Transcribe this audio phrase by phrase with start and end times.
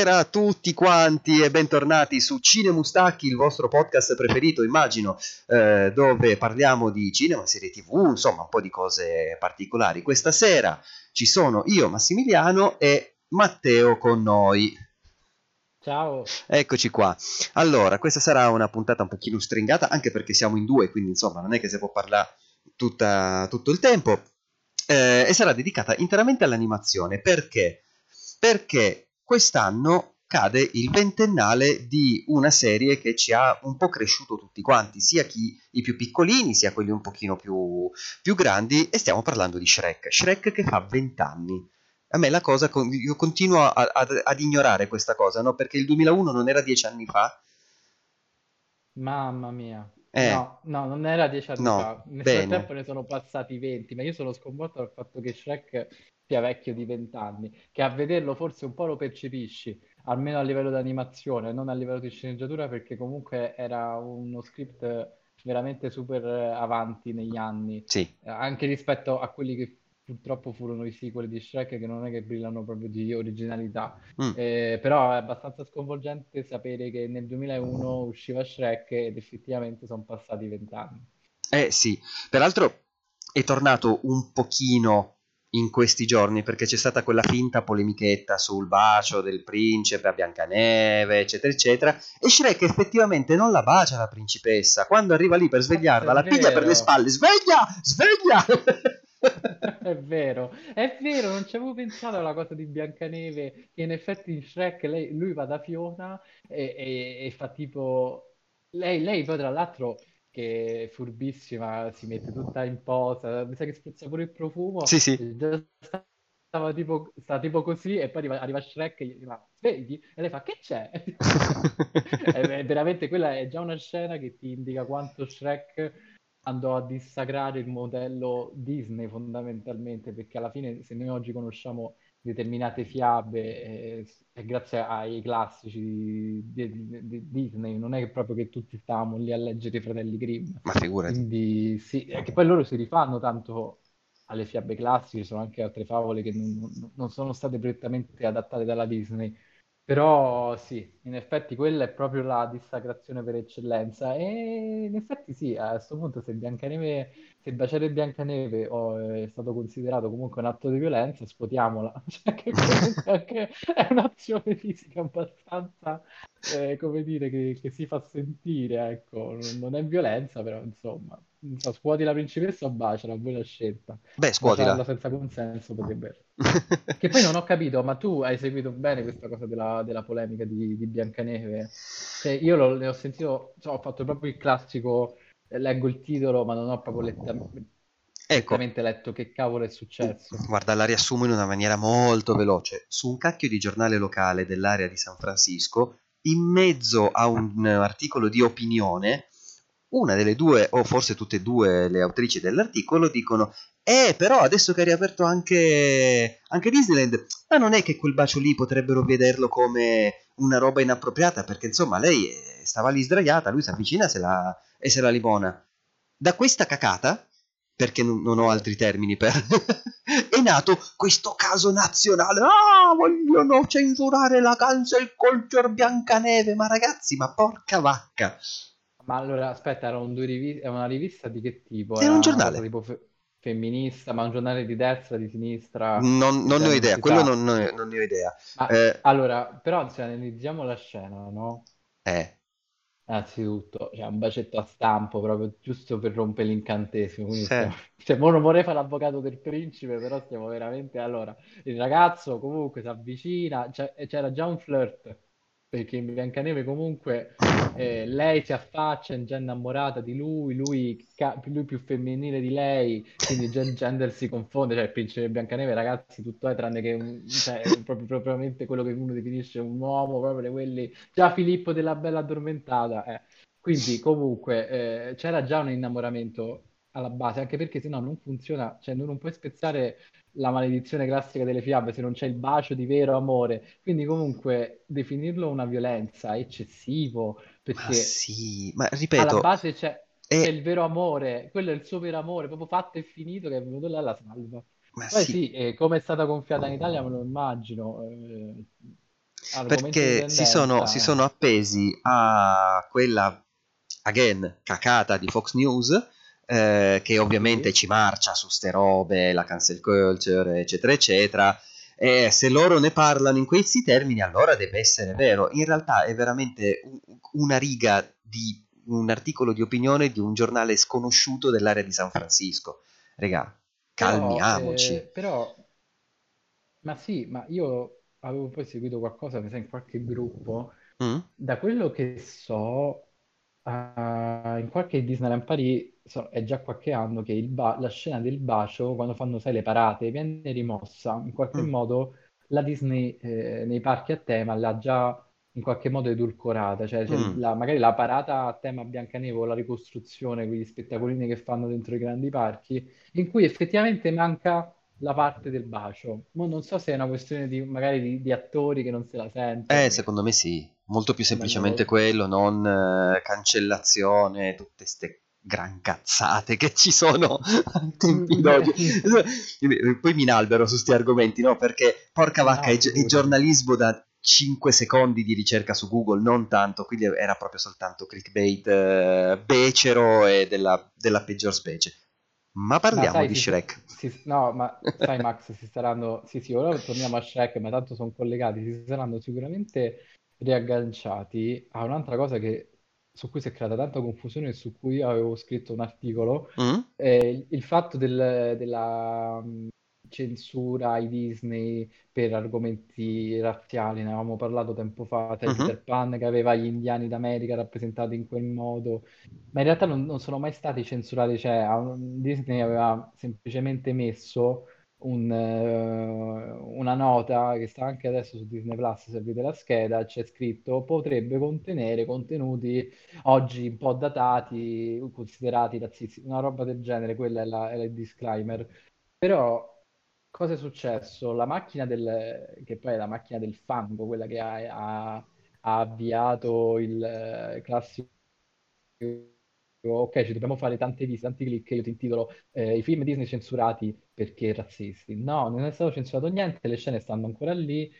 [0.00, 5.92] Buonasera a tutti quanti e bentornati su Cine Mustacchi, il vostro podcast preferito, immagino, eh,
[5.94, 10.00] dove parliamo di cinema, serie tv, insomma un po' di cose particolari.
[10.00, 10.82] Questa sera
[11.12, 14.74] ci sono io, Massimiliano e Matteo con noi.
[15.78, 16.24] Ciao.
[16.46, 17.14] Eccoci qua.
[17.52, 21.42] Allora, questa sarà una puntata un pochino stringata, anche perché siamo in due, quindi insomma
[21.42, 22.36] non è che si può parlare
[22.74, 24.18] tutta, tutto il tempo.
[24.86, 27.20] Eh, e sarà dedicata interamente all'animazione.
[27.20, 27.82] Perché?
[28.38, 34.60] Perché quest'anno cade il ventennale di una serie che ci ha un po' cresciuto tutti
[34.60, 37.88] quanti, sia chi, i più piccolini, sia quelli un pochino più,
[38.22, 40.12] più grandi, e stiamo parlando di Shrek.
[40.12, 41.64] Shrek che fa vent'anni
[42.08, 45.54] a me la cosa, io continuo a, a, ad ignorare questa cosa, no?
[45.54, 47.40] Perché il 2001 non era dieci anni fa.
[48.94, 49.88] Mamma mia.
[50.10, 50.32] Eh.
[50.32, 52.02] No, no, non era dieci anni No, fa.
[52.08, 52.46] Nel bene.
[52.48, 55.86] frattempo ne sono passati 20, ma io sono sconvolto dal fatto che Shrek
[56.30, 60.42] sia vecchio di 20 anni, che a vederlo forse un po' lo percepisci, almeno a
[60.42, 66.24] livello di animazione, non a livello di sceneggiatura, perché comunque era uno script veramente super
[66.24, 71.70] avanti negli anni, Sì, anche rispetto a quelli che purtroppo furono i sequel di Shrek,
[71.70, 73.98] che non è che brillano proprio di originalità.
[74.22, 74.30] Mm.
[74.36, 80.46] Eh, però è abbastanza sconvolgente sapere che nel 2001 usciva Shrek ed effettivamente sono passati
[80.46, 81.04] vent'anni.
[81.50, 82.82] Eh sì, peraltro
[83.32, 85.16] è tornato un pochino
[85.50, 91.20] in questi giorni perché c'è stata quella finta polemichetta sul bacio del principe a Biancaneve,
[91.20, 94.86] eccetera, eccetera, e Shrek effettivamente non la bacia la principessa.
[94.86, 98.44] Quando arriva lì per svegliarla, la piglia per le spalle, sveglia, sveglia!
[99.20, 104.32] È vero, è vero, non ci avevo pensato alla cosa di Biancaneve, che in effetti
[104.32, 106.18] in Shrek lei- lui va da Fiona
[106.48, 108.36] e, e- e fa tipo...
[108.70, 109.96] Lei, lei poi tra l'altro,
[110.30, 114.86] che è furbissima, si mette tutta in posa, mi sa che spruzza pure il profumo,
[114.86, 115.36] Sì, sì.
[116.48, 120.00] stava tipo, sta tipo così e poi arriva, arriva Shrek e gli fa, svegli?
[120.14, 120.90] E lei fa, che c'è?
[122.32, 125.92] È veramente, quella è già una scena che ti indica quanto Shrek
[126.44, 132.84] andò a dissacrare il modello Disney fondamentalmente, perché alla fine se noi oggi conosciamo determinate
[132.84, 135.78] fiabe eh, è grazie ai classici
[136.44, 139.80] di, di- di Disney, non è che proprio che tutti stavamo lì a leggere i
[139.80, 140.54] Fratelli Grimm.
[140.62, 141.20] Ma figurati.
[141.20, 143.80] Quindi sì, è che poi loro si rifanno tanto
[144.26, 148.64] alle fiabe classiche, ci sono anche altre favole che non- non sono state prettamente adattate
[148.64, 149.36] dalla Disney.
[149.84, 154.14] Però sì, in effetti quella è proprio la dissacrazione per eccellenza.
[154.14, 157.10] E in effetti sì, a questo punto se Biancaneve,
[157.40, 161.92] se baciare Biancaneve oh, è stato considerato comunque un atto di violenza, scuotiamola.
[162.06, 166.00] Cioè che comunque anche è un'azione fisica abbastanza,
[166.56, 169.36] eh, come dire, che, che si fa sentire, ecco.
[169.58, 173.98] Non è violenza, però insomma, non so, scuoti la principessa o baciala, voi la scelta.
[174.16, 174.74] Beh, scuotila.
[174.74, 176.24] Baciarla senza consenso potrebbe...
[176.98, 180.44] Che poi non ho capito, ma tu hai seguito bene questa cosa della, della polemica
[180.44, 181.70] di, di Biancaneve?
[182.22, 185.16] Cioè, io lo- ne ho sentito, cioè, ho fatto proprio il classico,
[185.48, 190.36] eh, leggo il titolo, ma non ho proprio Ecco, letteralmente letto che cavolo è successo.
[190.46, 192.84] Guarda, la riassumo in una maniera molto veloce.
[192.88, 197.72] Su un cacchio di giornale locale dell'area di San Francisco, in mezzo a un eh,
[197.72, 199.29] articolo di opinione,
[199.90, 204.72] una delle due, o forse tutte e due le autrici dell'articolo, dicono: Eh, però adesso
[204.72, 209.48] che è riaperto anche, anche Disneyland, ma non è che quel bacio lì potrebbero vederlo
[209.48, 214.18] come una roba inappropriata, perché insomma lei eh, stava lì sdraiata, lui si avvicina se
[214.18, 215.64] la, e se la libona.
[216.16, 217.26] Da questa cacata,
[217.80, 219.32] perché non, non ho altri termini per...
[220.30, 222.40] è nato questo caso nazionale.
[222.40, 226.54] Ah, vogliono censurare la cancel culture Biancaneve.
[226.54, 228.36] Ma ragazzi, ma porca vacca.
[229.04, 232.00] Ma allora, aspetta, era un due rivi- una rivista di che tipo?
[232.02, 232.62] Era un una giornale.
[232.62, 233.08] tipo fe-
[233.38, 236.14] femminista, ma un giornale di destra, di sinistra?
[236.20, 237.22] Non, non ne ho Cioè, idea, quello sa.
[237.22, 238.34] non, non- non ne ho idea.
[238.52, 241.68] Ma Eh, allora, però se analizziamo la scena, no?
[242.04, 242.36] eh,
[243.10, 247.26] Innanzitutto, c'è un bacetto a stampo proprio giusto per rompere l'incantesimo.
[247.26, 247.54] Quindi sì.
[247.54, 250.98] stiamo, cioè, non vorrei fare l'avvocato del principe, però stiamo veramente.
[251.00, 255.18] Allora, il ragazzo comunque si avvicina, cioè, c'era già un flirt
[255.70, 257.36] perché in Biancaneve comunque
[257.76, 262.50] eh, lei si affaccia, è già innamorata di lui, lui, ca- lui più femminile di
[262.50, 264.74] lei, quindi gender si confonde.
[264.74, 268.90] Cioè, il principe Biancaneve, ragazzi, tutto è tranne che un, cioè, proprio, propriamente quello che
[268.90, 273.20] uno definisce un uomo, proprio di quelli Già Filippo della Bella Addormentata, eh.
[273.60, 278.78] Quindi comunque eh, c'era già un innamoramento alla base, anche perché se no non funziona,
[278.80, 279.98] cioè non puoi spezzare
[280.34, 283.78] la maledizione classica delle fiabe se non c'è il bacio di vero amore.
[283.82, 287.40] Quindi comunque definirlo una violenza è eccessivo,
[287.74, 289.98] Ma perché sì, ma alla ripeto, base c'è
[290.34, 290.48] c'è è...
[290.48, 293.62] il vero amore, quello è il suo vero amore, proprio fatto e finito che è
[293.62, 294.62] venuto là alla salva.
[294.94, 298.02] Ma Poi sì, sì, eh, come è stata gonfiata in Italia me lo immagino.
[298.04, 298.64] eh,
[299.66, 303.44] perché si sono, si sono appesi a quella,
[304.02, 305.90] again, cacata di Fox News,
[306.50, 311.60] eh, che ovviamente ci marcia su ste robe, la cancel culture, eccetera, eccetera.
[311.96, 315.48] E se loro ne parlano in questi termini, allora deve essere vero.
[315.52, 316.80] In realtà è veramente
[317.34, 322.80] una riga di un articolo di opinione di un giornale sconosciuto dell'area di San Francisco.
[323.14, 323.56] Regà,
[323.94, 324.94] calmiamoci.
[324.94, 325.54] Eh, però,
[326.80, 330.72] ma sì, ma io avevo poi seguito qualcosa, mi sa, in qualche gruppo.
[331.04, 331.18] Mm?
[331.32, 333.10] Da quello che so,
[333.62, 338.38] uh, in qualche Disneyland Paris so, è già qualche anno che ba- la scena del
[338.38, 341.22] bacio, quando fanno, sai, le parate, viene rimossa.
[341.24, 341.68] In qualche mm.
[341.68, 342.14] modo
[342.48, 345.24] la Disney eh, nei parchi a tema l'ha già
[345.54, 347.38] in qualche modo edulcorata, cioè, cioè mm.
[347.38, 351.94] la, magari la parata a tema Biancaneve o la ricostruzione, quegli spettacolini che fanno dentro
[351.94, 356.26] i grandi parchi, in cui effettivamente manca la parte del bacio.
[356.32, 359.16] Ma non so se è una questione di magari di, di attori che non se
[359.16, 359.80] la sentono.
[359.80, 366.56] Eh, secondo me sì, molto più semplicemente quello, non eh, cancellazione, tutte queste gran cazzate
[366.56, 367.38] che ci sono
[367.74, 368.40] ai tempi mm.
[368.40, 369.00] d'oggi.
[370.00, 371.56] Poi mi inalbero su questi argomenti, no?
[371.56, 376.46] Perché porca vacca, no, è, è giornalismo da 5 secondi di ricerca su Google, non
[376.48, 381.92] tanto, quindi era proprio soltanto clickbait eh, becero e della, della, peggior specie.
[382.52, 383.82] Ma parliamo sai, di si, Shrek.
[383.86, 386.22] Si, no, ma sai Max, si saranno...
[386.26, 390.04] Sì, sì, ora torniamo a Shrek, ma tanto sono collegati, si saranno sicuramente
[390.38, 392.79] riagganciati a un'altra cosa che,
[393.12, 396.78] su cui si è creata tanta confusione e su cui avevo scritto un articolo, mm?
[396.96, 399.42] eh, il, fatto del, della
[400.08, 405.36] censura ai Disney per argomenti razziali, ne avevamo parlato tempo fa, uh-huh.
[405.36, 409.04] Peter Pan che aveva gli indiani d'America rappresentati in quel modo,
[409.52, 411.66] ma in realtà non, non sono mai stati censurati, cioè
[411.96, 414.66] Disney aveva semplicemente messo
[415.00, 420.04] un, uh, una nota che sta anche adesso su Disney Plus, se avete la scheda,
[420.04, 422.90] c'è scritto potrebbe contenere contenuti
[423.24, 427.92] oggi un po' datati, considerati razzisti, una roba del genere, quella è, la, è il
[427.92, 428.66] disclaimer.
[429.18, 429.66] Però
[430.30, 431.32] cosa è successo?
[431.32, 435.16] La macchina del, che poi è la macchina del fango, quella che ha, ha,
[435.60, 438.08] ha avviato il eh, classico
[439.82, 443.26] ok, ci dobbiamo fare tante visite, tanti click, io ti intitolo eh, i film Disney
[443.26, 445.16] censurati perché razzisti.
[445.16, 447.90] No, non è stato censurato niente, le scene stanno ancora lì,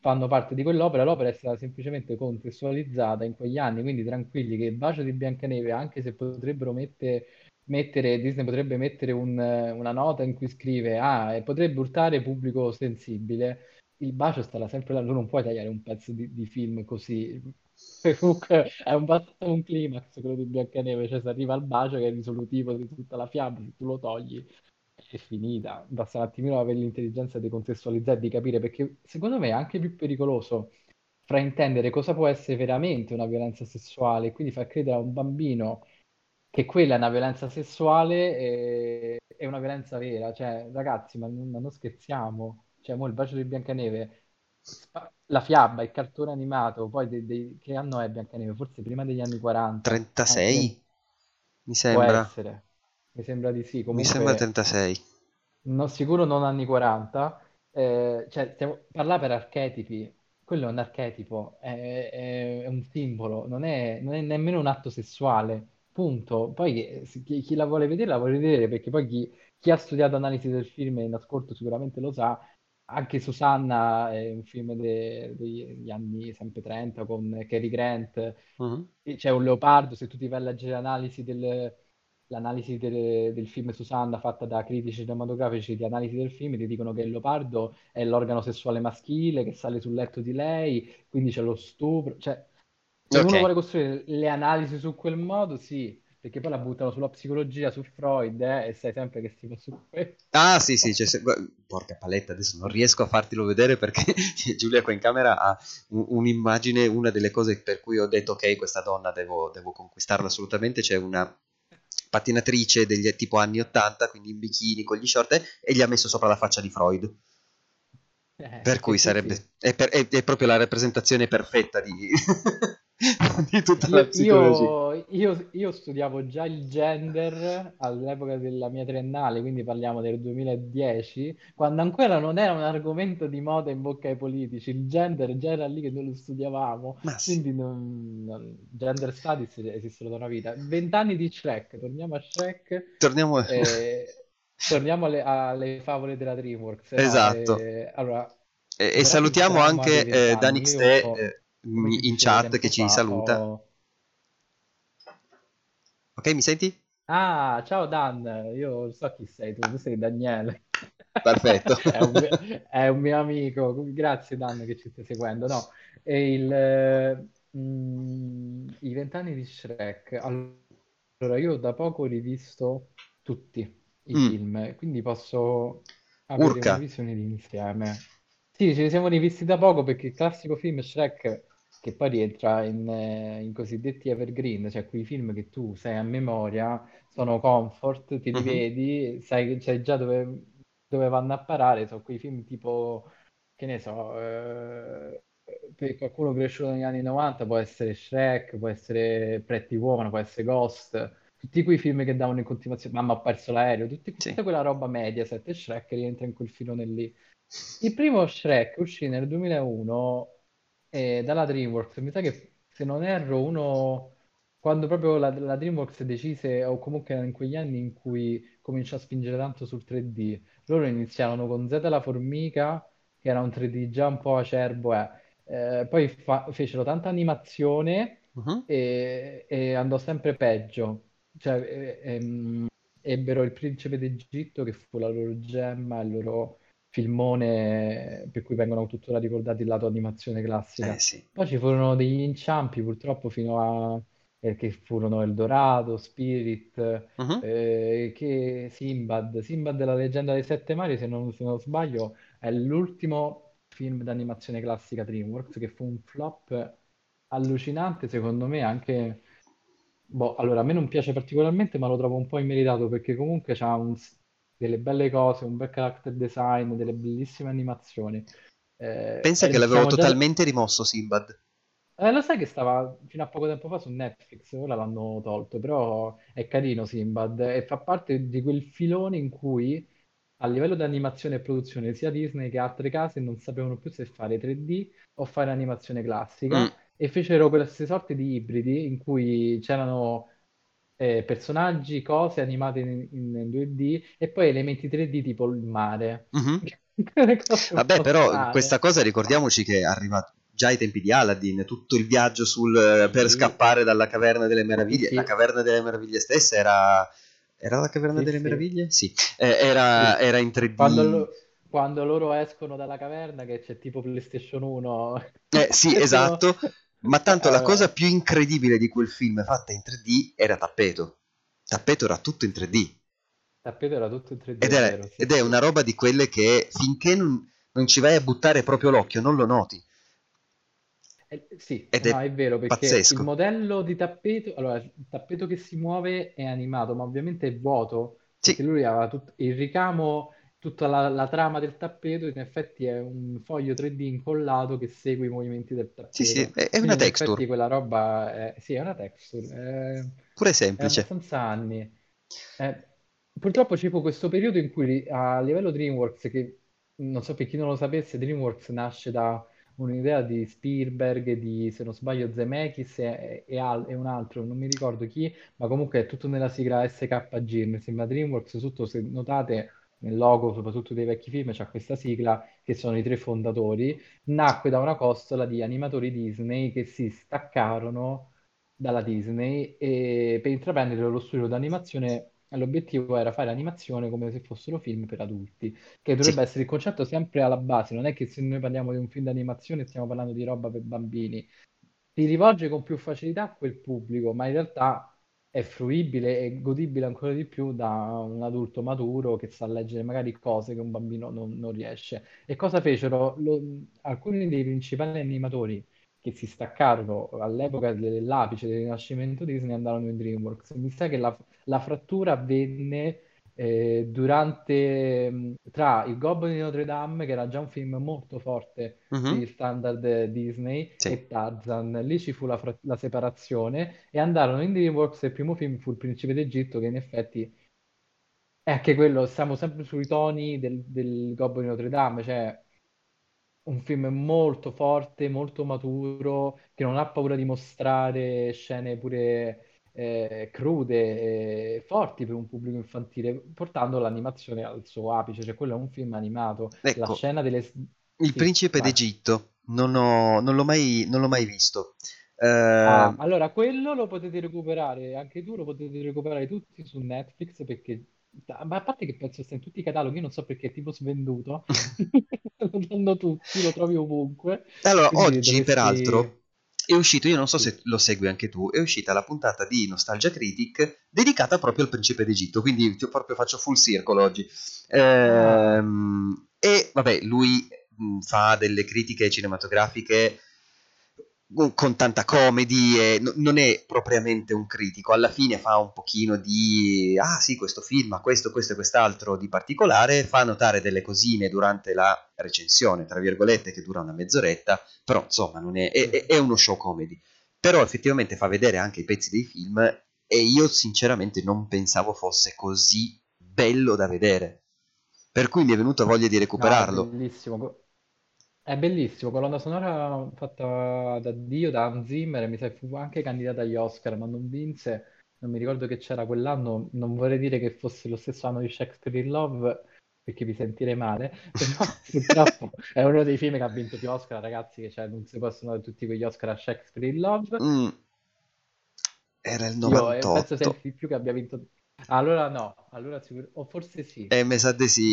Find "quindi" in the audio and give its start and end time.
3.82-4.04, 34.32-34.52, 91.08-91.30, 114.08-114.30, 129.40-129.62, 137.22-137.52, 174.76-175.00, 346.96-346.98, 465.10-465.42, 472.60-472.96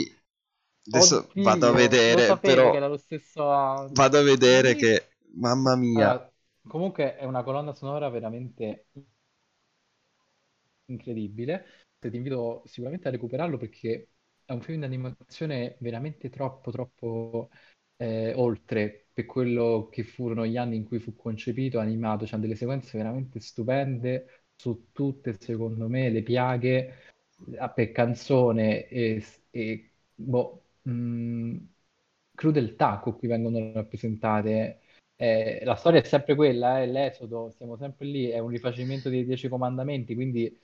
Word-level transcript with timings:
Adesso 0.92 1.30
vado 1.42 1.68
a 1.68 1.72
Oddio, 1.74 2.40
vedere, 2.40 2.40
però 2.40 2.70
che 2.70 2.78
era 2.78 2.88
lo 2.88 2.98
stesso 2.98 3.44
vado 3.98 4.18
a 4.20 4.24
vedere 4.24 4.76
Sì. 4.76 4.82
che, 4.82 4.94
mamma 5.36 5.76
mia. 5.78 6.12
Allora, 6.12 6.32
comunque 6.68 7.16
è 7.16 7.24
una 7.26 7.44
colonna 7.44 7.74
sonora 7.74 8.10
veramente 8.10 8.88
incredibile. 10.86 11.66
Ti 12.00 12.16
invito 12.16 12.64
sicuramente 12.66 13.08
a 13.08 13.12
recuperarlo 13.12 13.58
perché 13.58 14.10
è 14.46 14.52
un 14.52 14.62
film 14.62 14.80
di 14.80 14.86
animazione 14.86 15.78
veramente 15.80 16.30
troppo, 16.30 16.72
troppo 16.72 17.50
eh, 17.98 18.34
oltre 18.36 19.08
per 19.14 19.26
quello 19.26 19.88
che 19.92 20.04
furono 20.04 20.46
gli 20.46 20.58
anni 20.58 20.76
in 20.78 20.84
cui 20.86 21.00
fu 21.00 21.16
concepito, 21.16 21.80
animato. 21.80 22.26
C'ha 22.28 22.38
delle 22.38 22.56
sequenze 22.56 22.98
veramente 22.98 23.40
stupende 23.40 24.46
su 24.56 24.90
tutte, 24.92 25.38
secondo 25.40 25.88
me, 25.88 26.10
le 26.10 26.24
piaghe 26.24 26.94
a 27.58 27.70
per 27.70 27.92
canzone 27.92 28.88
e, 28.88 29.24
e, 29.52 29.92
boh, 30.16 30.62
mh, 30.84 31.58
crudeltà 32.36 33.00
con 33.00 33.18
cui 33.18 33.28
vengono 33.28 33.72
rappresentate. 33.74 34.82
Eh, 35.16 35.62
la 35.64 35.76
storia 35.76 36.02
è 36.02 36.04
sempre 36.06 36.36
quella, 36.36 36.82
è 36.82 36.86
l'Esodo, 36.88 37.50
siamo 37.52 37.78
sempre 37.78 38.06
lì, 38.08 38.28
è 38.30 38.40
un 38.40 38.50
rifacimento 38.50 39.10
dei 39.10 39.26
Dieci 39.26 39.48
Comandamenti, 39.48 40.16
quindi 40.16 40.58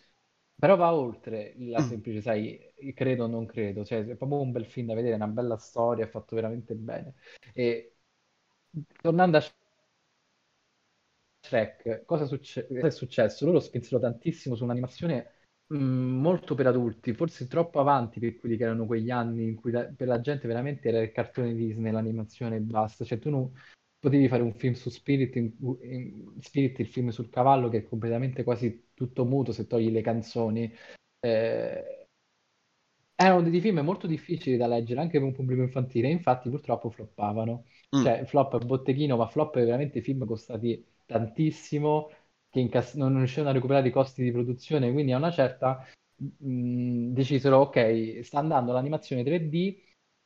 però 0.56 0.76
va 0.76 0.94
oltre 0.94 1.54
la 1.60 1.82
Mm. 1.82 1.84
semplice, 1.84 2.22
sai, 2.22 2.60
credo 2.94 3.26
o 3.26 3.28
non 3.28 3.46
credo, 3.46 3.86
cioè 3.86 4.06
è 4.06 4.16
proprio 4.16 4.42
un 4.42 4.52
bel 4.52 4.66
film 4.66 4.88
da 4.88 4.94
vedere, 4.96 5.14
è 5.14 5.16
una 5.16 5.28
bella 5.28 5.58
storia, 5.58 6.06
è 6.06 6.10
fatto 6.10 6.36
veramente 6.36 6.76
bene. 6.76 7.16
E 7.54 7.96
tornando 9.02 9.38
a 9.38 9.42
Shrek, 11.42 12.04
cosa, 12.06 12.26
succe- 12.26 12.68
cosa 12.68 12.88
è 12.88 12.92
successo? 12.92 13.46
Loro 13.46 13.60
spinsero 13.60 14.00
tantissimo 14.00 14.56
su 14.56 14.64
un'animazione 14.64 15.32
mh, 15.70 15.76
molto 15.78 16.56
per 16.56 16.68
adulti, 16.68 17.14
forse 17.14 17.48
troppo 17.48 17.80
avanti 17.80 18.20
per 18.20 18.38
quelli 18.38 18.58
che 18.58 18.64
erano 18.64 18.86
quegli 18.86 19.10
anni 19.10 19.44
in 19.44 19.56
cui 19.56 19.72
la- 19.72 19.86
per 19.86 20.08
la 20.08 20.22
gente 20.22 20.48
veramente 20.48 20.88
era 20.90 21.02
il 21.02 21.12
cartone 21.12 21.54
Disney, 21.54 21.92
l'animazione 21.92 22.58
e 22.58 22.60
basta. 22.62 23.06
Cioè 23.06 23.20
tu 23.20 23.30
non 23.30 23.52
potevi 24.00 24.28
fare 24.28 24.42
un 24.44 24.54
film 24.54 24.74
su 24.74 24.90
Spirit, 24.90 25.36
in- 25.36 25.54
in- 25.82 26.36
Spirit, 26.42 26.80
il 26.80 26.88
film 26.88 27.10
sul 27.10 27.30
cavallo, 27.30 27.70
che 27.70 27.80
è 27.80 27.84
completamente 27.84 28.44
quasi 28.44 28.90
tutto 28.94 29.26
muto 29.26 29.52
se 29.52 29.68
togli 29.68 29.92
le 29.92 30.02
canzoni. 30.02 30.72
Eh, 31.22 32.08
erano 33.16 33.42
dei 33.50 33.60
film 33.62 33.80
molto 33.80 34.08
difficili 34.08 34.56
da 34.58 34.68
leggere 34.68 35.02
anche 35.02 35.18
per 35.20 35.28
un 35.28 35.34
pubblico 35.34 35.62
infantile, 35.62 36.10
infatti 36.10 36.50
purtroppo 36.50 36.90
floppavano. 36.90 37.66
Mm. 37.96 38.02
Cioè, 38.04 38.26
flop 38.26 38.60
è 38.62 38.66
botteghino, 38.66 39.18
ma 39.18 39.28
flop 39.28 39.56
veramente 39.56 40.02
film 40.02 40.26
costati 40.26 40.84
tantissimo, 41.06 42.10
che 42.50 42.60
incass- 42.60 42.96
non 42.96 43.16
riuscivano 43.18 43.50
a 43.50 43.54
recuperare 43.54 43.88
i 43.88 43.92
costi 43.92 44.24
di 44.24 44.32
produzione, 44.32 44.92
quindi 44.92 45.12
a 45.12 45.18
una 45.18 45.32
certa 45.32 45.86
mh, 46.16 47.12
decisero, 47.14 47.58
ok, 47.60 48.20
sta 48.24 48.40
andando 48.40 48.72
l'animazione 48.74 49.24
3D, 49.24 49.78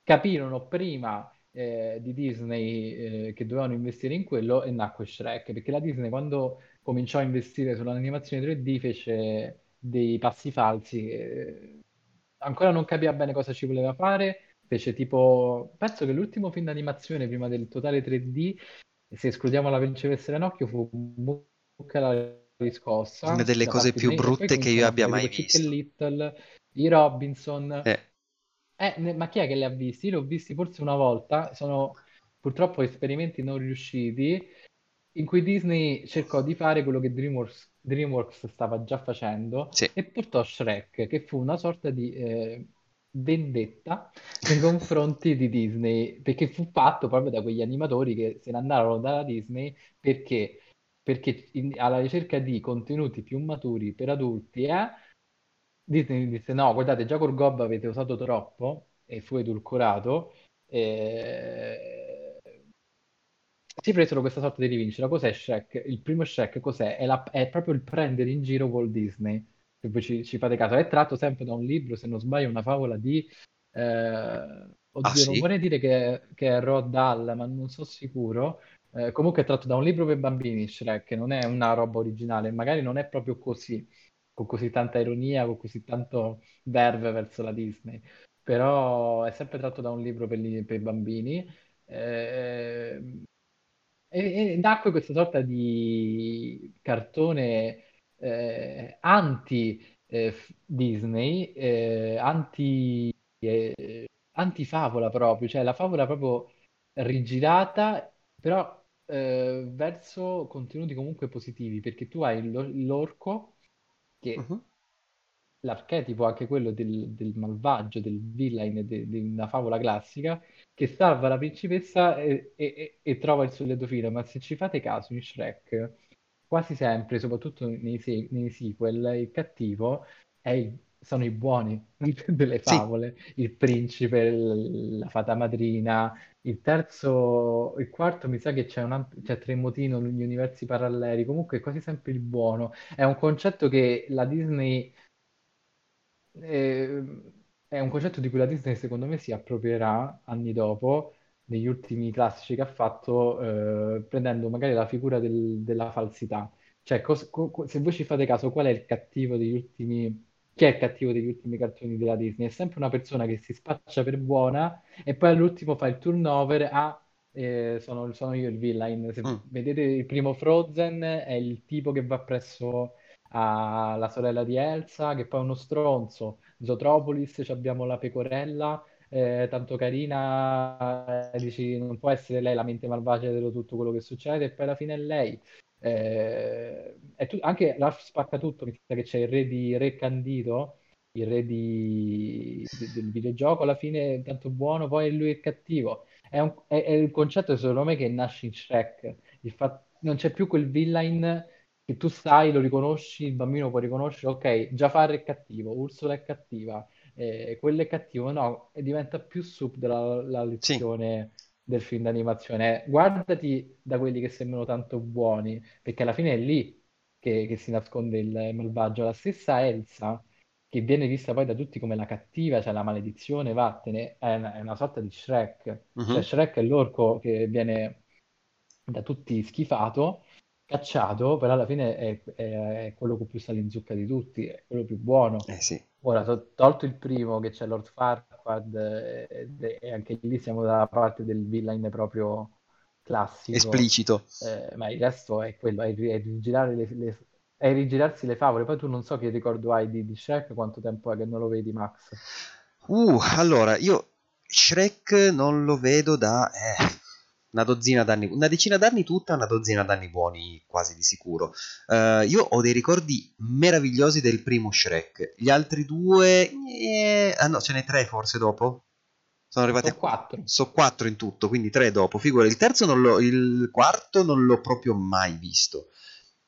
capirono 0.04 0.68
prima 0.68 1.30
eh, 1.52 2.00
di 2.02 2.14
Disney 2.14 3.28
eh, 3.30 3.34
che 3.34 3.46
dovevano 3.46 3.74
investire 3.74 4.14
in 4.14 4.24
quello 4.24 4.64
e 4.64 4.72
nacque 4.72 5.06
Shrek, 5.06 5.54
perché 5.54 5.72
la 5.72 5.80
Disney 5.80 6.10
quando 6.10 6.62
cominciò 6.82 7.20
a 7.20 7.22
investire 7.24 7.76
sull'animazione 7.76 8.44
3D 8.44 8.80
fece 8.80 9.66
dei 9.80 10.18
passi 10.18 10.52
falsi. 10.52 11.10
eh, 11.10 11.80
ancora 12.40 12.72
non 12.72 12.86
capiva 12.86 13.14
bene 13.14 13.34
cosa 13.34 13.54
ci 13.54 13.66
voleva 13.66 13.94
fare. 13.94 14.56
Fece 14.68 14.94
tipo, 14.94 15.74
penso 15.78 16.06
che 16.06 16.14
l'ultimo 16.14 16.52
film 16.52 16.66
d'animazione 16.66 17.28
prima 17.28 17.48
del 17.48 17.68
totale 17.68 18.02
3D, 18.02 18.56
se 19.10 19.28
escludiamo 19.28 19.70
la 19.70 19.78
principessa 19.78 20.32
Ranocchio, 20.32 20.68
fu 20.68 20.90
Mucca 21.78 22.00
la 22.00 22.12
Una 23.26 23.44
riscossa 23.44 23.44
delle 23.44 23.66
da 23.66 23.68
cose 23.68 23.92
più 23.94 24.14
brutte 24.14 24.58
che 24.58 24.70
io 24.70 24.86
abbia 24.88 25.08
mai 25.10 25.28
visto. 25.28 25.70
Little, 25.70 26.34
i 26.74 26.88
Robinson. 26.88 27.72
Eh, 27.86 28.00
Eh, 28.76 28.96
ne- 28.98 29.14
ma 29.14 29.30
chi 29.30 29.40
è 29.40 29.48
che 29.48 29.56
li 29.56 29.64
ha 29.64 29.70
visti? 29.70 30.08
Io 30.08 30.20
li 30.20 30.26
ho 30.26 30.28
visti 30.28 30.54
forse 30.56 30.82
una 30.82 30.96
volta, 30.96 31.54
sono 31.54 31.94
purtroppo 32.40 32.82
esperimenti 32.82 33.42
non 33.44 33.58
riusciti 33.58 34.42
in 35.14 35.26
cui 35.26 35.44
Disney 35.44 36.06
cercò 36.08 36.42
di 36.42 36.56
fare 36.56 36.84
quello 36.84 37.00
che 37.00 37.14
DreamWorks, 37.14 37.72
DreamWorks 37.82 38.48
stava 38.48 38.84
già 38.84 38.98
facendo 39.02 39.70
sì. 39.72 39.90
e 39.94 40.04
portò 40.06 40.44
Shrek, 40.44 41.08
che 41.08 41.22
fu 41.28 41.40
una 41.40 41.56
sorta 41.58 41.90
di 41.92 42.14
eh, 42.14 42.68
vendetta 43.12 44.12
nei 44.50 44.60
confronti 44.60 45.36
di 45.38 45.50
Disney, 45.50 46.20
perché 46.22 46.48
fu 46.48 46.70
fatto 46.72 47.08
proprio 47.08 47.32
da 47.32 47.42
quegli 47.42 47.62
animatori 47.62 48.16
che 48.16 48.40
se 48.42 48.52
ne 48.52 48.58
andarono 48.58 48.98
dalla 49.00 49.24
Disney 49.24 49.76
perché, 50.00 50.60
perché 51.04 51.50
in- 51.54 51.74
alla 51.80 52.00
ricerca 52.00 52.40
di 52.40 52.60
contenuti 52.60 53.22
più 53.24 53.40
maturi 53.40 53.94
per 53.94 54.10
adulti, 54.10 54.64
eh, 54.64 54.90
Disney 55.84 56.28
disse 56.30 56.54
no, 56.54 56.74
guardate, 56.74 57.06
già 57.06 57.18
col 57.18 57.34
Gob 57.34 57.62
avete 57.62 57.88
usato 57.88 58.18
troppo 58.18 58.88
e 59.06 59.22
fu 59.22 59.38
edulcorato. 59.38 60.34
E... 60.66 62.40
Si 63.82 63.92
presero 63.92 64.22
questa 64.22 64.40
sorta 64.42 64.62
di 64.62 64.68
rivincita. 64.68 65.08
Cos'è 65.08 65.34
Shrek? 65.34 65.82
Il 65.86 66.00
primo 66.02 66.24
Shrek 66.24 66.60
cos'è? 66.60 66.98
È, 66.98 67.06
la- 67.06 67.24
è 67.24 67.50
proprio 67.50 67.74
il 67.74 67.82
prendere 67.82 68.30
in 68.32 68.42
giro 68.44 68.68
Walt 68.68 68.92
Disney. 68.92 69.46
Se 69.80 69.90
voi 69.90 70.02
ci, 70.02 70.24
ci 70.24 70.38
fate 70.38 70.56
caso, 70.56 70.76
è 70.76 70.88
tratto 70.88 71.16
sempre 71.16 71.44
da 71.46 71.54
un 71.54 71.66
libro, 71.66 71.96
se 71.96 72.08
non 72.08 72.20
sbaglio, 72.20 72.50
una 72.50 72.62
favola 72.62 72.98
di... 72.98 73.28
eh, 73.72 74.68
Ah 75.04 75.14
Oddio, 75.14 75.26
non 75.26 75.38
sì? 75.38 75.40
vorrei 75.40 75.60
dire 75.60 75.80
che, 75.80 76.28
che 76.36 76.48
è 76.50 76.62
Roald 76.62 76.90
Dahl, 76.92 77.34
ma 77.36 77.46
non 77.48 77.68
sono 77.70 77.86
sicuro. 77.88 78.60
Eh, 78.96 79.12
comunque 79.12 79.42
è 79.42 79.46
tratto 79.46 79.68
da 79.68 79.76
un 79.76 79.84
libro 79.84 80.06
per 80.06 80.18
bambini, 80.18 80.68
Shrek, 80.68 81.12
non 81.14 81.32
è 81.32 81.46
una 81.46 81.74
roba 81.74 81.98
originale, 82.00 82.52
magari 82.52 82.82
non 82.82 82.98
è 82.98 83.08
proprio 83.08 83.38
così, 83.40 83.88
con 84.34 84.46
così 84.46 84.70
tanta 84.70 85.00
ironia, 85.00 85.46
con 85.46 85.58
così 85.58 85.84
tanto 85.84 86.42
verve 86.64 87.12
verso 87.12 87.42
la 87.42 87.52
Disney, 87.52 88.00
però 88.44 89.24
è 89.24 89.32
sempre 89.32 89.58
tratto 89.58 89.82
da 89.82 89.90
un 89.90 90.02
libro 90.02 90.28
per, 90.28 90.40
per 90.66 90.80
bambini. 90.82 91.44
Eh, 91.86 93.02
e, 94.10 94.54
e 94.54 94.58
nacque 94.58 94.92
questa 94.92 95.14
sorta 95.14 95.42
di 95.42 96.74
cartone 96.82 97.84
eh, 98.18 98.98
anti 99.02 99.98
eh, 100.06 100.36
eh, 101.56 102.18
anti, 102.20 103.14
eh, 103.40 104.06
anti-favola 104.34 105.10
proprio, 105.10 105.48
cioè 105.48 105.64
la 105.64 105.74
favola 105.74 106.06
proprio 106.06 106.52
rigirata, 106.94 108.12
però 108.40 108.83
eh, 109.06 109.66
verso 109.70 110.48
contenuti 110.48 110.94
comunque 110.94 111.28
positivi, 111.30 111.80
perché 111.82 112.08
tu 112.08 112.22
hai 112.24 112.50
l'or- 112.52 112.70
l'orco 112.74 113.56
che 114.20 114.50
Mhm. 114.50 114.64
l'archetipo 115.62 116.26
anche 116.26 116.48
quello 116.48 116.72
del, 116.72 117.12
del 117.14 117.34
malvagio, 117.38 118.00
del 118.02 118.20
villain 118.22 118.86
di 118.86 119.08
de, 119.10 119.20
una 119.20 119.48
favola 119.48 119.78
classica, 119.80 120.42
che 120.74 120.88
salva 120.88 121.30
la 121.30 121.38
principessa 121.38 122.18
e, 122.22 122.54
e, 122.56 123.00
e 123.02 123.18
trova 123.18 123.44
il 123.46 123.52
suo 123.52 123.66
lieto 123.66 123.88
fine. 123.88 124.10
Ma 124.10 124.24
se 124.24 124.40
ci 124.40 124.56
fate 124.56 124.80
caso 124.82 125.14
in 125.14 125.22
Shrek, 125.22 125.94
quasi 126.48 126.76
sempre, 126.76 127.18
soprattutto 127.20 127.66
nei, 127.68 128.28
nei 128.32 128.50
sequel, 128.50 129.16
il 129.22 129.32
cattivo 129.32 130.06
è 130.42 130.50
il 130.52 130.78
sono 131.04 131.26
i 131.26 131.32
buoni 131.32 131.86
delle 132.28 132.60
favole, 132.60 133.18
sì. 133.18 133.34
il 133.36 133.52
principe, 133.52 134.32
la 134.32 135.10
fata 135.10 135.36
madrina. 135.36 136.14
Il 136.46 136.60
terzo, 136.62 137.76
il 137.80 137.90
quarto 137.90 138.28
mi 138.30 138.38
sa 138.40 138.52
che 138.54 138.66
c'è, 138.66 138.84
un, 138.84 139.08
c'è 139.24 139.38
Tremotino 139.38 140.00
negli 140.00 140.22
universi 140.24 140.66
paralleli, 140.66 141.24
comunque 141.26 141.58
è 141.58 141.62
quasi 141.62 141.80
sempre 141.82 142.12
il 142.12 142.20
buono. 142.20 142.72
È 142.96 143.04
un 143.04 143.16
concetto 143.16 143.70
che 143.70 144.06
la 144.10 144.26
Disney 144.26 144.94
eh, 146.34 147.04
è 147.68 147.80
un 147.80 147.90
concetto 147.90 148.20
di 148.22 148.30
cui 148.30 148.40
la 148.40 148.46
Disney 148.46 148.76
secondo 148.76 149.06
me 149.06 149.18
si 149.18 149.32
approprierà 149.32 150.22
anni 150.26 150.54
dopo, 150.54 151.16
negli 151.46 151.68
ultimi 151.68 152.12
classici 152.12 152.56
che 152.56 152.62
ha 152.62 152.66
fatto, 152.66 153.40
eh, 153.98 154.02
prendendo 154.04 154.50
magari 154.50 154.74
la 154.74 154.88
figura 154.88 155.20
del, 155.20 155.62
della 155.64 155.92
falsità. 155.92 156.52
Cioè, 156.84 157.02
cos- 157.02 157.30
co- 157.30 157.66
se 157.68 157.80
voi 157.80 157.94
ci 157.94 158.04
fate 158.04 158.26
caso, 158.26 158.52
qual 158.52 158.66
è 158.68 158.70
il 158.70 158.86
cattivo 158.86 159.38
degli 159.38 159.54
ultimi 159.54 160.32
chi 160.56 160.66
è 160.66 160.70
il 160.70 160.78
cattivo 160.78 161.12
degli 161.12 161.28
ultimi 161.28 161.58
cartoni 161.58 161.98
della 161.98 162.16
Disney? 162.16 162.48
È 162.48 162.52
sempre 162.52 162.80
una 162.80 162.90
persona 162.90 163.26
che 163.26 163.38
si 163.38 163.54
spaccia 163.54 164.04
per 164.04 164.18
buona 164.18 164.82
e 165.04 165.16
poi 165.16 165.30
all'ultimo 165.30 165.76
fa 165.76 165.88
il 165.88 165.98
turnover 165.98 166.70
a 166.72 166.98
eh, 167.36 167.78
sono, 167.82 168.12
sono, 168.14 168.34
io 168.34 168.50
il 168.50 168.58
villain. 168.58 169.12
Se 169.12 169.22
mm. 169.26 169.36
vedete 169.50 169.82
il 169.82 170.06
primo 170.06 170.34
Frozen 170.34 171.02
è 171.02 171.34
il 171.34 171.66
tipo 171.66 171.92
che 171.92 172.06
va 172.06 172.20
presso 172.20 172.94
la 173.34 174.10
sorella 174.12 174.44
di 174.44 174.56
Elsa, 174.58 175.16
che 175.16 175.26
poi 175.26 175.40
è 175.42 175.44
uno 175.44 175.56
stronzo. 175.56 176.40
Zootropolis 176.62 177.40
abbiamo 177.50 177.86
la 177.86 177.98
pecorella, 177.98 178.84
eh, 179.10 179.48
tanto 179.50 179.76
carina, 179.76 181.32
eh, 181.32 181.40
dici 181.40 181.78
non 181.78 181.98
può 181.98 182.12
essere 182.12 182.42
lei 182.42 182.54
la 182.54 182.64
mente 182.64 182.88
malvagia 182.88 183.32
di 183.32 183.52
tutto 183.52 183.76
quello 183.76 183.92
che 183.92 184.02
succede, 184.02 184.46
e 184.46 184.52
poi 184.52 184.66
alla 184.66 184.76
fine 184.76 184.94
è 184.94 184.98
lei. 184.98 185.40
Eh, 185.86 187.28
tu- 187.28 187.38
anche 187.42 187.76
Ralph 187.78 188.00
spacca 188.00 188.38
tutto, 188.38 188.66
mi 188.66 188.74
sa 188.86 188.96
che 188.96 189.04
c'è 189.04 189.18
il 189.20 189.28
re 189.28 189.46
di 189.48 189.76
Re 189.78 189.96
Candido, 189.96 190.80
il 191.12 191.28
re 191.28 191.46
di, 191.46 192.68
di- 192.72 192.92
del 192.92 193.12
videogioco, 193.12 193.64
alla 193.64 193.76
fine 193.76 194.16
è 194.16 194.22
tanto 194.24 194.50
buono, 194.50 194.88
poi 194.88 195.16
lui 195.16 195.32
è 195.32 195.40
cattivo. 195.40 196.06
È, 196.30 196.40
un- 196.40 196.54
è- 196.68 196.84
è 196.84 196.92
il 196.92 197.12
concetto 197.12 197.56
secondo 197.58 197.84
me 197.84 197.96
che 197.96 198.08
nasce 198.10 198.46
in 198.48 198.54
Shrek, 198.54 199.16
il 199.42 199.52
fatto 199.52 199.88
non 200.00 200.16
c'è 200.16 200.32
più 200.34 200.48
quel 200.48 200.70
villain 200.70 201.46
che 201.86 201.98
tu 201.98 202.08
sai, 202.08 202.52
lo 202.54 202.62
riconosci, 202.62 203.26
il 203.26 203.34
bambino 203.34 203.70
può 203.70 203.80
riconoscere, 203.80 204.32
ok, 204.34 204.74
Jafar 204.74 205.12
è 205.12 205.24
cattivo, 205.24 205.74
Ursula 205.78 206.14
è 206.14 206.24
cattiva, 206.24 206.86
eh, 207.16 207.58
quello 207.60 207.82
è 207.82 207.88
cattivo, 207.88 208.32
no, 208.32 208.70
e 208.74 208.82
diventa 208.84 209.20
più 209.20 209.42
sub 209.44 209.76
della 209.76 210.22
la 210.24 210.44
Sì, 210.60 210.84
lezione 210.84 211.32
del 211.64 211.82
film 211.82 212.04
d'animazione. 212.04 212.84
Guardati 212.88 213.80
da 213.82 213.98
quelli 214.00 214.20
che 214.22 214.30
sembrano 214.30 214.66
tanto 214.66 215.00
buoni, 215.00 215.62
perché 215.82 216.04
alla 216.04 216.14
fine 216.14 216.34
è 216.34 216.38
lì 216.38 216.82
che, 217.20 217.46
che 217.48 217.56
si 217.58 217.72
nasconde 217.72 218.20
il 218.20 218.54
malvagio. 218.56 219.04
La 219.04 219.14
stessa 219.14 219.66
Elsa, 219.66 220.24
che 220.68 220.82
viene 220.82 221.08
vista 221.08 221.34
poi 221.34 221.46
da 221.46 221.54
tutti 221.56 221.80
come 221.80 221.96
la 221.96 222.06
cattiva, 222.06 222.62
cioè 222.62 222.74
la 222.74 222.84
maledizione, 222.84 223.54
vattene, 223.54 224.18
è 224.18 224.36
una, 224.36 224.54
è 224.56 224.60
una 224.62 224.76
sorta 224.76 225.00
di 225.02 225.10
Shrek. 225.12 225.82
Cioè 226.08 226.22
Mhm. 226.22 226.24
Shrek 226.24 226.56
è 226.56 226.62
l'orco 226.64 227.20
che 227.20 227.48
viene 227.48 228.04
da 228.84 229.02
tutti 229.02 229.42
schifato, 229.44 230.24
cacciato, 230.66 231.38
però 231.38 231.54
alla 231.54 231.66
fine 231.66 231.96
è, 231.96 232.24
è- 232.36 232.86
è 232.88 232.94
quello 232.96 233.18
con 233.18 233.28
più 233.28 233.40
sale 233.40 233.60
in 233.60 233.70
zucca 233.70 233.94
di 233.94 234.06
tutti, 234.08 234.46
è 234.48 234.64
quello 234.68 234.86
più 234.86 234.98
buono. 234.98 235.38
Eh 235.48 235.62
sì, 235.62 235.82
Ora, 236.06 236.24
to- 236.24 236.52
tolto 236.54 236.86
il 236.86 236.96
primo 236.98 237.40
che 237.40 237.50
c'è 237.52 237.66
Lord 237.66 237.88
Farquaad, 237.94 238.76
eh, 238.76 239.80
e, 239.82 239.92
anche 239.94 240.20
lì 240.24 240.38
siamo 240.40 240.62
dalla 240.64 240.88
parte 240.88 241.24
del 241.24 241.46
villain 241.48 241.88
proprio 241.90 242.58
classico, 243.02 243.88
esplicito. 243.88 244.26
eh, 244.40 244.74
ma 244.76 244.90
il 244.92 245.00
resto 245.00 245.42
è 245.42 245.56
quello, 245.58 245.82
è, 245.82 245.94
è 245.94 246.22
rigirare 246.22 246.76
le, 246.76 246.88
le- 246.94 247.28
è 247.56 247.72
rigirarsi 247.74 248.26
le 248.28 248.36
favole. 248.36 248.66
Poi 248.66 248.78
tu 248.78 248.88
non 248.88 249.04
so 249.04 249.18
che 249.18 249.30
ricordo 249.30 249.72
hai 249.74 249.90
di, 249.90 250.06
di 250.06 250.16
Shrek, 250.16 250.54
quanto 250.54 250.82
tempo 250.82 251.12
è 251.14 251.18
che 251.18 251.26
non 251.26 251.40
lo 251.40 251.48
vedi, 251.48 251.72
Max? 251.72 252.18
Uh, 252.88 253.20
allora, 253.38 253.78
io 253.78 254.10
Shrek 254.46 255.12
non 255.34 255.66
lo 255.66 255.78
vedo 255.78 256.16
da 256.16 256.52
eh, 256.52 257.00
una 257.54 257.64
dozzina 257.64 258.04
d'anni, 258.04 258.28
una 258.32 258.48
decina 258.48 258.78
d'anni 258.78 259.04
tutta, 259.04 259.36
una 259.36 259.46
dozzina 259.46 259.84
d'anni 259.84 260.10
buoni, 260.10 260.64
quasi 260.68 260.96
di 260.96 261.04
sicuro. 261.04 261.54
Eh, 261.88 262.26
io 262.28 262.42
ho 262.42 262.62
dei 262.62 262.72
ricordi 262.74 263.34
meravigliosi 263.38 264.22
del 264.22 264.42
primo 264.42 264.72
Shrek. 264.72 265.36
Gli 265.38 265.50
altri 265.50 265.86
due, 265.86 266.52
eh, 266.52 267.36
ah 267.38 267.48
no, 267.48 267.62
ce 267.62 267.74
n'è 267.74 267.84
tre 267.86 268.06
forse 268.06 268.38
dopo. 268.40 268.86
Sono 269.48 269.66
arrivati 269.66 269.90
a 269.90 269.92
Sono 269.92 270.00
quattro. 270.00 270.42
so 270.46 270.72
quattro 270.72 271.08
in 271.08 271.16
tutto, 271.16 271.48
quindi 271.48 271.70
tre 271.70 271.92
dopo. 271.92 272.18
Figura, 272.18 272.48
il 272.48 272.58
terzo 272.58 272.88
non 272.88 273.02
l'ho, 273.02 273.20
il 273.20 273.70
quarto 273.72 274.24
non 274.24 274.46
l'ho 274.46 274.60
proprio 274.60 274.96
mai 274.96 275.38
visto. 275.38 275.90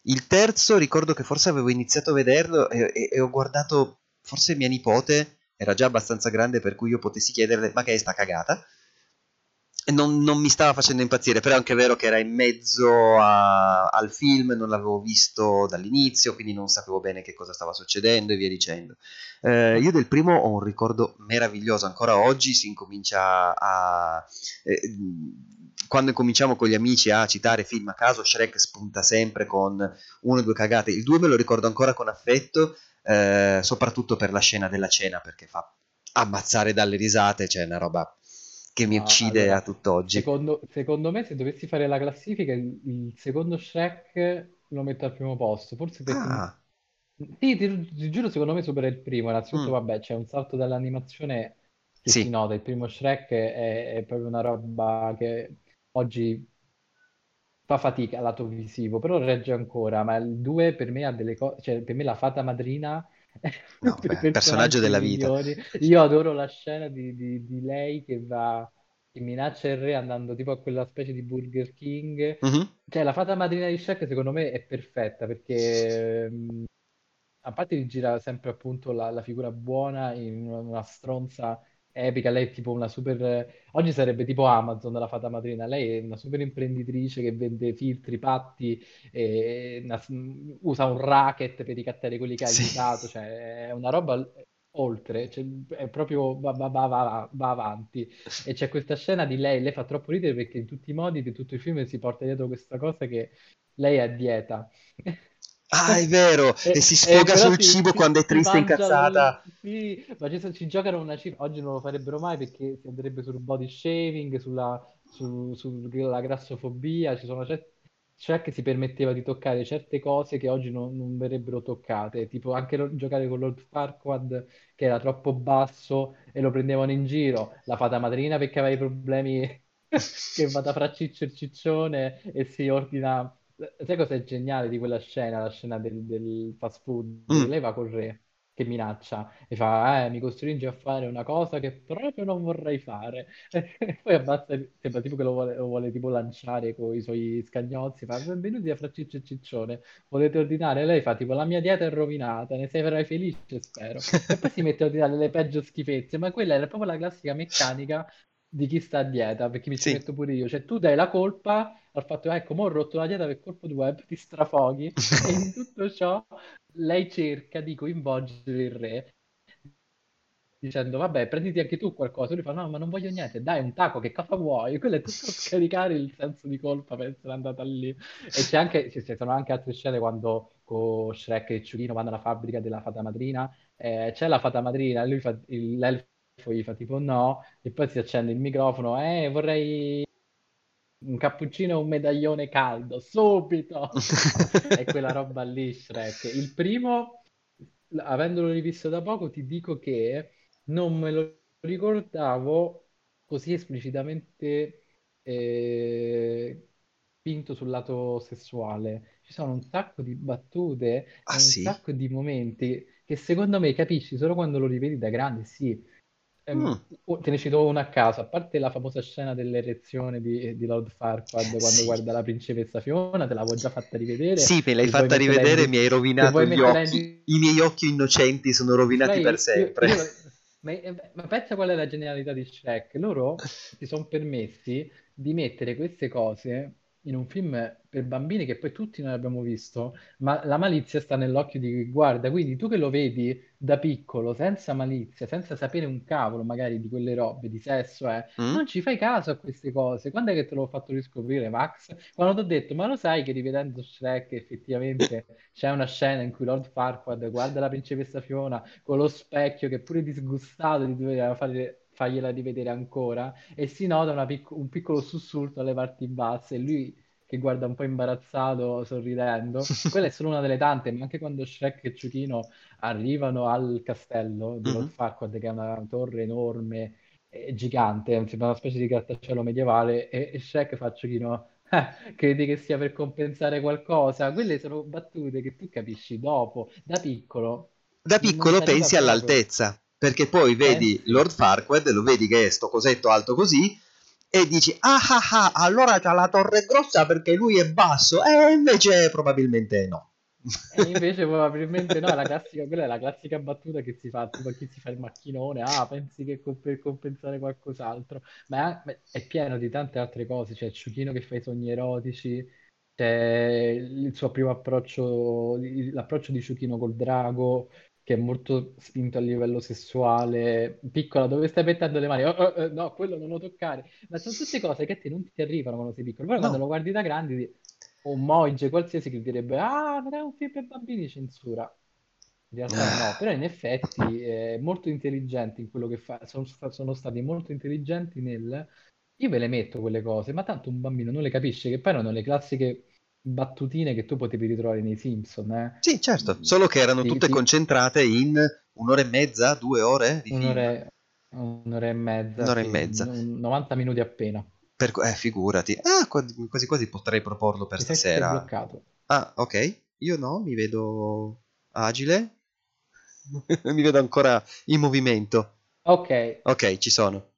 Il 0.08 0.26
terzo 0.26 0.78
ricordo 0.78 1.14
che 1.14 1.24
forse 1.24 1.50
avevo 1.50 1.70
iniziato 1.70 2.10
a 2.12 2.14
vederlo 2.14 2.68
e, 2.70 2.92
e- 2.94 3.10
e 3.12 3.20
ho 3.20 3.30
guardato, 3.30 4.00
forse 4.22 4.56
mia 4.56 4.68
nipote 4.68 5.38
era 5.56 5.76
già 5.76 5.86
abbastanza 5.86 6.30
grande 6.30 6.60
per 6.60 6.76
cui 6.76 6.90
io 6.90 7.00
potessi 7.00 7.32
chiederle 7.32 7.72
ma 7.76 7.84
che 7.84 7.94
è 7.94 7.98
sta 7.98 8.14
cagata? 8.14 8.64
Non, 9.88 10.24
non 10.24 10.40
mi 10.40 10.50
stava 10.50 10.74
facendo 10.74 11.04
impazzire, 11.04 11.42
però 11.42 11.54
è 11.54 11.58
anche 11.60 11.76
vero 11.76 11.96
che 11.96 12.08
era 12.08 12.18
in 12.18 12.34
mezzo 12.34 13.20
a- 13.20 13.86
al 13.88 14.12
film, 14.12 14.54
non 14.54 14.68
l'avevo 14.68 15.00
visto 15.00 15.68
dall'inizio, 15.70 16.34
quindi 16.34 16.54
non 16.54 16.68
sapevo 16.68 17.00
bene 17.00 17.22
che 17.22 17.36
cosa 17.36 17.54
stava 17.54 17.72
succedendo 17.72 18.34
e 18.34 18.36
via 18.36 18.50
dicendo. 18.50 18.96
Eh, 19.42 19.78
io 19.80 19.92
del 19.92 20.08
primo 20.08 20.36
ho 20.38 20.50
un 20.50 20.64
ricordo 20.64 21.14
meraviglioso, 21.20 21.86
ancora 21.86 22.18
oggi 22.18 22.54
si 22.56 22.66
incomincia 22.68 23.54
a... 23.56 24.26
eh, 24.64 24.80
quando 25.88 26.14
cominciamo 26.14 26.56
con 26.56 26.68
gli 26.68 26.74
amici 26.74 27.12
a 27.12 27.28
citare 27.28 27.64
film 27.64 27.90
a 27.90 27.94
caso, 27.94 28.24
Shrek 28.24 28.60
spunta 28.60 29.04
sempre 29.04 29.46
con 29.46 29.78
una 30.22 30.40
o 30.40 30.44
due 30.44 30.54
cagate. 30.56 30.90
Il 30.92 31.04
2 31.04 31.20
me 31.20 31.28
lo 31.28 31.36
ricordo 31.36 31.68
ancora 31.68 31.94
con 31.94 32.08
affetto, 32.08 32.76
eh, 33.04 33.60
soprattutto 33.62 34.16
per 34.16 34.32
la 34.32 34.40
scena 34.40 34.68
della 34.68 34.88
cena, 34.88 35.20
perché 35.20 35.46
fa 35.46 35.72
ammazzare 36.14 36.74
dalle 36.74 36.96
risate, 36.98 37.48
cioè 37.48 37.66
una 37.66 37.78
roba 37.78 38.18
che 38.76 38.86
mi 38.86 38.98
Ma 38.98 39.00
uccide 39.00 39.52
a 39.52 39.60
allora, 39.60 39.64
tutt'oggi. 39.64 40.24
secondo, 40.24 40.62
secondo 40.70 41.12
me, 41.12 41.24
se 41.24 41.36
dovessi 41.36 41.68
fare 41.68 41.88
la 41.88 41.98
classifica, 41.98 42.54
il, 42.54 43.14
secondo 43.16 43.58
Shrek 43.58 44.50
lo 44.70 44.84
metto 44.84 45.06
al 45.06 45.14
primo 45.14 45.36
posto. 45.38 45.76
Forse 45.76 46.04
perché... 46.04 46.30
Ah, 46.30 46.58
Sì, 47.18 47.56
ti, 47.58 47.94
ti 47.94 48.10
giuro, 48.12 48.30
secondo 48.30 48.54
me 48.54 48.62
supera 48.62 48.88
il 48.88 49.00
primo. 49.00 49.30
Innanzitutto, 49.30 49.72
mm, 49.72 49.72
vabbè, 49.72 50.00
c'è 50.00 50.14
un 50.16 50.26
salto 50.28 50.58
dall'animazione 50.58 51.56
che 52.02 52.12
si 52.14 52.28
sì, 52.28 52.30
nota. 52.30 52.54
Il 52.54 52.62
primo 52.62 52.88
Shrek 52.88 53.30
è, 53.30 53.96
è 53.96 54.04
proprio 54.04 54.28
una 54.28 54.42
roba 54.42 55.16
che 55.18 55.56
oggi 55.92 56.46
fa 57.66 57.78
fatica 57.78 58.18
al 58.18 58.24
lato 58.24 58.46
visivo, 58.48 59.00
però 59.00 59.18
regge 59.18 59.52
ancora. 59.54 60.04
Ma 60.04 60.16
il 60.18 60.38
2 60.40 60.74
per 60.76 60.92
me 60.92 61.06
ha 61.06 61.12
delle 61.12 61.36
cose... 61.36 61.62
Cioè, 61.62 61.82
per 61.82 61.96
me 61.96 62.04
la 62.04 62.16
fata 62.16 62.42
madrina 62.44 63.06
no, 63.82 64.04
beh, 64.06 64.28
personaggio 64.32 64.80
personaggi 64.80 64.80
della 64.80 65.00
vita. 65.00 65.32
Io 65.80 66.02
adoro 66.02 66.34
la 66.34 66.48
scena 66.48 66.88
di, 66.88 67.16
di- 67.16 67.46
di 67.46 67.62
lei 67.62 68.04
che 68.04 68.24
va... 68.26 68.70
che 69.12 69.20
minaccia 69.20 69.70
il 69.70 69.78
re 69.78 69.96
andando 69.96 70.36
tipo 70.36 70.52
a 70.52 70.62
quella 70.62 70.86
specie 70.86 71.14
di 71.14 71.22
Burger 71.24 71.74
King. 71.74 72.38
Mhm, 72.42 72.70
Cioè, 72.88 73.04
la 73.04 73.14
fata 73.14 73.36
madrina 73.36 73.68
di 73.68 73.78
Shrek 73.78 74.08
secondo 74.08 74.32
me 74.32 74.52
è 74.52 74.64
perfetta 74.66 75.26
perché 75.26 76.26
ehm, 76.26 76.66
a 77.42 77.52
parte 77.54 77.76
di 77.76 77.86
gira 77.88 78.20
sempre 78.20 78.52
appunto 78.52 78.92
la, 78.92 79.10
la 79.12 79.22
figura 79.24 79.52
buona 79.52 80.14
in 80.14 80.48
una, 80.48 80.60
una 80.60 80.84
stronza 80.84 81.60
epica, 81.96 82.30
lei 82.30 82.48
è 82.48 82.52
tipo 82.52 82.72
una 82.72 82.88
super... 82.88 83.48
Oggi 83.72 83.92
sarebbe 83.94 84.26
tipo 84.26 84.46
Amazon 84.46 84.94
la 84.94 85.08
fata 85.08 85.30
madrina, 85.30 85.66
lei 85.66 85.98
è 86.00 86.02
una 86.02 86.18
super 86.18 86.40
imprenditrice 86.42 87.22
che 87.22 87.32
vende 87.34 87.74
filtri, 87.74 88.18
patti, 88.20 88.82
e 89.12 89.82
una- 89.84 90.02
usa 90.62 90.86
un 90.86 90.98
racket 91.00 91.64
per 91.64 91.76
ricattare 91.76 92.18
quelli 92.18 92.36
che 92.38 92.46
ha 92.46 92.48
Sì. 92.48 92.64
aiutato, 92.64 93.08
cioè 93.08 93.68
è 93.68 93.72
una 93.72 93.90
roba 93.90 94.30
oltre, 94.78 95.30
cioè, 95.30 95.46
è 95.70 95.88
proprio 95.88 96.38
va, 96.40 96.52
va- 96.52 96.68
va- 96.68 96.88
va- 96.88 97.30
va 97.32 97.50
avanti. 97.52 98.10
E 98.44 98.54
c'è 98.54 98.68
questa 98.70 98.96
scena 98.96 99.26
di 99.26 99.38
lei, 99.38 99.62
lei 99.62 99.72
fa 99.72 99.86
troppo 99.86 100.12
ridere 100.12 100.36
perché 100.36 100.58
in 100.60 100.66
tutti 100.66 100.92
i 100.92 100.94
modi 100.94 101.22
di 101.22 101.32
tutto 101.32 101.56
il 101.56 101.62
film 101.62 101.84
si 101.86 101.98
porta 102.00 102.26
dietro 102.26 102.48
questa 102.48 102.78
cosa 102.78 103.06
che 103.08 103.32
lei 103.76 103.98
è 103.98 104.02
a 104.02 104.08
dieta. 104.08 104.70
Ah, 105.70 105.98
è 106.00 106.08
vero, 106.08 106.56
e 106.72 106.80
E, 106.80 106.82
si 106.82 106.96
e 107.02 107.16
sfoga 107.16 107.36
però 107.36 107.52
sul 107.52 107.58
si, 107.58 107.66
cibo 107.70 107.94
si- 107.94 107.94
quando 107.94 108.20
è 108.20 108.26
triste 108.26 108.58
e 108.58 108.62
incazzata. 108.62 109.44
Sì, 109.62 110.06
ma 110.20 110.30
ci, 110.30 110.54
ci 110.54 110.68
giocano 110.68 111.00
una 111.00 111.18
cifra. 111.18 111.44
Oggi 111.44 111.62
non 111.62 111.74
lo 111.74 111.80
farebbero 111.82 112.20
mai 112.20 112.38
perché 112.38 112.78
si 112.78 112.88
andrebbe 112.88 113.22
sul 113.24 113.40
body 113.40 113.68
shaving, 113.70 114.38
sulla, 114.38 114.80
su- 115.04 115.54
sulla 115.56 116.22
grassofobia. 116.22 117.16
Ci 117.18 117.26
sono 117.26 117.46
certi... 117.46 117.74
C'è 118.18 118.42
che 118.42 118.52
si 118.52 118.62
permetteva 118.62 119.12
di 119.12 119.24
toccare 119.24 119.66
certe 119.66 120.00
cose 120.00 120.38
che 120.38 120.48
oggi 120.50 120.72
non, 120.72 120.96
non 120.96 121.18
verrebbero 121.18 121.62
toccate, 121.62 122.28
tipo 122.30 122.54
anche 122.54 122.78
lo- 122.78 122.96
giocare 122.96 123.28
con 123.28 123.40
Lord 123.40 123.60
Farquaad 123.60 124.48
che 124.74 124.86
era 124.86 125.00
troppo 125.00 125.34
basso 125.34 126.16
e 126.32 126.40
lo 126.42 126.50
prendevano 126.50 126.92
in 126.94 127.06
giro, 127.06 127.52
la 127.66 127.76
fata 127.76 128.00
madrina 128.00 128.38
perché 128.38 128.60
aveva 128.60 128.74
i 128.76 128.78
problemi 128.78 129.64
che 130.34 130.48
vada 130.50 130.72
fra 130.74 130.92
ciccio 130.94 131.26
e 131.26 131.34
ciccione 131.34 132.22
e 132.32 132.46
si 132.46 132.70
ordina 132.70 133.30
Sai 133.58 133.96
cosa 133.96 134.16
è 134.16 134.24
geniale 134.24 134.68
di 134.70 134.78
quella 134.78 135.00
scena, 135.00 135.40
la 135.42 135.50
scena 135.50 135.78
del, 135.80 136.04
del 136.06 136.56
fast 136.60 136.82
food? 136.84 137.26
Mm, 137.30 137.48
lei 137.48 137.60
va 137.62 137.74
col 137.74 137.90
re 137.90 138.22
che 138.54 138.64
minaccia 138.66 139.30
e 139.50 139.56
fa, 139.58 140.06
eh, 140.06 140.10
mi 140.10 140.20
costringe 140.22 140.68
a 140.68 140.72
fare 140.74 141.08
una 141.08 141.24
cosa 141.24 141.60
che 141.60 141.72
proprio 141.72 142.24
non 142.26 142.42
vorrei 142.44 142.80
fare. 142.80 143.28
E 143.80 144.00
poi 144.04 144.14
abbassa, 144.16 144.58
sembra 144.80 145.02
tipo 145.02 145.16
che 145.16 145.24
lo 145.24 145.32
vuole, 145.32 145.56
lo 145.56 145.66
vuole 145.68 145.92
tipo 145.92 146.10
lanciare 146.10 146.76
con 146.76 146.94
i 146.96 147.02
suoi 147.02 147.42
scagnozzi, 147.46 148.06
fa, 148.06 148.20
benvenuti 148.20 148.70
a 148.70 148.76
Fracciccio 148.76 149.18
e 149.18 149.24
Ciccione, 149.24 149.82
volete 150.10 150.38
ordinare? 150.40 150.86
lei 150.86 151.02
fa 151.02 151.16
tipo, 151.16 151.34
la 151.34 151.46
mia 151.46 151.62
dieta 151.62 151.86
è 151.86 151.90
rovinata, 151.90 152.56
ne 152.56 152.68
sarai 152.68 153.06
felice, 153.06 153.60
spero. 153.62 154.06
E 154.30 154.38
poi 154.38 154.50
si 154.50 154.62
mette 154.62 154.84
a 154.84 154.88
ordinare 154.88 155.16
le 155.18 155.30
peggio 155.30 155.62
schifezze, 155.62 156.18
ma 156.18 156.32
quella 156.32 156.56
era 156.56 156.68
proprio 156.68 156.92
la 156.92 156.98
classica 156.98 157.34
meccanica 157.34 158.06
di 158.48 158.68
chi 158.68 158.80
sta 158.80 159.00
a 159.00 159.04
dieta, 159.04 159.50
perché 159.50 159.70
mi 159.70 159.80
ci 159.80 159.90
Sì. 159.90 159.92
metto 159.92 160.14
pure 160.14 160.34
io. 160.34 160.48
Cioè, 160.48 160.66
tu 160.66 160.78
dai 160.80 160.96
la 160.96 161.10
colpa 161.10 161.74
al 162.00 162.06
fatto 162.06 162.30
che, 162.30 162.36
ecco, 162.36 162.54
mo 162.56 162.64
ho 162.64 162.68
rotto 162.70 162.98
la 162.98 163.08
dieta 163.08 163.26
per 163.26 163.40
colpo 163.40 163.68
di 163.68 163.74
web, 163.74 164.04
ti 164.06 164.16
strafoghi, 164.16 164.86
e 164.88 165.32
in 165.32 165.52
tutto 165.54 165.90
ciò 165.90 166.26
lei 166.78 167.10
cerca 167.10 167.62
di 167.62 167.76
coinvolgere 167.76 168.64
il 168.64 168.72
re 168.72 169.14
dicendo 170.58 170.98
vabbè 170.98 171.28
prenditi 171.28 171.60
anche 171.60 171.78
tu 171.78 171.94
qualcosa 171.94 172.34
lui 172.34 172.42
fa 172.44 172.52
no 172.54 172.68
ma 172.70 172.78
non 172.78 172.90
voglio 172.90 173.10
niente 173.12 173.42
dai 173.44 173.62
un 173.62 173.74
taco 173.74 174.00
che 174.00 174.12
cosa 174.12 174.36
vuoi? 174.36 174.80
Quello 174.80 174.96
è 174.96 175.00
tutto 175.02 175.12
scaricare 175.32 175.94
il 175.94 176.14
senso 176.18 176.48
di 176.48 176.58
colpa 176.58 176.96
per 176.96 177.08
essere 177.10 177.34
andata 177.34 177.64
lì. 177.64 177.90
E 177.90 177.96
c'è 178.32 178.58
anche 178.58 178.90
ci 178.92 179.02
sono 179.16 179.32
anche 179.32 179.52
altre 179.52 179.74
scene 179.74 180.00
quando 180.00 180.54
con 180.64 181.14
Shrek 181.16 181.52
e 181.52 181.64
Ciurino 181.64 181.94
vanno 181.94 182.10
alla 182.10 182.20
fabbrica 182.20 182.60
della 182.60 182.82
fata 182.82 183.02
madrina 183.04 183.50
eh, 183.76 184.12
c'è 184.16 184.28
la 184.28 184.40
fata 184.40 184.62
madrina 184.62 185.04
e 185.04 185.08
lui 185.08 185.20
fa 185.20 185.38
il- 185.48 185.78
l'elfo 185.78 186.52
gli 186.52 186.64
fa 186.64 186.74
tipo 186.74 186.98
no 187.00 187.44
e 187.62 187.72
poi 187.72 187.88
si 187.88 188.00
accende 188.00 188.32
il 188.32 188.40
microfono 188.40 189.00
eh 189.02 189.30
vorrei 189.30 190.05
un 191.00 191.18
cappuccino 191.18 191.72
e 191.72 191.82
un 191.82 191.88
medaglione 191.88 192.50
caldo 192.50 193.00
subito 193.00 194.06
è 194.72 194.88
quella 194.90 195.12
roba 195.12 195.44
lì 195.44 195.74
Shrek 195.74 196.24
il 196.26 196.54
primo 196.54 197.24
avendolo 197.98 198.52
rivisto 198.52 198.90
da 198.90 199.02
poco 199.02 199.30
ti 199.30 199.46
dico 199.46 199.78
che 199.80 200.32
non 200.66 200.98
me 201.00 201.12
lo 201.12 201.40
ricordavo 201.62 202.90
così 203.26 203.54
esplicitamente 203.54 204.84
eh, 205.22 206.68
spinto 207.20 207.54
sul 207.56 207.70
lato 207.70 208.20
sessuale. 208.20 209.20
Ci 209.24 209.34
sono 209.34 209.54
un 209.54 209.62
sacco 209.64 210.02
di 210.04 210.14
battute 210.16 211.08
Ah 211.28 211.40
un 211.44 211.52
sì? 211.52 211.62
sacco 211.62 211.92
di 211.92 212.08
momenti 212.10 212.86
che 213.04 213.16
secondo 213.16 213.60
me 213.60 213.74
capisci 213.74 214.18
solo 214.18 214.34
quando 214.36 214.60
lo 214.60 214.68
rivedi 214.68 214.98
da 214.98 215.10
grande, 215.10 215.44
sì. 215.46 215.84
Mm. 216.54 216.74
oh, 217.06 217.18
te 217.20 217.32
ne 217.32 217.38
cito 217.40 217.66
una 217.66 217.82
a 217.82 217.90
caso, 217.90 218.22
a 218.22 218.26
parte 218.26 218.60
la 218.60 218.70
famosa 218.70 219.02
scena 219.02 219.34
dell'erezione 219.34 220.22
di, 220.22 220.56
di 220.56 220.66
Lord 220.68 220.90
Farquaad 220.92 221.58
quando 221.60 221.60
Sì. 221.60 221.86
guarda 221.86 222.12
la 222.12 222.22
principessa 222.24 222.80
Fiona, 222.82 223.26
te 223.28 223.34
l'avevo 223.34 223.58
già 223.58 223.70
fatta 223.72 223.98
rivedere, 223.98 224.42
Sì, 224.42 224.62
me 224.66 224.74
l'hai 224.76 224.88
fatta 224.88 225.16
in 225.16 225.22
rivedere 225.22 225.64
e 225.64 225.68
mi 225.68 225.78
hai 225.78 225.88
rovinato 225.88 226.44
gli 226.44 226.54
in 226.54 226.62
occhi. 226.62 226.98
di- 227.00 227.24
I 227.26 227.40
miei 227.40 227.60
occhi 227.62 227.88
innocenti 227.90 228.54
sono 228.54 228.76
rovinati 228.76 229.14
Lei- 229.14 229.24
per 229.24 229.34
io- 229.34 229.40
sempre. 229.40 229.88
io- 229.88 230.12
ma, 230.62 230.72
eh, 230.72 230.96
ma 231.14 231.28
pensa 231.28 231.56
qual 231.56 231.70
è 231.70 231.76
la 231.76 231.88
genialità 231.88 232.34
di 232.34 232.44
Shrek? 232.46 232.96
Loro 232.96 233.36
si 233.78 233.86
sono 233.86 234.06
permessi 234.08 234.90
di 235.14 235.34
mettere 235.34 235.76
queste 235.76 236.08
cose 236.08 236.74
in 237.06 237.16
un 237.16 237.28
film 237.28 237.52
per 237.90 238.04
bambini 238.04 238.46
che 238.46 238.58
poi 238.58 238.72
tutti 238.72 239.02
noi 239.02 239.14
abbiamo 239.14 239.42
visto, 239.42 239.96
ma 240.20 240.44
la 240.46 240.58
malizia 240.58 241.00
sta 241.00 241.16
nell'occhio 241.16 241.60
di 241.60 241.72
chi 241.72 241.92
guarda. 241.92 242.30
Quindi 242.32 242.56
tu 242.58 242.68
che 242.68 242.78
lo 242.78 242.90
vedi 242.90 243.40
da 243.58 243.78
piccolo, 243.80 244.34
senza 244.34 244.74
malizia, 244.74 245.28
senza 245.28 245.56
sapere 245.56 245.86
un 245.86 246.04
cavolo 246.04 246.44
magari 246.44 246.80
di 246.82 246.90
quelle 246.90 247.14
robe, 247.16 247.50
di 247.50 247.60
sesso, 247.60 248.10
eh, 248.10 248.26
Mm? 248.38 248.56
non 248.56 248.66
ci 248.66 248.82
fai 248.82 248.98
caso 248.98 249.32
a 249.32 249.36
queste 249.38 249.72
cose. 249.72 250.12
Quando 250.12 250.32
è 250.32 250.34
che 250.34 250.46
te 250.46 250.56
l'ho 250.56 250.68
fatto 250.68 250.92
riscoprire, 250.94 251.50
Max? 251.50 251.96
Quando 252.14 252.34
ti 252.36 252.40
ho 252.42 252.44
detto, 252.44 252.76
ma 252.76 252.88
lo 252.88 252.96
sai 252.96 253.24
che 253.24 253.32
rivedendo 253.32 253.82
Shrek 253.82 254.32
effettivamente 254.34 255.26
c'è 255.54 255.70
una 255.72 255.86
scena 255.88 256.22
in 256.22 256.32
cui 256.32 256.46
Lord 256.46 256.70
Farquaad 256.72 257.30
guarda 257.30 257.60
la 257.60 257.70
principessa 257.70 258.22
Fiona 258.22 258.64
con 258.84 258.98
lo 258.98 259.08
specchio 259.08 259.70
che 259.70 259.80
pure 259.80 260.04
disgustato 260.04 260.86
di 260.86 260.96
dover 260.96 261.36
fare- 261.36 261.85
fargliela 261.96 262.30
rivedere 262.30 262.70
ancora 262.70 263.34
e 263.56 263.68
si 263.68 263.88
nota 263.88 264.26
pic- 264.26 264.52
un 264.52 264.70
piccolo 264.70 265.02
sussulto 265.02 265.62
alle 265.62 265.74
parti 265.74 266.08
basse 266.08 266.56
e 266.56 266.60
lui 266.60 266.96
che 267.26 267.38
guarda 267.40 267.66
un 267.66 267.74
po' 267.76 267.84
imbarazzato 267.84 268.84
sorridendo. 268.84 269.74
Quella 269.90 270.08
è 270.08 270.10
solo 270.10 270.30
una 270.30 270.42
delle 270.42 270.58
tante, 270.58 270.92
ma 270.92 271.04
anche 271.04 271.18
quando 271.20 271.46
Shrek 271.46 271.84
e 271.86 271.96
Ciuchino 271.96 272.50
arrivano 272.80 273.48
al 273.48 273.82
castello 273.84 274.58
di 274.60 274.70
Lord 274.70 274.88
Mhm. 274.88 274.92
Farquaad, 274.92 275.40
che 275.40 275.48
è 275.48 275.50
una 275.50 275.84
torre 275.90 276.24
enorme 276.24 276.96
e 277.30 277.54
gigante, 277.54 278.14
sembra 278.28 278.48
una 278.48 278.56
specie 278.56 278.78
di 278.80 278.88
grattacielo 278.88 279.44
medievale, 279.44 280.10
e, 280.10 280.32
e 280.34 280.40
Shrek 280.40 280.76
fa 280.76 280.94
Ciuchino, 280.94 281.48
"Eh, 281.70 282.14
credi 282.16 282.46
che 282.46 282.58
sia 282.58 282.78
per 282.78 282.94
compensare 282.94 283.60
qualcosa? 283.62 284.32
Quelle 284.32 284.60
sono 284.60 284.84
battute 284.84 285.42
che 285.42 285.56
tu 285.56 285.68
capisci 285.70 286.20
dopo, 286.20 286.70
da 286.84 287.00
piccolo. 287.00 287.72
Da 288.04 288.20
piccolo 288.20 288.62
pensi 288.64 288.96
all'altezza, 288.96 289.78
perché 290.06 290.28
poi 290.28 290.54
vedi 290.54 290.98
Pensi. 290.98 291.12
Lord 291.12 291.32
Farquaad, 291.32 291.90
lo 291.90 292.04
vedi 292.04 292.28
che 292.28 292.46
è 292.46 292.50
sto 292.52 292.70
cosetto 292.70 293.10
alto 293.10 293.34
così, 293.34 293.76
e 294.30 294.48
dici, 294.48 294.76
ah 294.82 295.00
ah 295.00 295.28
ah, 295.32 295.52
allora 295.56 296.00
c'ha 296.00 296.14
la 296.14 296.28
torre 296.28 296.64
grossa 296.68 297.08
perché 297.08 297.34
lui 297.34 297.58
è 297.58 297.68
basso, 297.72 298.24
e 298.24 298.52
invece 298.52 299.10
probabilmente 299.10 299.88
no. 299.88 300.12
E 300.70 300.82
invece 300.84 301.26
probabilmente 301.26 302.00
no, 302.02 302.14
la 302.14 302.26
classica, 302.26 302.68
quella 302.68 302.84
è 302.84 302.88
la 302.88 303.00
classica 303.00 303.40
battuta 303.40 303.80
che 303.82 303.94
si 303.94 304.10
fa, 304.10 304.30
tipo 304.30 304.50
chi 304.52 304.68
si 304.68 304.82
fa 304.82 304.90
il 304.90 305.00
macchinone, 305.00 305.62
ah, 305.62 305.88
pensi 305.88 306.26
che 306.26 306.42
co- 306.42 306.56
per 306.56 306.80
compensare 306.80 307.40
qualcos'altro, 307.40 308.22
ma 308.48 308.84
è, 308.84 309.00
è 309.10 309.26
pieno 309.26 309.58
di 309.58 309.70
tante 309.70 310.00
altre 310.00 310.26
cose, 310.28 310.54
c'è 310.54 310.70
Ciuchino 310.72 311.14
che 311.14 311.22
fa 311.22 311.36
i 311.36 311.42
sogni 311.42 311.72
erotici, 311.72 312.46
c'è 312.94 313.70
il 313.80 314.14
suo 314.16 314.32
primo 314.32 314.50
approccio, 314.50 315.58
l'approccio 315.94 316.32
di 316.34 316.42
Ciuchino 316.42 316.78
col 316.78 316.96
drago, 316.96 317.70
che 318.06 318.14
è 318.14 318.18
molto 318.18 318.76
spinto 318.78 319.18
a 319.18 319.22
livello 319.22 319.60
sessuale, 319.60 320.80
piccola, 320.92 321.28
dove 321.28 321.48
stai 321.50 321.66
mettendo 321.66 322.00
le 322.00 322.08
mani? 322.08 322.24
Oh, 322.24 322.30
oh, 322.32 322.54
oh, 322.64 322.68
no, 322.72 322.94
quello 322.94 323.18
non 323.18 323.30
lo 323.30 323.40
toccare, 323.40 323.86
ma 324.10 324.20
sono 324.20 324.36
tutte 324.36 324.62
cose 324.62 324.86
che 324.86 324.94
a 324.94 324.98
te 324.98 325.10
non 325.10 325.24
ti 325.34 325.42
arrivano 325.42 325.78
quando 325.78 325.94
sei 325.96 326.04
piccolo, 326.06 326.28
poi 326.30 326.40
No. 326.40 326.50
quando 326.50 326.58
lo 326.60 326.68
guardi 326.68 326.92
da 326.92 327.02
grandi 327.02 327.52
o 328.04 328.12
un 328.14 328.24
Moige 328.26 328.70
qualsiasi 328.70 329.10
che 329.10 329.22
direbbe 329.22 329.58
ah 329.60 330.00
non 330.00 330.14
è 330.14 330.20
un 330.22 330.34
film 330.36 330.52
per 330.52 330.68
bambini 330.68 331.10
censura 331.10 331.64
in 332.50 332.58
realtà 332.58 332.90
Ah. 332.90 332.92
no 332.92 333.16
però 333.16 333.32
in 333.32 333.44
effetti 333.44 334.22
è 334.22 334.58
molto 334.60 334.90
intelligente 334.90 335.62
in 335.62 335.70
quello 335.70 335.88
che 335.88 335.98
fa 335.98 336.26
sono, 336.26 336.46
sono 336.70 336.94
stati 336.94 337.22
molto 337.22 337.52
intelligenti 337.52 338.22
nel 338.22 338.68
io 339.18 339.30
ve 339.30 339.38
le 339.40 339.48
metto 339.48 339.80
quelle 339.82 340.02
cose 340.02 340.32
ma 340.34 340.44
tanto 340.44 340.70
un 340.70 340.80
bambino 340.82 341.12
non 341.12 341.22
le 341.22 341.30
capisce 341.30 341.70
che 341.70 341.80
poi 341.80 341.94
erano 341.94 342.12
le 342.12 342.22
classiche 342.24 342.86
battutine 343.28 343.94
che 343.94 344.06
tu 344.06 344.16
potevi 344.18 344.48
ritrovare 344.48 344.82
nei 344.82 344.98
Simpson 344.98 345.52
eh. 345.52 345.74
Sì, 345.80 346.02
certo, 346.02 346.40
solo 346.42 346.68
che 346.68 346.80
erano 346.80 347.06
tutte 347.06 347.30
concentrate 347.30 348.04
in 348.04 348.36
un'ora 348.74 349.00
e 349.00 349.06
mezza, 349.06 349.54
due 349.54 349.80
ore 349.80 350.20
di 350.22 350.34
film. 350.34 350.52
un'ora 350.52 350.72
e, 350.72 350.88
un'ora 351.36 351.88
e 351.90 351.94
mezza 351.94 352.46
Un'ora 352.46 352.62
e 352.62 352.64
mezza. 352.66 353.10
un- 353.10 353.40
90 353.40 353.76
minuti 353.76 354.00
appena 354.00 354.46
Per- 354.78 354.92
eh, 355.04 355.14
figurati. 355.16 355.78
Ah, 355.82 356.06
qua- 356.08 356.24
quasi 356.50 356.66
quasi 356.68 356.88
potrei 356.90 357.22
proporlo 357.22 357.66
per 357.68 357.80
sa 357.80 357.86
che 357.86 357.96
sei 358.10 358.24
stasera. 358.24 358.28
bloccato 358.28 358.84
Ah, 359.08 359.34
ok. 359.36 359.82
Io 360.00 360.18
no, 360.18 360.40
mi 360.40 360.54
vedo 360.56 361.44
agile. 361.72 362.40
mi 363.64 363.82
vedo 363.82 364.00
ancora 364.00 364.44
in 364.66 364.80
movimento. 364.80 365.54
ok 365.84 366.10
Ok, 366.44 366.78
ci 366.78 366.90
sono. 366.90 367.34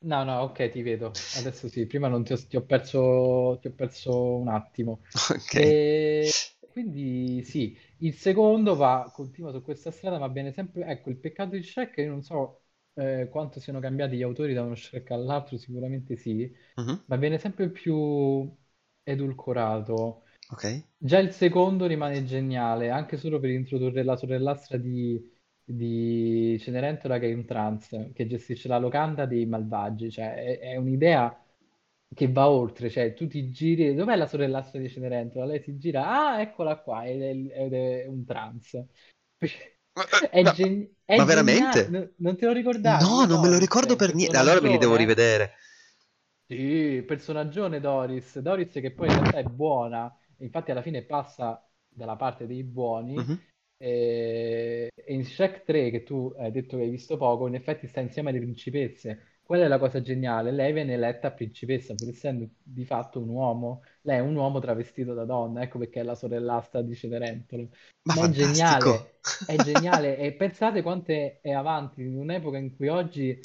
No, 0.00 0.22
no, 0.24 0.42
ok, 0.42 0.68
ti 0.70 0.82
vedo. 0.82 1.26
Adesso 1.30 1.68
sì, 1.68 1.86
prima 1.86 2.06
non 2.08 2.22
ti 2.22 2.32
ho, 2.32 2.46
ti 2.46 2.56
ho 2.56 2.64
perso, 2.64 3.58
ti 3.60 3.66
ho 3.66 3.72
perso 3.74 4.36
un 4.36 4.48
attimo. 4.48 5.02
Ok. 5.30 5.54
E 5.54 6.32
quindi 6.70 7.42
sì, 7.42 7.76
il 7.98 8.14
secondo 8.14 8.76
va, 8.76 9.10
continua 9.12 9.50
su 9.50 9.60
questa 9.62 9.90
strada, 9.90 10.18
ma 10.18 10.28
viene 10.28 10.52
sempre... 10.52 10.84
Ecco, 10.86 11.10
il 11.10 11.18
peccato 11.18 11.56
di 11.56 11.62
Shrek, 11.64 11.96
io 11.98 12.10
non 12.10 12.22
so 12.22 12.62
eh, 12.94 13.28
quanto 13.28 13.58
siano 13.58 13.80
cambiati 13.80 14.16
gli 14.16 14.22
autori 14.22 14.54
da 14.54 14.62
uno 14.62 14.76
Shrek 14.76 15.10
all'altro, 15.10 15.56
sicuramente 15.58 16.16
sì, 16.16 16.48
Mhm, 16.78 17.02
ma 17.06 17.16
viene 17.16 17.38
sempre 17.38 17.68
più 17.70 18.48
edulcorato. 19.02 20.22
Ok. 20.50 20.64
Già 20.96 21.18
il 21.18 21.32
secondo 21.32 21.86
rimane 21.86 22.24
geniale, 22.24 22.90
anche 22.90 23.16
solo 23.16 23.40
per 23.40 23.50
introdurre 23.50 24.02
la 24.04 24.16
sorellastra 24.16 24.76
di, 24.78 25.20
di 25.74 26.56
Cenerentola 26.60 27.18
che 27.18 27.30
è 27.30 27.34
un 27.34 27.44
trans, 27.44 28.10
che 28.14 28.26
gestisce 28.26 28.68
la 28.68 28.78
locanda 28.78 29.26
dei 29.26 29.46
malvagi, 29.46 30.10
cioè 30.10 30.34
è, 30.34 30.58
è 30.60 30.76
un'idea 30.76 31.42
che 32.14 32.30
va 32.32 32.48
oltre, 32.48 32.88
cioè 32.90 33.12
tu 33.14 33.26
ti 33.26 33.50
giri, 33.52 33.94
dov'è 33.94 34.16
la 34.16 34.26
sorellastra 34.26 34.78
di 34.80 34.88
Cenerentola? 34.88 35.44
Lei 35.46 35.60
si 35.62 35.76
gira, 35.78 36.06
ah, 36.34 36.40
eccola 36.40 36.78
qua, 36.80 37.04
ed 37.06 37.20
è, 37.22 37.30
ed 37.64 37.72
è 37.74 38.06
un 38.06 38.24
trans. 38.24 38.82
È, 40.30 40.44
Ma- 40.44 40.50
gen- 40.50 40.88
è 41.04 41.22
ma 41.22 41.24
geniale, 41.24 41.84
veramente? 41.84 41.84
non, 41.88 42.12
non 42.18 42.36
te 42.36 42.46
lo 42.46 42.52
ricordavi? 42.52 43.14
No, 43.14 43.24
non 43.24 43.40
me 43.40 43.48
lo 43.48 43.58
ricordo 43.58 43.94
il 43.94 43.96
per 43.96 44.14
niente. 44.14 44.36
Allora 44.36 44.60
me 44.60 44.68
li 44.68 44.78
devo 44.78 44.96
personaggione? 44.96 44.96
rivedere. 44.96 45.54
Sì, 46.46 47.04
personaggione 47.06 47.78
Doris, 47.78 48.38
Doris 48.38 48.72
che 48.72 48.92
poi 48.92 49.08
in 49.08 49.14
realtà 49.14 49.36
è 49.38 49.44
buona, 49.44 50.10
infatti 50.38 50.70
alla 50.70 50.80
fine 50.82 51.02
passa 51.04 51.62
dalla 51.86 52.16
parte 52.16 52.46
dei 52.46 52.64
buoni 52.64 53.22
Mhm. 53.22 53.38
E, 53.78 54.90
e 54.94 55.14
in 55.14 55.24
Shrek 55.24 55.64
3 55.64 55.90
che 55.90 56.02
tu 56.02 56.34
hai 56.36 56.50
detto 56.50 56.76
che 56.76 56.82
hai 56.84 56.90
visto 56.90 57.16
poco, 57.16 57.46
in 57.46 57.54
effetti 57.54 57.86
sta 57.86 58.00
insieme 58.00 58.30
alle 58.30 58.40
principesse 58.40 59.38
qual 59.48 59.60
è 59.60 59.66
la 59.66 59.78
cosa 59.78 60.02
geniale? 60.02 60.50
Lei 60.50 60.74
viene 60.74 60.92
eletta 60.92 61.32
principessa, 61.32 61.94
pur 61.94 62.08
essendo 62.08 62.46
di 62.62 62.84
fatto 62.84 63.18
un 63.18 63.30
uomo. 63.30 63.82
Lei 64.02 64.18
è 64.18 64.20
un 64.20 64.34
uomo 64.36 64.60
travestito 64.60 65.14
da 65.14 65.24
donna, 65.24 65.62
ecco 65.62 65.78
perché 65.78 66.00
è 66.00 66.02
la 66.02 66.14
sorellastra 66.14 66.82
di 66.82 66.94
Cenerentolo. 66.94 67.70
Ma 68.02 68.14
Ma 68.14 68.26
è 68.26 68.30
geniale, 68.30 69.20
è 69.46 69.56
geniale. 69.56 70.18
E 70.18 70.34
pensate 70.34 70.82
quanto 70.82 71.12
è, 71.12 71.40
è 71.40 71.50
avanti 71.52 72.02
in 72.02 72.18
un'epoca 72.18 72.58
in 72.58 72.76
cui 72.76 72.88
oggi 72.88 73.40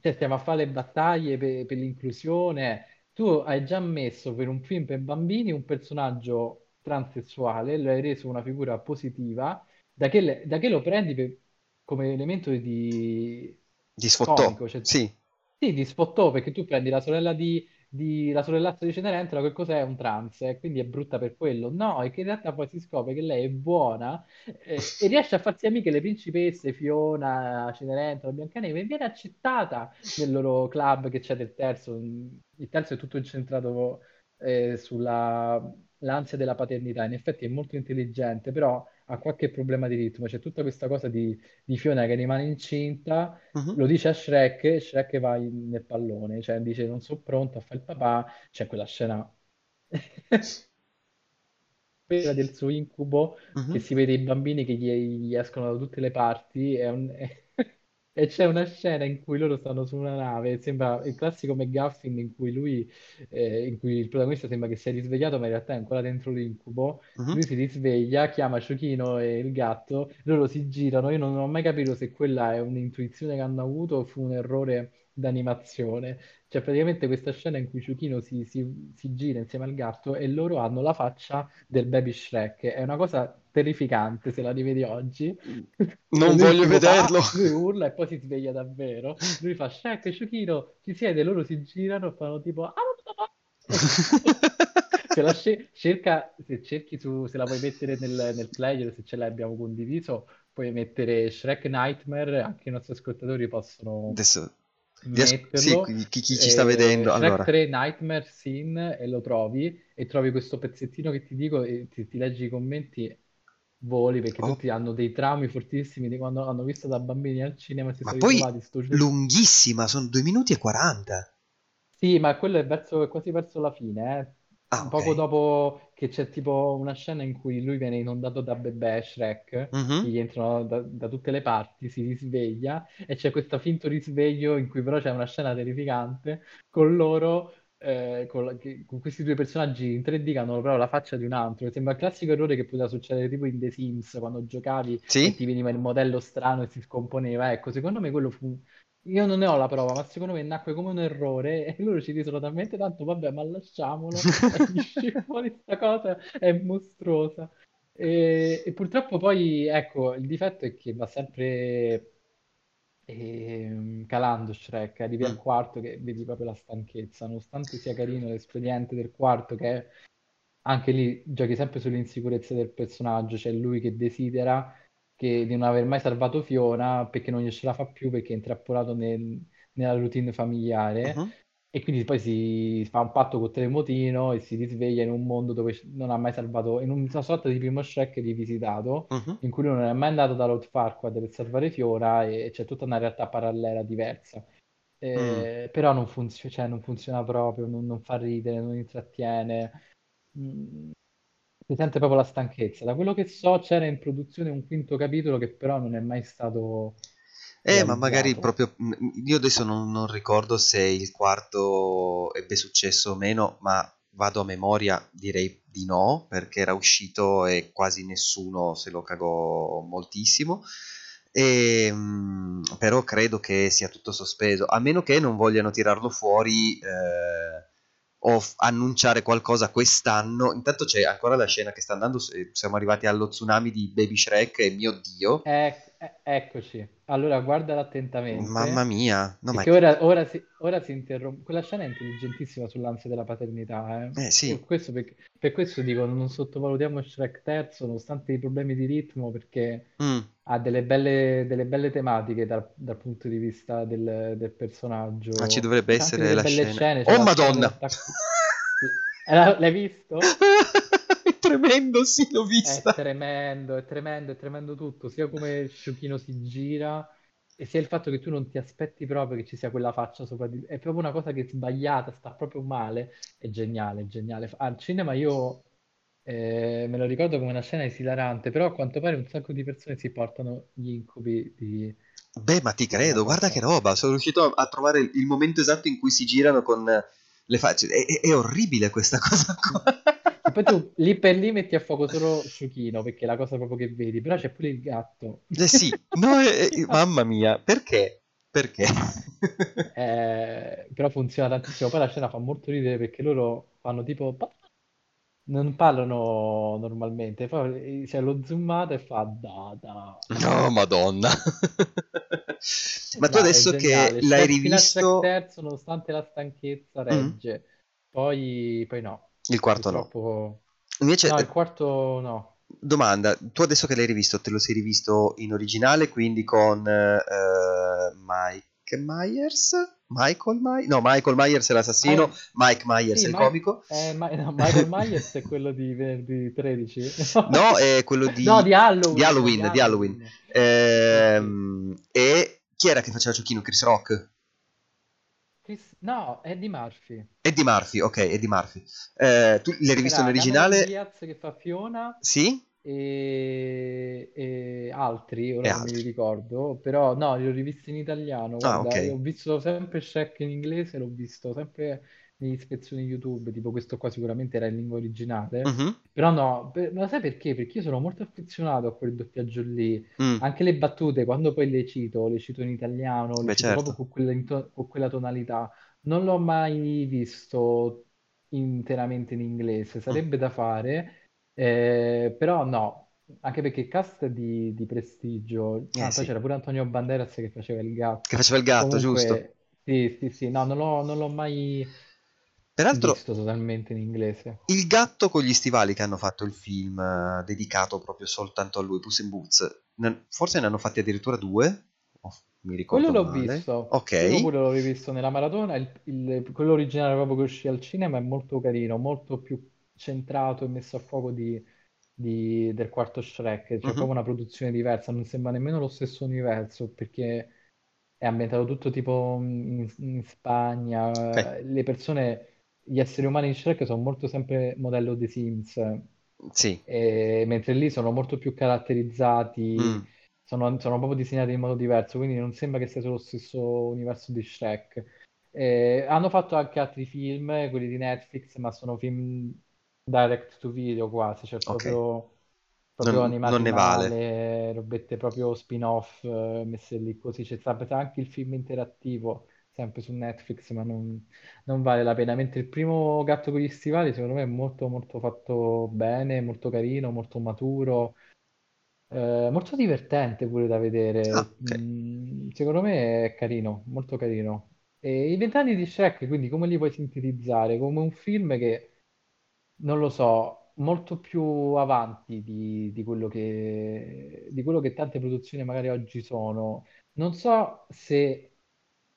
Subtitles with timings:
[0.00, 2.86] cioè, stiamo a fare le battaglie per, per l'inclusione.
[3.12, 8.28] Tu hai già messo per un film per bambini un personaggio transessuale, lo hai reso
[8.28, 11.38] una figura positiva, da che, le- da che lo prendi per-
[11.84, 13.58] come elemento di
[13.96, 15.12] Di sfottò, comico, cioè sì.
[15.58, 19.52] sì, di spottò perché tu prendi la sorella di, di- la sorellazza di Cenerentola, che
[19.52, 19.82] cos'è?
[19.82, 21.70] Un trans, e quindi è brutta per quello.
[21.72, 25.36] No, è che in realtà poi si scopre che lei è buona eh, e riesce
[25.36, 31.20] a farsi amiche le principesse, Fiona, Cenerentola, Biancaneve, e viene accettata nel loro club che
[31.20, 31.94] c'è del terzo.
[31.96, 34.00] Il terzo è tutto incentrato
[34.38, 35.60] eh, sulla
[35.98, 37.04] l'ansia della paternità.
[37.04, 40.26] In effetti è molto intelligente, però ha qualche problema di ritmo.
[40.26, 43.74] C'è tutta questa cosa di, di Fiona che rimane incinta Mhm.
[43.76, 47.58] lo dice a Shrek, e Shrek va in- nel pallone, cioè dice non sono pronto
[47.58, 49.28] a fare il papà, c'è quella scena
[52.06, 53.36] del suo incubo
[53.68, 53.80] che Mhm.
[53.80, 54.90] si vede i bambini che gli,
[55.28, 57.12] gli escono da tutte le parti è un-
[58.16, 62.18] e c'è una scena in cui loro stanno su una nave, sembra il classico McGuffin
[62.18, 62.88] in cui lui,
[63.28, 66.30] eh, in cui il protagonista sembra che sia risvegliato ma in realtà è ancora dentro
[66.30, 67.34] l'incubo, Mhm.
[67.34, 71.62] lui si risveglia, chiama Ciuchino e il gatto, loro si girano, io non ho mai
[71.62, 76.18] capito se quella è un'intuizione che hanno avuto o fu un errore d'animazione.
[76.48, 80.28] C'è praticamente questa scena in cui Ciuchino si, si- si gira insieme al gatto e
[80.28, 82.62] loro hanno la faccia del baby Shrek.
[82.66, 85.28] È una cosa terrificante se la rivedi oggi.
[85.28, 87.20] E Non voglio vederlo.
[87.20, 89.16] "Ah", lui urla e poi si sveglia davvero.
[89.38, 92.64] Lui fa Shrek, Ciuchino, ci siede, loro si girano e fanno tipo...
[92.64, 92.72] "Ah,
[93.04, 93.32] papà".
[95.06, 99.04] Se la sce- cerca, se cerchi su, se la puoi mettere nel, nel player, se
[99.04, 104.54] ce l'abbiamo condiviso, puoi mettere Shrek Nightmare, anche i nostri ascoltatori possono Adesso,
[105.10, 106.02] riesco- sì, metterlo.
[106.08, 110.06] chi, chi ci sta eh, vedendo, Shrek allora, 3 Nightmare Scene e lo trovi e
[110.06, 113.16] trovi questo pezzettino che ti dico e ti, ti leggi i commenti,
[113.84, 117.56] voli perché oh, tutti hanno dei traumi fortissimi di quando hanno visto da bambini al
[117.56, 118.98] cinema si ma sono poi ritrovati sto gioco.
[118.98, 121.34] lunghissima, sono 2 minuti e 40.
[121.96, 124.36] Sì, ma quello è verso, è quasi verso la fine,
[124.70, 124.88] Ah, eh.
[124.88, 125.00] ok.
[125.00, 129.48] Poco dopo che c'è tipo una scena in cui lui viene inondato da bebè Shrek,
[129.48, 130.08] che Mhm.
[130.08, 134.68] gli entrano da, da tutte le parti, si risveglia e c'è questo finto risveglio in
[134.68, 139.34] cui però c'è una scena terrificante con loro, eh, con, la- che- con questi due
[139.34, 141.70] personaggi in 3D che hanno proprio la faccia di un altro.
[141.70, 145.34] Sembra il classico errore che poteva succedere tipo in The Sims quando giocavi e Sì?
[145.34, 147.52] ti veniva il modello strano e si scomponeva.
[147.52, 148.58] Ecco, secondo me quello fu
[149.06, 152.00] io non ne ho la prova, ma secondo me nacque come un errore e loro
[152.00, 154.62] ci risero talmente tanto, vabbè, ma lasciamolo, e
[155.26, 157.50] fuori sta cosa, è mostruosa.
[157.96, 162.13] E, e purtroppo poi, ecco, il difetto è che va sempre
[163.06, 165.36] ehm, calando Shrek, arrivi al Mm.
[165.36, 169.86] quarto che vedi proprio la stanchezza, nonostante sia carino l'espediente del quarto che è
[170.62, 174.74] anche lì giochi sempre sull'insicurezza del personaggio, c'è lui che desidera
[175.14, 178.36] che- di non aver mai salvato Fiona perché non ce la fa più perché è
[178.36, 179.40] intrappolato nel-
[179.72, 181.32] nella routine familiare Mhm.
[181.76, 185.52] E quindi poi si fa un patto con Tremotino e si risveglia in un mondo
[185.52, 189.38] dove non ha mai salvato, in una sorta di primo Shrek rivisitato Mhm.
[189.40, 192.64] in cui lui non è mai andato da Lord Farquaad per salvare Fiona e c'è
[192.64, 194.38] tutta una realtà parallela diversa.
[194.38, 195.00] Mm.
[195.00, 199.72] Eh, però non funziona, cioè, non funziona proprio, non, non fa ridere, non intrattiene.
[200.38, 200.90] Mm,
[201.66, 202.84] si sente proprio la stanchezza.
[202.84, 206.22] Da quello che so, c'era in produzione un quinto capitolo che però non è mai
[206.22, 206.94] stato
[207.66, 208.92] Eh, ma magari proprio mm,
[209.24, 214.44] io adesso non, non ricordo se il quarto ebbe successo o meno, ma vado a
[214.44, 220.62] memoria, direi di no, perché era uscito e quasi nessuno se lo cagò moltissimo.
[221.32, 226.78] E, mm, però credo che sia tutto sospeso, a meno che non vogliano tirarlo fuori
[226.78, 227.72] eh,
[228.26, 230.52] o f- annunciare qualcosa quest'anno.
[230.52, 234.16] Intanto c'è ancora la scena che sta andando, s- siamo arrivati allo tsunami di Baby
[234.16, 236.86] Shrek e mio Dio, Ec- e- eccoci.
[237.06, 241.42] Allora, guardala mamma attentamente, mia, no ma ora, ora si, ora si interrompe.
[241.44, 244.26] Quella scena è intelligentissima sull'ansia della paternità, eh.
[244.26, 245.04] Eh sì, questo per,
[245.38, 250.58] per questo dico, non sottovalutiamo Shrek terzo, nonostante i problemi di ritmo, perché mm, ha
[250.58, 255.60] delle belle, delle belle tematiche dal, dal punto di vista del, del ma ci personaggio.
[255.60, 256.70] dovrebbe essere la scena.
[256.70, 257.78] scene, Oh Madonna!
[259.26, 260.18] Eh, L'hai visto?
[261.44, 262.94] È tremendo, sì, l'ho È vista.
[262.94, 267.06] tremendo, è tremendo, è tremendo tutto, sia come Sciuchino si gira
[267.54, 270.24] e sia il fatto che tu non ti aspetti proprio che ci sia quella faccia
[270.24, 270.62] sopra di...
[270.64, 273.12] È proprio una cosa che è sbagliata, sta proprio male.
[273.36, 274.50] È geniale, è geniale.
[274.56, 275.64] Al cinema io
[276.22, 279.62] eh, me lo ricordo come una scena esilarante, però a quanto pare un sacco di
[279.62, 281.94] persone si portano gli incubi di,
[282.40, 285.98] Beh, ma ti credo, guarda che roba, sono riuscito a trovare il momento esatto in
[285.98, 287.86] cui si girano con le facce.
[287.88, 289.82] È, è- è orribile questa cosa qua.
[290.54, 293.76] Poi tu lì per lì metti a fuoco solo Sciuchino, perché è la cosa proprio
[293.76, 295.42] che vedi, però c'è pure il gatto.
[295.56, 298.22] Eh sì, no, eh, eh, mamma mia, perché?
[298.50, 298.84] Perché?
[299.96, 301.88] Eh, però funziona tantissimo.
[301.90, 304.36] Poi la scena fa molto ridere perché loro fanno tipo...
[305.46, 310.26] Non parlano normalmente, poi c'è lo zoomato e fa da da.
[310.40, 311.30] No, madonna.
[313.18, 317.64] Ma tu No, adesso che l'hai rivisto, terzo, nonostante la stanchezza, Mm, regge.
[318.10, 320.02] Poi, poi no, il quarto no.
[320.02, 320.60] purtroppo...
[321.00, 322.56] Invece, No, il eh, quarto no.
[322.66, 327.18] domanda, tu adesso che l'hai rivisto, te lo sei rivisto in originale, quindi con eh,
[328.24, 329.72] Mike Myers?
[330.06, 330.86] Michael Myers?
[330.86, 333.82] No, Michael Myers è l'assassino, Ma- Mike Myers sì, è il Ma- comico.
[333.88, 337.00] eh, Ma- no, Michael Myers è quello di venerdì 13.
[337.50, 339.14] No, è quello di, No, di Halloween.
[339.14, 340.22] di Halloween, di di Halloween.
[340.52, 343.62] Ehm, e chi era che faceva Giochino?
[343.62, 344.30] Chris Rock?
[345.64, 347.26] Chris- No, di Murphy.
[347.42, 348.82] Eddie Murphy, ok, Eddie Murphy.
[349.16, 350.84] Eh, tu l'hai rivisto in originale?
[350.84, 352.66] Diaz che fa Fiona Sì?
[352.80, 355.98] e, e altri, E ora non me altri.
[355.98, 358.58] li ricordo, però no, li ho rivisti in italiano.
[358.62, 359.14] Ah, Guarda, io ok.
[359.14, 362.02] ho visto sempre Shrek in inglese, l'ho visto sempre
[362.38, 365.74] negli ispezioni YouTube, tipo questo qua sicuramente era in lingua originale.
[365.76, 365.94] Mhm.
[366.12, 367.54] Però no, per- ma sai perché?
[367.54, 370.04] Perché io sono molto affezionato a quel doppiaggio lì.
[370.18, 373.72] Mm, Anche le battute, quando poi le cito, le cito in italiano, le Beh, cito
[373.72, 373.94] proprio certo.
[373.94, 375.70] con quella, into- con quella tonalità.
[376.02, 378.06] Non l'ho mai visto
[378.50, 380.20] interamente in inglese, Mm.
[380.20, 385.88] sarebbe da fare, eh, però no, anche perché cast di, di prestigio.
[385.96, 387.94] Eh Ah, sì, c'era pure Antonio Banderas che faceva il
[388.26, 388.36] che gatto.
[388.36, 389.40] faceva il gatto, giusto?
[389.42, 391.86] Comunque, sì, sì, sì, no, non l'ho non l'ho mai
[392.74, 394.60] Peraltro, visto totalmente in inglese.
[394.66, 398.82] il gatto con gli stivali che hanno fatto il film eh, dedicato proprio soltanto a
[398.82, 399.84] lui, Puss in Boots,
[400.28, 401.88] forse ne hanno fatti addirittura due?
[402.20, 402.32] Oh,
[402.66, 403.30] mi ricordo Quello l'ho male.
[403.30, 404.12] visto, Ok.
[404.14, 408.18] quello pure l'ho rivisto nella maratona, il- il- quello originale proprio che uscì al cinema
[408.18, 409.60] è molto carino, molto più
[409.94, 411.62] centrato e messo a fuoco di,
[412.12, 413.94] di- del quarto Shrek, c'è Mhm.
[413.94, 417.48] proprio una produzione diversa, non sembra nemmeno lo stesso universo perché
[418.16, 421.36] è ambientato tutto tipo in, in Spagna, Ok.
[421.60, 422.53] le persone,
[422.84, 425.78] gli esseri umani in Shrek sono molto sempre modello The Sims,
[426.52, 426.84] Sì.
[426.84, 430.06] e mentre lì sono molto più caratterizzati, Mm.
[430.44, 434.32] sono, sono proprio disegnati in modo diverso, quindi non sembra che sia sullo stesso universo
[434.32, 435.04] di Shrek.
[435.50, 439.52] Eh, hanno fatto anche altri film, quelli di Netflix, ma sono film
[440.02, 441.84] direct to video quasi, cioè Ok.
[441.84, 442.38] proprio,
[442.94, 444.06] proprio Non, animati non ne vale.
[444.12, 447.44] male, robette proprio spin-off eh, messe lì così.
[447.44, 451.26] C'è stato anche il film interattivo, sempre su Netflix, ma non,
[451.64, 452.34] non vale la pena.
[452.34, 456.70] Mentre il primo Gatto con gli stivali, secondo me, è molto, molto fatto bene, molto
[456.70, 458.14] carino, molto maturo,
[459.08, 460.78] eh, molto divertente pure da
[461.32, 461.56] Ah, vedere.
[461.60, 461.60] ok.
[461.62, 464.70] Mm, secondo me è carino, molto carino.
[465.00, 467.78] E i vent'anni di Shrek, quindi come li puoi sintetizzare?
[467.78, 468.98] Come un film che,
[469.76, 475.64] non lo so, molto più avanti di, di quello che, di quello che tante produzioni
[475.64, 476.86] magari oggi sono.
[477.14, 478.53] Non so se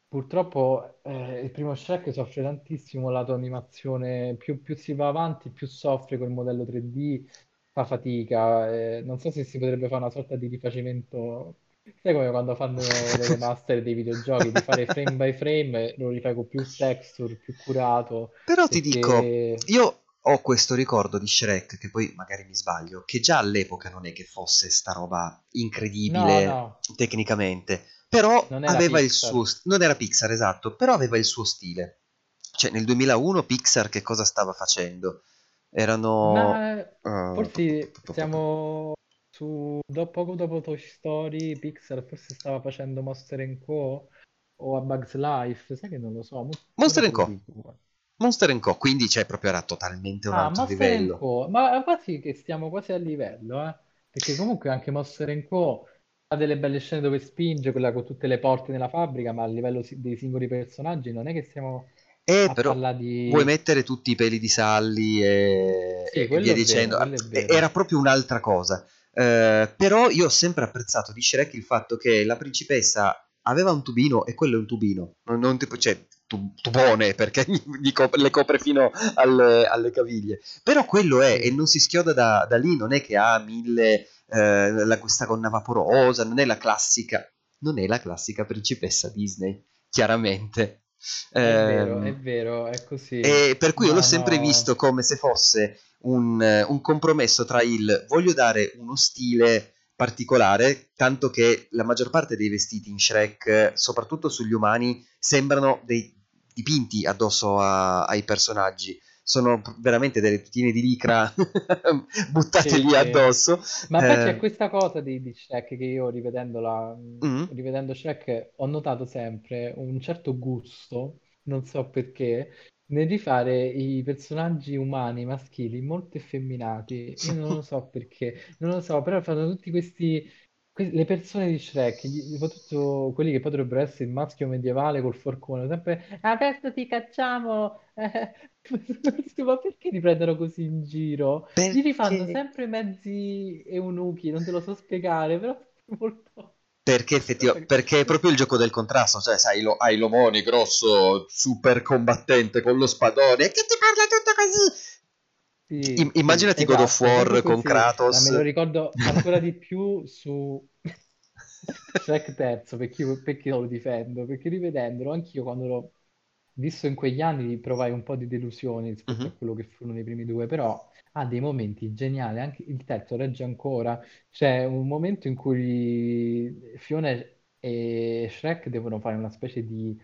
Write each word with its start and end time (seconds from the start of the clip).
Purtroppo 0.09 0.99
eh, 1.03 1.41
il 1.41 1.51
primo 1.51 1.75
Shrek 1.75 2.13
soffre 2.13 2.41
tantissimo 2.41 3.09
lato 3.09 3.33
animazione, 3.33 4.35
più, 4.37 4.61
più 4.61 4.75
si 4.75 4.93
va 4.93 5.09
avanti, 5.09 5.49
più 5.49 5.67
soffre 5.67 6.17
col 6.17 6.29
modello 6.31 6.65
3D, 6.65 7.25
fa 7.71 7.83
fatica. 7.85 8.71
eh, 8.73 9.01
non 9.03 9.19
so 9.19 9.29
se 9.31 9.43
si 9.43 9.57
potrebbe 9.59 9.87
fare 9.89 10.01
una 10.03 10.09
sorta 10.11 10.37
di 10.37 10.47
rifacimento, 10.47 11.57
sai 12.01 12.13
come 12.13 12.29
quando 12.29 12.55
fanno 12.55 13.13
le 13.15 13.27
remaster 13.27 13.83
dei 13.83 13.93
videogiochi, 13.93 14.51
di 14.51 14.61
fare 14.61 14.87
frame 14.87 15.15
by 15.17 15.33
frame, 15.33 15.95
lo 15.97 16.09
rifai 16.09 16.33
con 16.35 16.47
più 16.47 16.73
texture, 16.75 17.35
più 17.35 17.55
curato, 17.57 18.31
Però 18.43 18.67
ti 18.67 18.81
dico, 18.81 19.35
io 19.65 20.01
ho 20.19 20.41
questo 20.41 20.73
ricordo 20.73 21.19
di 21.19 21.27
Shrek, 21.27 21.77
che 21.77 21.89
poi 21.91 22.11
magari 22.15 22.45
mi 22.45 22.55
sbaglio, 22.55 23.03
che 23.05 23.19
già 23.19 23.37
all'epoca 23.37 23.89
non 23.89 24.07
è 24.07 24.13
che 24.13 24.23
fosse 24.23 24.69
sta 24.71 24.91
roba 24.93 25.39
No, 26.15 26.25
incredibile 26.31 26.47
no, 26.47 26.59
tecnicamente, 26.95 27.85
però 28.07 28.45
aveva 28.63 28.99
il 28.99 29.09
Pixar. 29.09 29.11
suo... 29.11 29.45
st- 29.45 29.61
non 29.65 29.81
era 29.83 29.95
Pixar, 29.95 30.31
esatto, 30.31 30.75
però 30.75 30.93
aveva 30.93 31.17
il 31.17 31.25
suo 31.25 31.43
stile. 31.43 32.01
Cioè, 32.57 32.71
nel 32.71 32.85
2001 32.85 33.43
Pixar 33.43 33.89
che 33.89 34.01
cosa 34.01 34.23
stava 34.25 34.53
facendo? 34.53 35.23
Erano... 35.69 36.69
Ma 36.73 36.79
eh, 36.81 36.97
forse 37.31 37.99
siamo 38.03 38.93
su 39.29 39.79
poco 40.11 40.35
dopo 40.35 40.61
Toy 40.61 40.77
Story, 40.77 41.57
Pixar 41.59 42.03
forse 42.05 42.33
stava 42.33 42.61
facendo 42.61 43.01
Monster 43.01 43.57
Co. 43.59 44.09
o 44.57 44.77
A 44.77 44.81
Bug's 44.81 45.15
Life, 45.15 45.75
sai 45.75 45.89
che 45.89 45.97
non 45.97 46.13
lo 46.13 46.23
so, 46.23 46.43
mo- 46.43 46.51
Monster 46.77 47.11
Co. 47.11 47.25
dico. 47.25 47.79
Monster 48.17 48.59
Co. 48.59 48.75
Quindi, 48.77 49.09
cioè, 49.09 49.25
proprio 49.25 49.49
era 49.51 49.61
totalmente 49.63 50.29
un 50.29 50.37
Ah, 50.37 50.49
altro 50.49 50.63
Monster 50.63 50.65
livello. 50.65 51.17
Co. 51.17 51.47
Ma 51.49 51.81
quasi 51.83 52.19
che 52.19 52.33
stiamo 52.33 52.69
quasi 52.69 52.91
a 52.91 52.97
livello, 52.97 53.65
eh? 53.67 53.75
Perché 54.09 54.35
comunque 54.35 54.69
anche 54.69 54.91
Monster 54.91 55.47
Co. 55.47 55.87
ha 56.29 56.35
delle 56.35 56.57
belle 56.57 56.79
scene 56.79 57.01
dove 57.01 57.19
spinge, 57.19 57.71
quella 57.71 57.93
con 57.93 58.05
tutte 58.05 58.27
le 58.27 58.39
porte 58.39 58.71
nella 58.71 58.89
fabbrica, 58.89 59.31
ma 59.31 59.43
a 59.43 59.47
livello 59.47 59.81
dei 59.91 60.17
singoli 60.17 60.47
personaggi 60.47 61.11
non 61.13 61.27
è 61.27 61.33
che 61.33 61.43
stiamo 61.43 61.89
Eh, 62.25 62.51
però 62.53 62.73
di... 62.93 63.29
vuoi 63.29 63.45
mettere 63.45 63.83
tutti 63.83 64.11
i 64.11 64.15
peli 64.15 64.37
di 64.37 64.49
Salli 64.49 65.23
e, 65.23 66.03
Sì, 66.11 66.19
e 66.19 66.27
quello 66.27 66.43
via 66.43 66.53
dicendo. 66.53 66.99
Eh, 66.99 67.15
vero. 67.29 67.53
Era 67.53 67.69
proprio 67.69 67.97
un'altra 67.99 68.41
cosa. 68.41 68.85
Eh, 69.13 69.73
però 69.75 70.09
io 70.09 70.25
ho 70.25 70.29
sempre 70.29 70.65
apprezzato 70.65 71.13
di 71.13 71.21
Shrek 71.21 71.53
il 71.53 71.63
fatto 71.63 71.95
che 71.95 72.25
la 72.25 72.35
principessa 72.35 73.15
aveva 73.43 73.71
un 73.71 73.81
tubino 73.81 74.25
e 74.25 74.33
quello 74.33 74.57
è 74.57 74.59
un 74.59 74.67
tubino. 74.67 75.15
Non, 75.23 75.39
non 75.39 75.57
tipo, 75.57 75.77
cioè, 75.77 75.97
tubone 76.27 77.13
perché 77.13 77.45
gli 77.81 77.91
cop- 77.91 78.15
le 78.15 78.29
copre 78.29 78.59
fino 78.59 78.91
alle, 79.15 79.65
alle 79.65 79.91
caviglie. 79.91 80.39
Però 80.63 80.85
quello 80.85 81.21
è 81.21 81.39
e 81.41 81.51
non 81.51 81.65
si 81.67 81.79
schioda 81.79 82.13
da, 82.13 82.45
da 82.49 82.57
lì. 82.57 82.75
Non 82.75 82.93
è 82.93 83.01
che 83.01 83.15
ha 83.17 83.39
mille. 83.39 84.07
eh, 84.29 84.71
la, 84.85 84.99
questa 84.99 85.25
gonna 85.25 85.49
vaporosa, 85.49 86.23
non 86.23 86.39
è 86.39 86.45
la 86.45 86.57
classica. 86.57 87.25
Non 87.59 87.79
è 87.79 87.87
la 87.87 87.99
classica 87.99 88.45
principessa 88.45 89.09
Disney, 89.09 89.65
chiaramente. 89.89 90.83
È 91.29 91.39
vero, 91.39 92.01
è 92.01 92.07
Ehm, 92.07 92.21
vero, 92.21 92.67
è 92.67 92.83
così. 92.83 93.19
e 93.19 93.55
per 93.57 93.73
cui 93.73 93.85
io 93.87 93.93
l'ho 93.93 94.01
sempre 94.01 94.35
no, 94.35 94.41
visto 94.41 94.75
come 94.75 95.03
se 95.03 95.15
fosse 95.15 95.79
un, 96.01 96.39
un 96.67 96.81
compromesso 96.81 97.45
tra 97.45 97.61
il 97.61 98.05
voglio 98.07 98.33
dare 98.33 98.73
uno 98.77 98.95
stile 98.95 99.73
particolare, 99.95 100.91
tanto 100.95 101.29
che 101.29 101.67
la 101.71 101.83
maggior 101.83 102.09
parte 102.09 102.35
dei 102.35 102.49
vestiti 102.49 102.89
in 102.89 102.99
Shrek, 102.99 103.71
soprattutto 103.75 104.29
sugli 104.29 104.53
umani, 104.53 105.03
sembrano 105.19 105.81
dei 105.85 106.16
dipinti 106.57 107.05
addosso 107.05 107.59
a- 107.59 108.05
ai 108.05 108.23
personaggi. 108.23 108.99
Sono 109.23 109.61
veramente 109.81 110.21
delle 110.21 110.41
tutine 110.41 110.71
di 110.71 110.81
licra 110.81 111.31
buttate 112.31 112.77
Sì, 112.77 112.79
lì 112.79 112.95
addosso. 112.95 113.61
Ma 113.87 114.03
poi 114.03 114.17
c'è 114.17 114.35
Eh, 114.35 114.37
questa 114.37 114.69
cosa 114.69 115.01
di, 115.01 115.21
di 115.21 115.33
Shrek 115.33 115.69
che 115.77 115.85
io 115.85 116.09
rivedendo, 116.09 116.59
la, 116.59 116.95
mm, 116.95 117.43
rivedendo 117.47 117.93
Shrek 117.93 118.53
ho 118.57 118.65
notato 118.65 119.05
sempre 119.05 119.73
un 119.77 119.99
certo 120.01 120.37
gusto, 120.37 121.19
non 121.43 121.65
so 121.65 121.89
perché, 121.89 122.51
nel 122.87 123.07
rifare 123.07 123.65
i 123.67 124.03
personaggi 124.03 124.75
umani 124.75 125.25
maschili 125.25 125.81
molto 125.81 126.17
effeminati. 126.17 127.19
Io 127.23 127.33
non 127.33 127.53
lo 127.55 127.61
so 127.61 127.87
perché, 127.89 128.35
non 128.59 128.71
lo 128.71 128.81
so, 128.81 129.01
però 129.01 129.21
fanno 129.21 129.49
tutti 129.49 129.69
questi... 129.71 130.29
que- 130.77 130.91
Le 130.91 131.05
persone 131.05 131.47
di 131.49 131.57
Shrek, 131.59 132.05
gli- 132.07 132.31
soprattutto 132.33 133.11
quelli 133.15 133.31
che 133.31 133.39
potrebbero 133.39 133.81
essere 133.81 134.05
il 134.05 134.11
maschio 134.11 134.47
medievale 134.47 135.01
col 135.01 135.15
forcone, 135.15 135.67
sempre 135.67 136.19
adesso 136.21 136.71
ti 136.73 136.87
cacciamo! 136.87 137.79
Eh, 137.95 138.33
ma 139.43 139.57
perché 139.57 139.89
li 139.89 139.99
prendono 139.99 140.35
così 140.35 140.63
in 140.65 140.83
giro? 140.83 141.47
Gli 141.71 141.81
rifanno 141.81 142.25
perché 142.25 142.31
sempre 142.31 142.67
mezzi 142.67 143.63
eunuchi, 143.65 144.29
non 144.29 144.43
te 144.43 144.51
lo 144.51 144.61
so 144.61 144.73
spiegare, 144.75 145.39
però 145.39 145.53
è 145.57 145.95
molto... 145.97 146.55
Perché, 146.81 147.17
effettiva- 147.17 147.53
perché 147.65 147.99
è 147.99 148.05
proprio 148.05 148.31
il 148.31 148.37
gioco 148.37 148.55
del 148.57 148.69
contrasto, 148.71 149.19
cioè 149.19 149.37
sai, 149.37 149.61
lo- 149.61 149.75
hai 149.75 149.97
l'omone 149.97 150.41
grosso, 150.41 151.25
super 151.29 151.81
combattente 151.81 152.61
con 152.61 152.77
lo 152.77 152.87
spadone, 152.87 153.51
che 153.51 153.65
ti 153.65 153.75
parla 153.77 154.03
tutto 154.07 154.33
così. 154.35 154.96
Sì, 155.69 156.01
Im- 156.01 156.11
sì, 156.13 156.21
immaginati 156.21 156.63
God 156.65 156.79
of 156.81 156.99
esatto, 157.01 157.01
War 157.01 157.43
con 157.43 157.61
così. 157.61 157.85
Ma 158.07 158.19
me 158.19 158.31
Kratos. 158.31 158.31
lo 158.31 158.41
ricordo 158.41 158.99
ancora 159.03 159.39
di 159.39 159.53
più 159.53 160.05
su 160.05 160.65
Shrek 161.93 162.33
terzo, 162.35 162.77
perché 162.77 163.05
perché 163.21 163.49
lo 163.49 163.65
difendo? 163.67 164.25
Perché 164.25 164.49
rivedendolo, 164.49 165.11
anch'io 165.11 165.43
quando 165.43 165.65
l'ho 165.67 165.91
visto 166.53 166.87
in 166.87 166.95
quegli 166.95 167.21
anni 167.21 167.57
provai 167.59 167.91
un 167.91 168.03
po' 168.03 168.15
di 168.15 168.27
delusione 168.27 168.89
rispetto 168.89 169.27
a 169.27 169.31
Mhm. 169.31 169.37
quello 169.37 169.53
che 169.53 169.63
furono 169.63 169.99
i 169.99 170.03
primi 170.03 170.25
due, 170.25 170.45
però 170.47 170.89
ha 171.13 171.25
dei 171.25 171.39
momenti 171.39 171.93
geniali, 171.93 172.39
anche 172.39 172.63
il 172.63 172.83
terzo 172.83 173.15
regge 173.15 173.43
ancora. 173.43 173.99
C'è 174.29 174.63
un 174.65 174.87
momento 174.87 175.27
in 175.27 175.35
cui 175.35 176.55
Fiona 176.77 177.09
e 177.59 178.27
Shrek 178.29 178.69
devono 178.69 178.99
fare 178.99 179.15
una 179.15 179.29
specie 179.31 179.65
di 179.65 179.99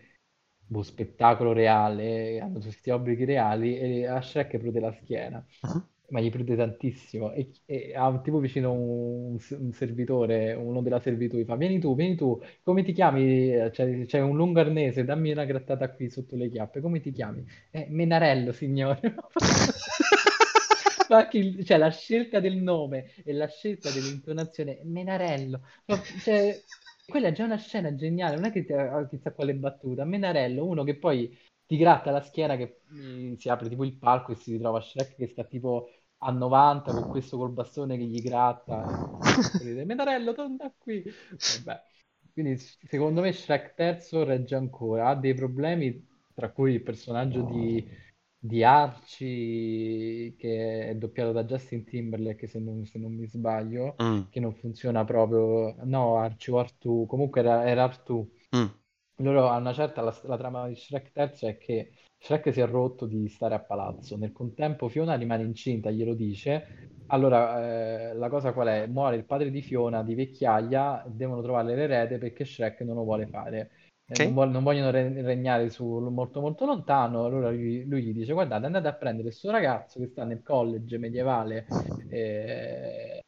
boh, 0.74 0.82
spettacolo 0.82 1.52
reale, 1.52 2.40
hanno 2.40 2.54
tutti 2.54 2.66
questi 2.66 2.90
obblighi 2.90 3.24
reali 3.24 3.78
e 3.78 4.06
a 4.06 4.20
Shrek 4.20 4.58
prude 4.58 4.80
la 4.80 4.92
schiena, 4.92 5.44
Mhm. 5.62 5.84
ma 6.08 6.20
gli 6.20 6.30
prude 6.30 6.54
tantissimo 6.56 7.32
e, 7.32 7.50
e 7.64 7.92
ha 7.96 8.20
tipo 8.20 8.38
vicino 8.38 8.72
un, 8.72 9.38
un 9.58 9.72
servitore, 9.72 10.52
uno 10.54 10.82
della 10.82 11.00
servitù, 11.00 11.36
gli 11.38 11.44
fa 11.44 11.56
vieni 11.56 11.78
tu, 11.80 11.94
vieni 11.94 12.14
tu, 12.16 12.40
come 12.62 12.82
ti 12.84 12.92
chiami? 12.92 13.50
C'è, 13.70 14.04
c'è 14.06 14.20
un 14.20 14.36
lungo 14.36 14.60
arnese, 14.60 15.04
dammi 15.04 15.30
una 15.32 15.44
grattata 15.44 15.90
qui 15.92 16.10
sotto 16.10 16.36
le 16.36 16.48
chiappe, 16.50 16.80
come 16.80 17.00
ti 17.00 17.10
chiami? 17.12 17.44
Eh, 17.70 17.86
Menarello, 17.90 18.52
signore. 18.52 19.00
Il- 21.32 21.64
cioè, 21.64 21.76
la 21.78 21.90
scelta 21.90 22.40
del 22.40 22.56
nome 22.56 23.12
e 23.24 23.32
la 23.32 23.46
scelta 23.48 23.90
dell'intonazione, 23.90 24.80
Menarello. 24.84 25.62
Cioè, 26.22 26.64
quella 27.06 27.28
è 27.28 27.32
già 27.32 27.44
una 27.44 27.56
scena 27.56 27.94
geniale, 27.94 28.36
non 28.36 28.46
è 28.46 28.52
che 28.52 28.64
ti 28.64 28.72
ha 28.72 29.06
chissà 29.08 29.32
quale 29.32 29.54
battuta. 29.54 30.04
Menarello, 30.04 30.64
uno 30.64 30.84
che 30.84 30.96
poi 30.96 31.36
ti 31.66 31.76
gratta 31.76 32.10
la 32.10 32.20
schiena, 32.20 32.56
che 32.56 32.80
mm, 32.92 33.34
si 33.34 33.48
apre 33.48 33.68
tipo 33.68 33.84
il 33.84 33.96
palco 33.96 34.32
e 34.32 34.36
si 34.36 34.52
ritrova 34.52 34.80
Shrek 34.80 35.16
che 35.16 35.26
sta 35.28 35.44
tipo 35.44 35.90
a 36.18 36.30
90 36.30 36.92
con 36.92 37.10
questo 37.10 37.36
col 37.36 37.52
bastone 37.52 37.96
che 37.96 38.04
gli 38.04 38.22
gratta. 38.22 38.84
Menarello, 39.84 40.32
torna 40.34 40.72
qui. 40.78 41.02
Vabbè. 41.64 41.82
Quindi 42.32 42.56
secondo 42.58 43.20
me 43.20 43.32
Shrek 43.32 43.74
terzo 43.74 44.24
regge 44.24 44.56
ancora, 44.56 45.08
ha 45.08 45.14
dei 45.14 45.34
problemi, 45.34 46.04
tra 46.34 46.50
cui 46.50 46.72
il 46.72 46.82
personaggio 46.82 47.42
di, 47.42 47.86
di 48.46 48.62
Archie, 48.62 50.34
che 50.36 50.88
è 50.90 50.94
doppiato 50.96 51.32
da 51.32 51.44
Justin 51.44 51.84
Timberlake, 51.84 52.46
se 52.46 52.58
non, 52.58 52.84
se 52.84 52.98
non 52.98 53.14
mi 53.14 53.26
sbaglio, 53.26 53.96
Mm, 53.98 54.26
che 54.28 54.40
non 54.40 54.54
funziona 54.54 55.04
proprio. 55.04 55.74
No, 55.84 56.16
Archie 56.18 56.52
o 56.52 56.58
Artù, 56.58 57.06
comunque 57.06 57.40
era, 57.40 57.66
era 57.68 57.84
Artù. 57.84 58.28
mm. 58.52 58.70
Loro 59.18 59.48
a 59.48 59.56
una 59.58 59.72
certa 59.72 60.02
la, 60.02 60.18
la 60.24 60.36
trama 60.36 60.66
di 60.68 60.74
Shrek 60.76 61.12
terzo 61.12 61.46
è 61.46 61.56
che 61.56 61.92
Shrek 62.18 62.52
si 62.52 62.60
è 62.60 62.66
rotto 62.66 63.06
di 63.06 63.28
stare 63.28 63.54
a 63.54 63.60
palazzo. 63.60 64.16
Nel 64.16 64.32
contempo 64.32 64.88
Fiona 64.88 65.14
rimane 65.14 65.44
incinta, 65.44 65.90
glielo 65.90 66.14
dice. 66.14 66.66
Allora, 67.06 68.10
eh, 68.10 68.14
la 68.14 68.28
cosa 68.28 68.52
qual 68.52 68.68
è? 68.68 68.86
Muore 68.86 69.16
il 69.16 69.24
padre 69.26 69.50
di 69.50 69.62
Fiona 69.62 70.02
di 70.02 70.14
vecchiaia, 70.14 71.04
devono 71.06 71.42
trovare 71.42 71.74
l'erede 71.74 72.18
perché 72.18 72.44
Shrek 72.44 72.80
non 72.80 72.96
lo 72.96 73.04
vuole 73.04 73.26
fare. 73.28 73.70
Eh, 74.06 74.18
non, 74.18 74.34
vuol- 74.34 74.50
non 74.50 74.62
vogliono 74.62 74.90
re- 74.90 75.22
regnare 75.22 75.70
su 75.70 75.84
molto 75.86 76.40
molto 76.40 76.66
lontano. 76.66 77.24
Allora 77.24 77.50
lui, 77.50 77.84
lui 77.86 78.02
gli 78.02 78.12
dice: 78.12 78.32
Guardate, 78.34 78.66
andate 78.66 78.88
a 78.88 78.94
prendere 78.94 79.28
questo 79.28 79.50
ragazzo 79.50 79.98
che 79.98 80.06
sta 80.08 80.24
nel 80.24 80.42
college 80.42 80.98
medievale 80.98 81.66
eh, 82.10 83.22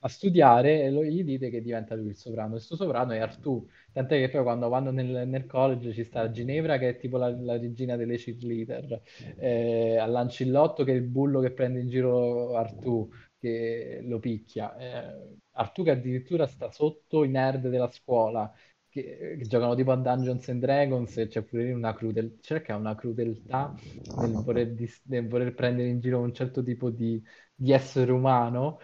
a 0.00 0.08
studiare 0.08 0.82
e 0.82 0.90
lo- 0.90 1.04
gli 1.04 1.22
dite 1.24 1.48
che 1.48 1.62
diventa 1.62 1.94
lui 1.94 2.08
il 2.08 2.16
sovrano. 2.16 2.50
Questo 2.52 2.74
sovrano 2.76 3.12
è 3.12 3.18
Artù. 3.18 3.66
Tant'è 3.92 4.18
che 4.18 4.28
poi 4.30 4.42
quando 4.42 4.68
vanno 4.68 4.90
nel, 4.90 5.26
nel 5.28 5.46
college 5.46 5.92
ci 5.92 6.04
sta 6.04 6.30
Ginevra 6.30 6.76
che 6.78 6.90
è 6.90 6.96
tipo 6.98 7.16
la, 7.16 7.30
la 7.30 7.56
regina 7.58 7.96
delle 7.96 8.16
cheerleader, 8.16 9.00
eh, 9.38 9.96
a 9.96 10.06
Lancillotto 10.06 10.84
che 10.84 10.92
è 10.92 10.94
il 10.96 11.02
bullo 11.02 11.40
che 11.40 11.52
prende 11.52 11.80
in 11.80 11.88
giro 11.88 12.54
Artù, 12.56 13.08
che 13.38 14.00
lo 14.02 14.18
picchia. 14.18 14.76
Eh, 14.76 15.36
Artù 15.52 15.82
che 15.84 15.90
addirittura 15.92 16.46
sta 16.46 16.70
sotto 16.70 17.24
i 17.24 17.28
nerd 17.28 17.68
della 17.68 17.88
scuola, 17.90 18.52
che, 19.02 19.36
che 19.38 19.46
giocano 19.46 19.74
tipo 19.74 19.90
a 19.92 19.96
Dungeons 19.96 20.48
and 20.48 20.60
Dragons 20.60 21.16
e 21.18 21.26
c'è 21.28 21.42
pure 21.42 21.72
una 21.72 21.92
crudeltà, 21.94 22.36
cerca 22.40 22.76
una 22.76 22.94
crudeltà 22.94 23.74
nel 24.14 24.40
voler, 24.40 24.72
dis- 24.74 25.02
nel 25.06 25.26
voler 25.28 25.52
prendere 25.54 25.88
in 25.88 26.00
giro 26.00 26.20
un 26.20 26.32
certo 26.32 26.62
tipo 26.62 26.90
di, 26.90 27.22
di 27.54 27.72
essere 27.72 28.12
umano. 28.12 28.78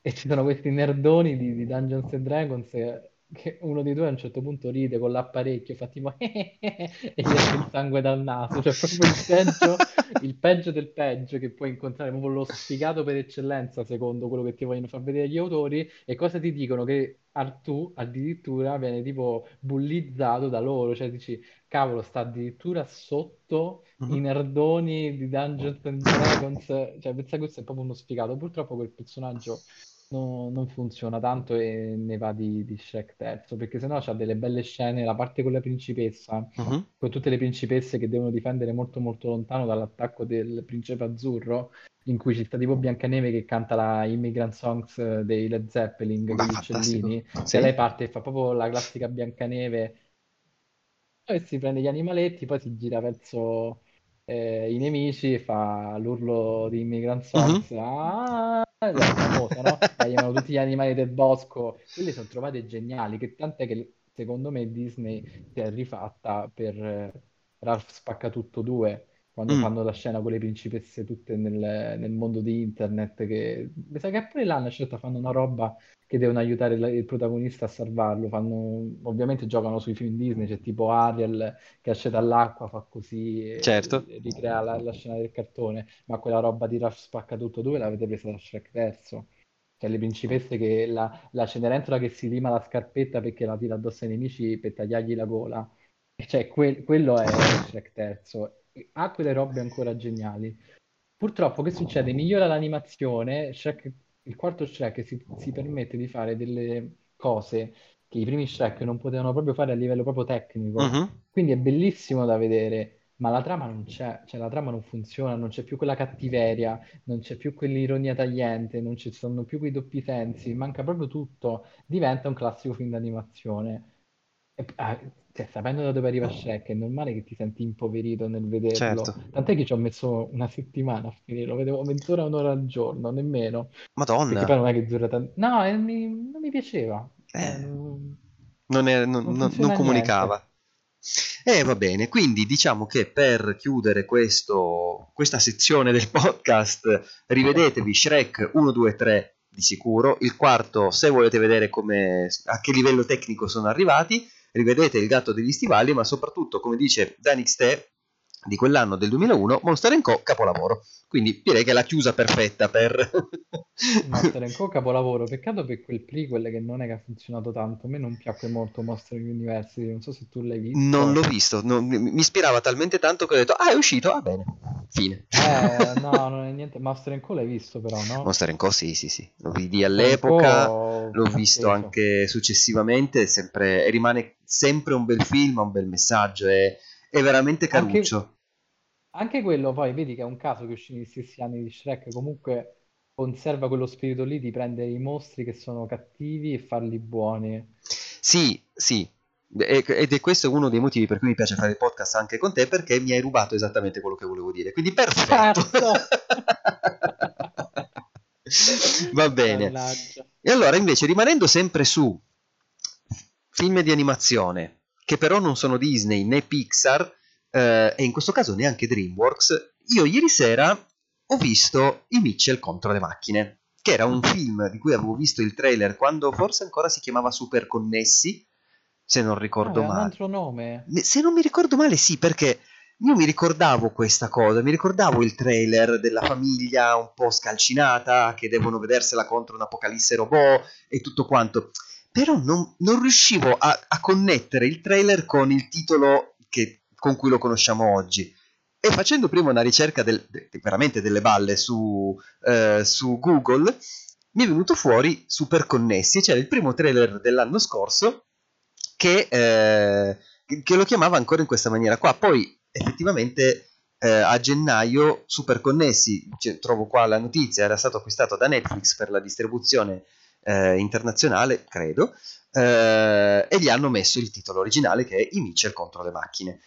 E 0.00 0.12
ci 0.14 0.28
sono 0.28 0.42
questi 0.44 0.70
nerdoni 0.70 1.36
di, 1.36 1.54
di 1.54 1.66
Dungeons 1.66 2.12
and 2.12 2.24
Dragons 2.24 2.72
eh, 2.74 3.10
che 3.32 3.58
uno 3.62 3.82
dei 3.82 3.94
due 3.94 4.06
a 4.06 4.10
un 4.10 4.16
certo 4.16 4.40
punto 4.42 4.70
ride 4.70 4.98
con 4.98 5.10
l'apparecchio, 5.12 5.74
fa 5.74 5.88
tipo 5.88 6.14
e 6.18 6.90
gli 7.24 7.34
esce 7.34 7.56
il 7.56 7.66
sangue 7.68 8.00
dal 8.00 8.22
naso, 8.22 8.60
cioè 8.62 8.76
proprio 8.76 9.04
il 9.06 9.22
peggio, 9.24 9.84
il 10.18 10.36
peggio 10.36 10.70
del 10.72 10.92
peggio 10.92 11.38
che 11.38 11.50
puoi 11.50 11.70
incontrare, 11.70 12.10
proprio 12.10 12.30
lo 12.32 12.44
sfigato 12.44 13.04
per 13.04 13.16
eccellenza 13.16 13.84
secondo 13.84 14.28
quello 14.28 14.44
che 14.44 14.54
ti 14.54 14.64
vogliono 14.64 14.86
far 14.88 15.02
vedere 15.02 15.28
gli 15.28 15.38
autori. 15.38 15.88
E 16.04 16.14
cosa 16.14 16.38
ti 16.38 16.52
dicono? 16.52 16.84
Che 16.84 17.20
Artù 17.32 17.92
addirittura 17.96 18.76
viene 18.78 19.02
tipo 19.02 19.46
bullizzato 19.60 20.48
da 20.48 20.60
loro, 20.60 20.94
cioè 20.94 21.10
dici 21.10 21.40
cavolo 21.68 22.02
sta 22.02 22.20
addirittura 22.20 22.86
sotto 22.86 23.84
i 24.06 24.20
Mhm. 24.20 24.20
nerdoni 24.20 25.16
di 25.16 25.28
Dungeons 25.28 25.84
and 25.84 26.06
Dragons, 26.08 26.64
cioè 26.66 27.14
pensa 27.14 27.30
che 27.32 27.38
questo 27.38 27.60
è 27.60 27.64
proprio 27.64 27.84
uno 27.84 27.94
sfigato, 27.94 28.36
purtroppo 28.36 28.76
quel 28.76 28.90
personaggio 28.90 29.64
no- 30.08 30.48
non 30.50 30.68
funziona 30.68 31.20
tanto 31.20 31.54
e 31.56 31.94
ne 31.96 32.16
va 32.18 32.32
di, 32.32 32.64
di 32.64 32.76
Shrek 32.76 33.16
terzo, 33.16 33.56
perché 33.56 33.78
sennò 33.78 34.00
c'ha 34.00 34.12
delle 34.14 34.36
belle 34.36 34.62
scene, 34.62 35.04
la 35.04 35.14
parte 35.14 35.42
con 35.42 35.52
la 35.52 35.60
principessa, 35.60 36.46
Mhm. 36.58 36.86
con 36.96 37.10
tutte 37.10 37.30
le 37.30 37.36
principesse 37.38 37.98
che 37.98 38.08
devono 38.08 38.30
difendere 38.30 38.72
molto 38.72 39.00
molto 39.00 39.28
lontano 39.28 39.66
dall'attacco 39.66 40.24
del 40.24 40.64
principe 40.64 41.04
azzurro, 41.04 41.72
in 42.04 42.18
cui 42.18 42.34
ci 42.34 42.44
sta 42.44 42.56
tipo 42.58 42.76
Biancaneve 42.76 43.30
che 43.32 43.44
canta 43.44 43.74
la 43.74 44.04
Immigrant 44.04 44.52
Songs 44.52 44.98
eh, 44.98 45.24
dei 45.24 45.48
Led 45.48 45.68
Zeppelin 45.68 46.24
con 46.26 46.36
Ma 46.36 46.44
gli 46.44 46.52
fantastico. 46.52 47.08
uccellini, 47.08 47.24
e 47.50 47.60
Sì. 47.60 47.60
lei 47.60 47.74
parte 47.74 48.04
e 48.04 48.08
fa 48.08 48.20
proprio 48.20 48.52
la 48.52 48.68
classica 48.70 49.08
Biancaneve, 49.08 49.94
e 51.24 51.40
si 51.40 51.58
prende 51.58 51.80
gli 51.80 51.86
animaletti, 51.88 52.46
poi 52.46 52.60
si 52.60 52.76
gira 52.76 53.00
verso 53.00 53.82
eh, 54.24 54.72
i 54.72 54.78
nemici 54.78 55.34
e 55.34 55.38
fa 55.40 55.96
l'urlo 55.98 56.68
di 56.68 56.80
Immigrant 56.80 57.22
Mhm. 57.34 57.66
Songs, 57.68 57.70
è 58.78 59.14
famosa, 59.14 59.62
no? 59.62 59.90
Arrivano 59.96 60.32
tutti 60.32 60.52
gli 60.52 60.58
animali 60.58 60.94
del 60.94 61.08
bosco. 61.08 61.88
Quelle 61.92 62.12
sono 62.12 62.26
trovate 62.28 62.66
geniali, 62.66 63.18
che 63.18 63.34
tant'è 63.34 63.66
che 63.66 63.94
secondo 64.12 64.50
me 64.50 64.70
Disney 64.70 65.24
si 65.52 65.60
è 65.60 65.70
rifatta 65.70 66.50
per 66.52 66.74
eh, 66.84 67.22
Ralph 67.60 67.88
Spaccatutto 67.90 68.60
2, 68.62 69.15
quando 69.36 69.54
Mm. 69.54 69.58
fanno 69.58 69.82
la 69.82 69.92
scena 69.92 70.20
con 70.22 70.32
le 70.32 70.38
principesse 70.38 71.04
tutte 71.04 71.36
nel, 71.36 71.98
nel 71.98 72.10
mondo 72.12 72.40
di 72.40 72.62
internet, 72.62 73.26
che 73.26 73.70
mi 73.74 73.98
sa 73.98 74.08
che 74.10 74.26
pure 74.28 74.44
là 74.46 74.56
una 74.56 74.70
certa 74.70 74.96
fanno 74.98 75.18
una 75.18 75.30
roba 75.30 75.76
che 76.06 76.16
devono 76.18 76.38
aiutare 76.38 76.74
il, 76.74 76.82
il 76.94 77.04
protagonista 77.04 77.66
a 77.66 77.68
salvarlo. 77.68 78.28
Fanno, 78.28 78.96
ovviamente 79.02 79.46
giocano 79.46 79.78
sui 79.78 79.94
film 79.94 80.16
Disney, 80.16 80.46
c'è 80.46 80.60
tipo 80.60 80.90
Ariel 80.90 81.54
che 81.82 81.90
esce 81.90 82.08
dall'acqua, 82.10 82.68
fa 82.68 82.80
così 82.88 83.42
e, 83.42 83.66
Certo. 83.66 84.06
e 84.06 84.20
ricrea 84.22 84.60
la, 84.62 84.80
la 84.80 84.92
scena 84.92 85.16
del 85.16 85.30
cartone, 85.30 85.86
ma 86.06 86.18
quella 86.18 86.40
roba 86.40 86.66
di 86.66 86.78
Ralph 86.78 86.96
Spaccatutto 86.96 87.60
dove 87.62 87.76
l'avete 87.78 88.06
presa 88.06 88.30
da 88.30 88.38
Shrek 88.38 88.70
terzo? 88.70 89.28
Cioè 89.78 89.90
le 89.90 89.98
principesse 89.98 90.56
che 90.56 90.86
la, 90.86 91.28
la 91.32 91.46
Cenerentola 91.46 91.98
che 91.98 92.08
si 92.08 92.28
lima 92.30 92.48
la 92.50 92.62
scarpetta 92.62 93.20
perché 93.20 93.44
la 93.44 93.58
tira 93.58 93.74
addosso 93.74 94.04
ai 94.04 94.10
nemici 94.10 94.58
per 94.58 94.72
tagliargli 94.72 95.14
la 95.14 95.26
gola. 95.26 95.70
Cioè, 96.26 96.48
quel- 96.48 96.82
quello 96.84 97.18
è 97.20 97.60
Shrek 97.60 97.92
terzo. 97.92 98.62
Ha 98.92 99.10
quelle 99.10 99.32
robe 99.32 99.60
ancora 99.60 99.96
geniali. 99.96 100.56
Purtroppo 101.16 101.62
che 101.62 101.70
succede? 101.70 102.12
Migliora 102.12 102.46
l'animazione, 102.46 103.52
Shrek 103.52 103.92
il 104.26 104.36
quarto 104.36 104.66
Shrek 104.66 105.04
si, 105.04 105.24
si 105.38 105.52
permette 105.52 105.96
di 105.96 106.08
fare 106.08 106.36
delle 106.36 106.96
cose 107.16 107.72
che 108.08 108.18
i 108.18 108.24
primi 108.24 108.46
Shrek 108.46 108.80
non 108.82 108.98
potevano 108.98 109.32
proprio 109.32 109.54
fare 109.54 109.72
a 109.72 109.74
livello 109.74 110.02
proprio 110.02 110.24
tecnico. 110.24 110.80
Mhm. 110.82 111.22
Quindi 111.30 111.52
è 111.52 111.56
bellissimo 111.56 112.24
da 112.24 112.36
vedere, 112.36 113.10
ma 113.16 113.30
la 113.30 113.42
trama 113.42 113.66
non 113.66 113.84
c'è, 113.84 114.22
cioè 114.26 114.40
la 114.40 114.48
trama 114.48 114.70
non 114.70 114.82
funziona, 114.82 115.34
non 115.36 115.48
c'è 115.48 115.62
più 115.64 115.76
quella 115.76 115.94
cattiveria, 115.94 116.78
non 117.04 117.20
c'è 117.20 117.36
più 117.36 117.54
quell'ironia 117.54 118.14
tagliente, 118.14 118.80
non 118.80 118.96
ci 118.96 119.12
sono 119.12 119.44
più 119.44 119.58
quei 119.58 119.70
doppi 119.70 120.02
sensi, 120.02 120.54
manca 120.54 120.82
proprio 120.82 121.06
tutto, 121.08 121.66
diventa 121.86 122.28
un 122.28 122.34
classico 122.34 122.74
film 122.74 122.90
d'animazione. 122.90 123.90
E, 124.54 124.66
ah, 124.76 124.98
cioè, 125.36 125.48
sapendo 125.52 125.82
da 125.82 125.92
dove 125.92 126.08
arriva 126.08 126.28
Shrek, 126.30 126.66
è 126.68 126.74
normale 126.74 127.12
che 127.12 127.22
ti 127.24 127.34
senti 127.36 127.62
impoverito 127.62 128.26
nel 128.26 128.48
vederlo. 128.48 128.76
Certo. 128.76 129.14
Tant'è 129.30 129.54
che 129.54 129.64
ci 129.64 129.72
ho 129.72 129.76
messo 129.76 130.28
una 130.32 130.48
settimana 130.48 131.08
a 131.08 131.14
finirlo, 131.24 131.54
vedevo 131.54 131.82
mezz'ora, 131.84 132.24
un'ora 132.24 132.50
al 132.52 132.66
giorno, 132.66 133.10
nemmeno. 133.10 133.68
Perché 133.68 133.90
Madonna, 133.94 134.44
poi 134.44 134.56
non 134.56 134.66
è 134.68 134.72
che 134.72 134.86
dura 134.86 135.08
tanto. 135.08 135.32
No, 135.36 135.64
e 135.64 135.76
mi- 135.76 136.06
non 136.08 136.40
mi 136.40 136.50
piaceva. 136.50 137.08
Cioè, 137.26 137.42
Eh. 137.42 137.66
non, 137.66 138.16
non, 138.66 138.88
è- 138.88 139.04
non- 139.04 139.24
non 139.24 139.52
non- 139.56 139.72
comunicava. 139.74 140.40
E 141.44 141.62
va 141.62 141.76
bene, 141.76 142.08
quindi 142.08 142.44
diciamo 142.46 142.86
che 142.86 143.06
per 143.06 143.54
chiudere 143.56 144.04
questo- 144.04 145.10
questa 145.14 145.38
sezione 145.38 145.92
del 145.92 146.08
podcast, 146.42 147.22
rivedetevi 147.26 147.94
Shrek 147.94 148.50
1, 148.54 148.72
2, 148.72 148.94
3 148.96 149.36
di 149.48 149.60
sicuro. 149.62 150.16
Il 150.20 150.34
quarto, 150.36 150.90
se 150.90 151.08
volete 151.08 151.38
vedere 151.38 151.68
come, 151.68 152.28
a 152.46 152.60
che 152.60 152.72
livello 152.72 153.04
tecnico 153.04 153.46
sono 153.46 153.68
arrivati, 153.68 154.26
rivedete 154.56 154.98
Il 154.98 155.06
gatto 155.06 155.32
degli 155.32 155.52
stivali, 155.52 155.92
ma 155.92 156.02
soprattutto, 156.02 156.60
come 156.60 156.76
dice 156.76 157.14
Danix 157.18 157.54
Te, 157.54 157.95
di 158.44 158.56
quell'anno 158.56 158.96
del 158.96 159.08
2001, 159.08 159.60
Monster 159.62 160.00
Co. 160.00 160.20
capolavoro. 160.22 160.84
Quindi 161.08 161.40
direi 161.42 161.64
che 161.64 161.70
è 161.70 161.74
la 161.74 161.84
chiusa 161.84 162.12
perfetta 162.12 162.68
per... 162.68 163.10
Monster 164.08 164.52
Co. 164.56 164.68
capolavoro. 164.68 165.24
Peccato 165.24 165.64
per 165.64 165.82
quel 165.82 166.04
prequel 166.04 166.50
che 166.50 166.60
non 166.60 166.82
è 166.82 166.86
che 166.86 166.92
ha 166.92 167.00
funzionato 167.04 167.52
tanto. 167.52 167.86
A 167.86 167.88
me 167.88 167.98
non 167.98 168.16
piacque 168.16 168.48
molto 168.48 168.82
Monster 168.82 169.18
University. 169.20 169.86
Non 169.90 170.02
so 170.02 170.12
se 170.12 170.28
tu 170.28 170.42
l'hai 170.42 170.58
visto. 170.58 170.78
Non 170.78 171.12
l'ho 171.12 171.22
visto, 171.22 171.62
non- 171.62 171.86
mi 171.86 172.18
ispirava 172.18 172.60
talmente 172.60 172.98
tanto 172.98 173.26
che 173.26 173.34
ho 173.34 173.36
detto, 173.38 173.52
ah 173.52 173.70
è 173.70 173.74
uscito, 173.74 174.10
va 174.10 174.20
bene, 174.20 174.44
fine. 174.90 175.26
Eh, 175.30 176.00
no, 176.00 176.10
non 176.28 176.44
è 176.44 176.50
niente. 176.50 176.78
Monster 176.78 177.18
Co. 177.20 177.34
l'hai 177.34 177.46
visto 177.46 177.80
però, 177.80 178.02
no? 178.04 178.24
Monster 178.24 178.54
Co. 178.56 178.70
sì, 178.70 178.94
sì, 178.94 179.08
sì, 179.08 179.28
lo 179.38 179.50
vidi 179.50 179.84
all'epoca, 179.84 180.66
Co. 180.66 181.10
l'ho 181.12 181.30
visto 181.30 181.70
anche 181.70 182.26
successivamente, 182.26 183.26
sempre, 183.26 183.86
e 183.86 183.90
rimane 183.90 184.36
sempre 184.44 184.94
un 184.94 185.04
bel 185.04 185.22
film, 185.22 185.58
un 185.58 185.70
bel 185.70 185.86
messaggio, 185.86 186.48
è, 186.48 186.76
è 187.18 187.22
veramente 187.22 187.68
Anche, 187.68 187.92
caruccio. 187.92 188.38
anche 189.16 189.42
quello 189.42 189.72
poi, 189.72 189.92
vedi 189.92 190.14
che 190.14 190.22
è 190.22 190.24
un 190.24 190.36
caso 190.36 190.66
che 190.66 190.72
uscì 190.72 190.94
negli 190.94 191.04
stessi 191.06 191.42
anni 191.42 191.62
di 191.62 191.70
Shrek. 191.70 192.12
Comunque 192.12 192.88
conserva 193.14 193.68
quello 193.68 193.86
spirito 193.86 194.24
lì 194.24 194.38
di 194.40 194.50
prendere 194.50 194.90
i 194.90 194.98
mostri 194.98 195.44
che 195.44 195.54
sono 195.54 195.86
cattivi 195.86 196.52
e 196.54 196.58
farli 196.58 196.98
buoni. 196.98 197.74
Sì, 198.20 198.60
sì, 198.74 199.08
ed 199.58 200.12
è 200.12 200.20
questo 200.20 200.50
uno 200.50 200.68
dei 200.68 200.80
motivi 200.80 201.06
per 201.06 201.18
cui 201.18 201.28
mi 201.28 201.34
piace 201.34 201.54
fare 201.54 201.70
il 201.70 201.76
podcast 201.76 202.16
anche 202.16 202.36
con 202.36 202.52
te, 202.52 202.66
perché 202.66 203.00
mi 203.00 203.12
hai 203.12 203.20
rubato 203.20 203.54
esattamente 203.54 204.00
quello 204.00 204.16
che 204.16 204.26
volevo 204.26 204.52
dire, 204.52 204.72
quindi 204.72 204.92
perfetto. 204.92 205.62
Certo. 205.62 205.92
Va 209.12 209.30
bene. 209.30 209.72
E 210.40 210.50
allora, 210.50 210.76
invece, 210.76 211.06
rimanendo 211.06 211.46
sempre 211.46 211.84
su 211.84 212.20
film 213.48 213.80
di 213.80 213.90
animazione, 213.90 214.80
che 215.06 215.16
però 215.18 215.38
non 215.38 215.56
sono 215.56 215.76
Disney 215.78 216.24
né 216.24 216.42
Pixar, 216.42 217.10
eh, 217.50 217.94
e 217.96 218.04
in 218.04 218.10
questo 218.12 218.32
caso 218.32 218.54
neanche 218.56 218.88
DreamWorks, 218.88 219.74
io 219.94 220.04
ieri 220.04 220.28
sera 220.28 220.72
ho 221.28 221.36
visto 221.38 222.06
I 222.08 222.18
Mitchell 222.20 222.58
contro 222.58 222.90
le 222.92 222.98
macchine, 222.98 223.60
che 223.80 223.92
era 223.92 224.04
un 224.04 224.20
film 224.20 224.68
di 224.68 224.78
cui 224.78 224.92
avevo 224.92 225.14
visto 225.14 225.42
il 225.42 225.54
trailer 225.54 225.96
quando 225.96 226.32
forse 226.32 226.64
ancora 226.64 226.88
si 226.88 226.98
chiamava 227.00 227.30
Super 227.30 227.68
Connessi, 227.68 228.44
se 229.04 229.22
non 229.22 229.36
Ah, 229.36 229.38
ricordo 229.38 229.78
aveva 229.78 229.86
un 229.86 229.98
male. 229.98 230.04
altro 230.10 230.26
nome. 230.26 230.84
Me- 230.88 231.02
Se 231.04 231.20
non 231.20 231.32
mi 231.32 231.40
ricordo 231.40 231.76
male, 231.76 231.96
sì, 231.96 232.18
perché 232.18 232.58
io 232.98 233.14
mi 233.14 233.24
ricordavo 233.24 233.92
questa 233.92 234.28
cosa, 234.28 234.60
mi 234.62 234.72
ricordavo 234.72 235.22
il 235.22 235.36
trailer 235.36 236.00
della 236.00 236.22
famiglia 236.22 236.96
un 236.96 237.12
po' 237.14 237.30
scalcinata 237.30 238.34
che 238.34 238.48
devono 238.48 238.80
vedersela 238.80 239.24
contro 239.26 239.54
un 239.54 239.62
apocalisse 239.62 240.16
robot 240.16 240.64
e 240.88 241.00
tutto 241.00 241.24
quanto. 241.26 241.70
Però 242.16 242.38
non, 242.38 242.74
non 242.78 243.02
riuscivo 243.02 243.52
a, 243.52 243.78
a 243.88 244.00
connettere 244.00 244.64
il 244.66 244.80
trailer 244.80 245.26
con 245.26 245.52
il 245.52 245.68
titolo 245.68 246.36
che- 246.48 246.84
con 246.94 247.14
cui 247.14 247.28
lo 247.28 247.36
conosciamo 247.36 247.94
oggi. 247.94 248.34
E 248.80 248.90
facendo 248.90 249.28
prima 249.28 249.50
una 249.50 249.60
ricerca 249.60 250.02
del- 250.02 250.24
de- 250.30 250.48
veramente 250.62 251.02
delle 251.02 251.20
balle 251.20 251.56
su, 251.58 252.18
eh, 252.46 252.82
su 252.86 253.18
Google, 253.18 253.76
mi 254.32 254.44
è 254.44 254.48
venuto 254.48 254.74
fuori 254.74 255.24
Super 255.26 255.66
Connessi. 255.66 256.22
C'era 256.22 256.38
il 256.38 256.48
primo 256.48 256.72
trailer 256.72 257.20
dell'anno 257.20 257.58
scorso 257.58 258.28
che, 258.96 259.28
eh, 259.30 260.16
che 260.62 260.74
lo 260.74 260.84
chiamava 260.84 261.18
ancora 261.18 261.42
in 261.42 261.46
questa 261.46 261.68
maniera 261.68 261.98
qua. 261.98 262.14
Poi 262.14 262.58
effettivamente 262.70 263.72
eh, 263.98 264.08
a 264.08 264.38
gennaio 264.40 265.24
Super 265.26 265.60
Connessi, 265.60 266.28
cioè, 266.38 266.58
trovo 266.60 266.86
qua 266.86 267.04
la 267.06 267.18
notizia, 267.18 267.64
era 267.64 267.76
stato 267.76 267.98
acquistato 267.98 268.36
da 268.38 268.46
Netflix 268.48 268.94
per 268.96 269.10
la 269.10 269.20
distribuzione 269.20 270.04
eh, 270.46 270.76
internazionale, 270.76 271.64
credo, 271.64 272.14
eh, 272.52 273.46
e 273.48 273.58
gli 273.58 273.68
hanno 273.68 273.90
messo 273.90 274.20
il 274.20 274.30
titolo 274.30 274.60
originale 274.60 275.04
che 275.04 275.16
è 275.16 275.28
I 275.32 275.40
Mitchell 275.40 275.72
contro 275.72 276.04
le 276.04 276.12
macchine, 276.12 276.60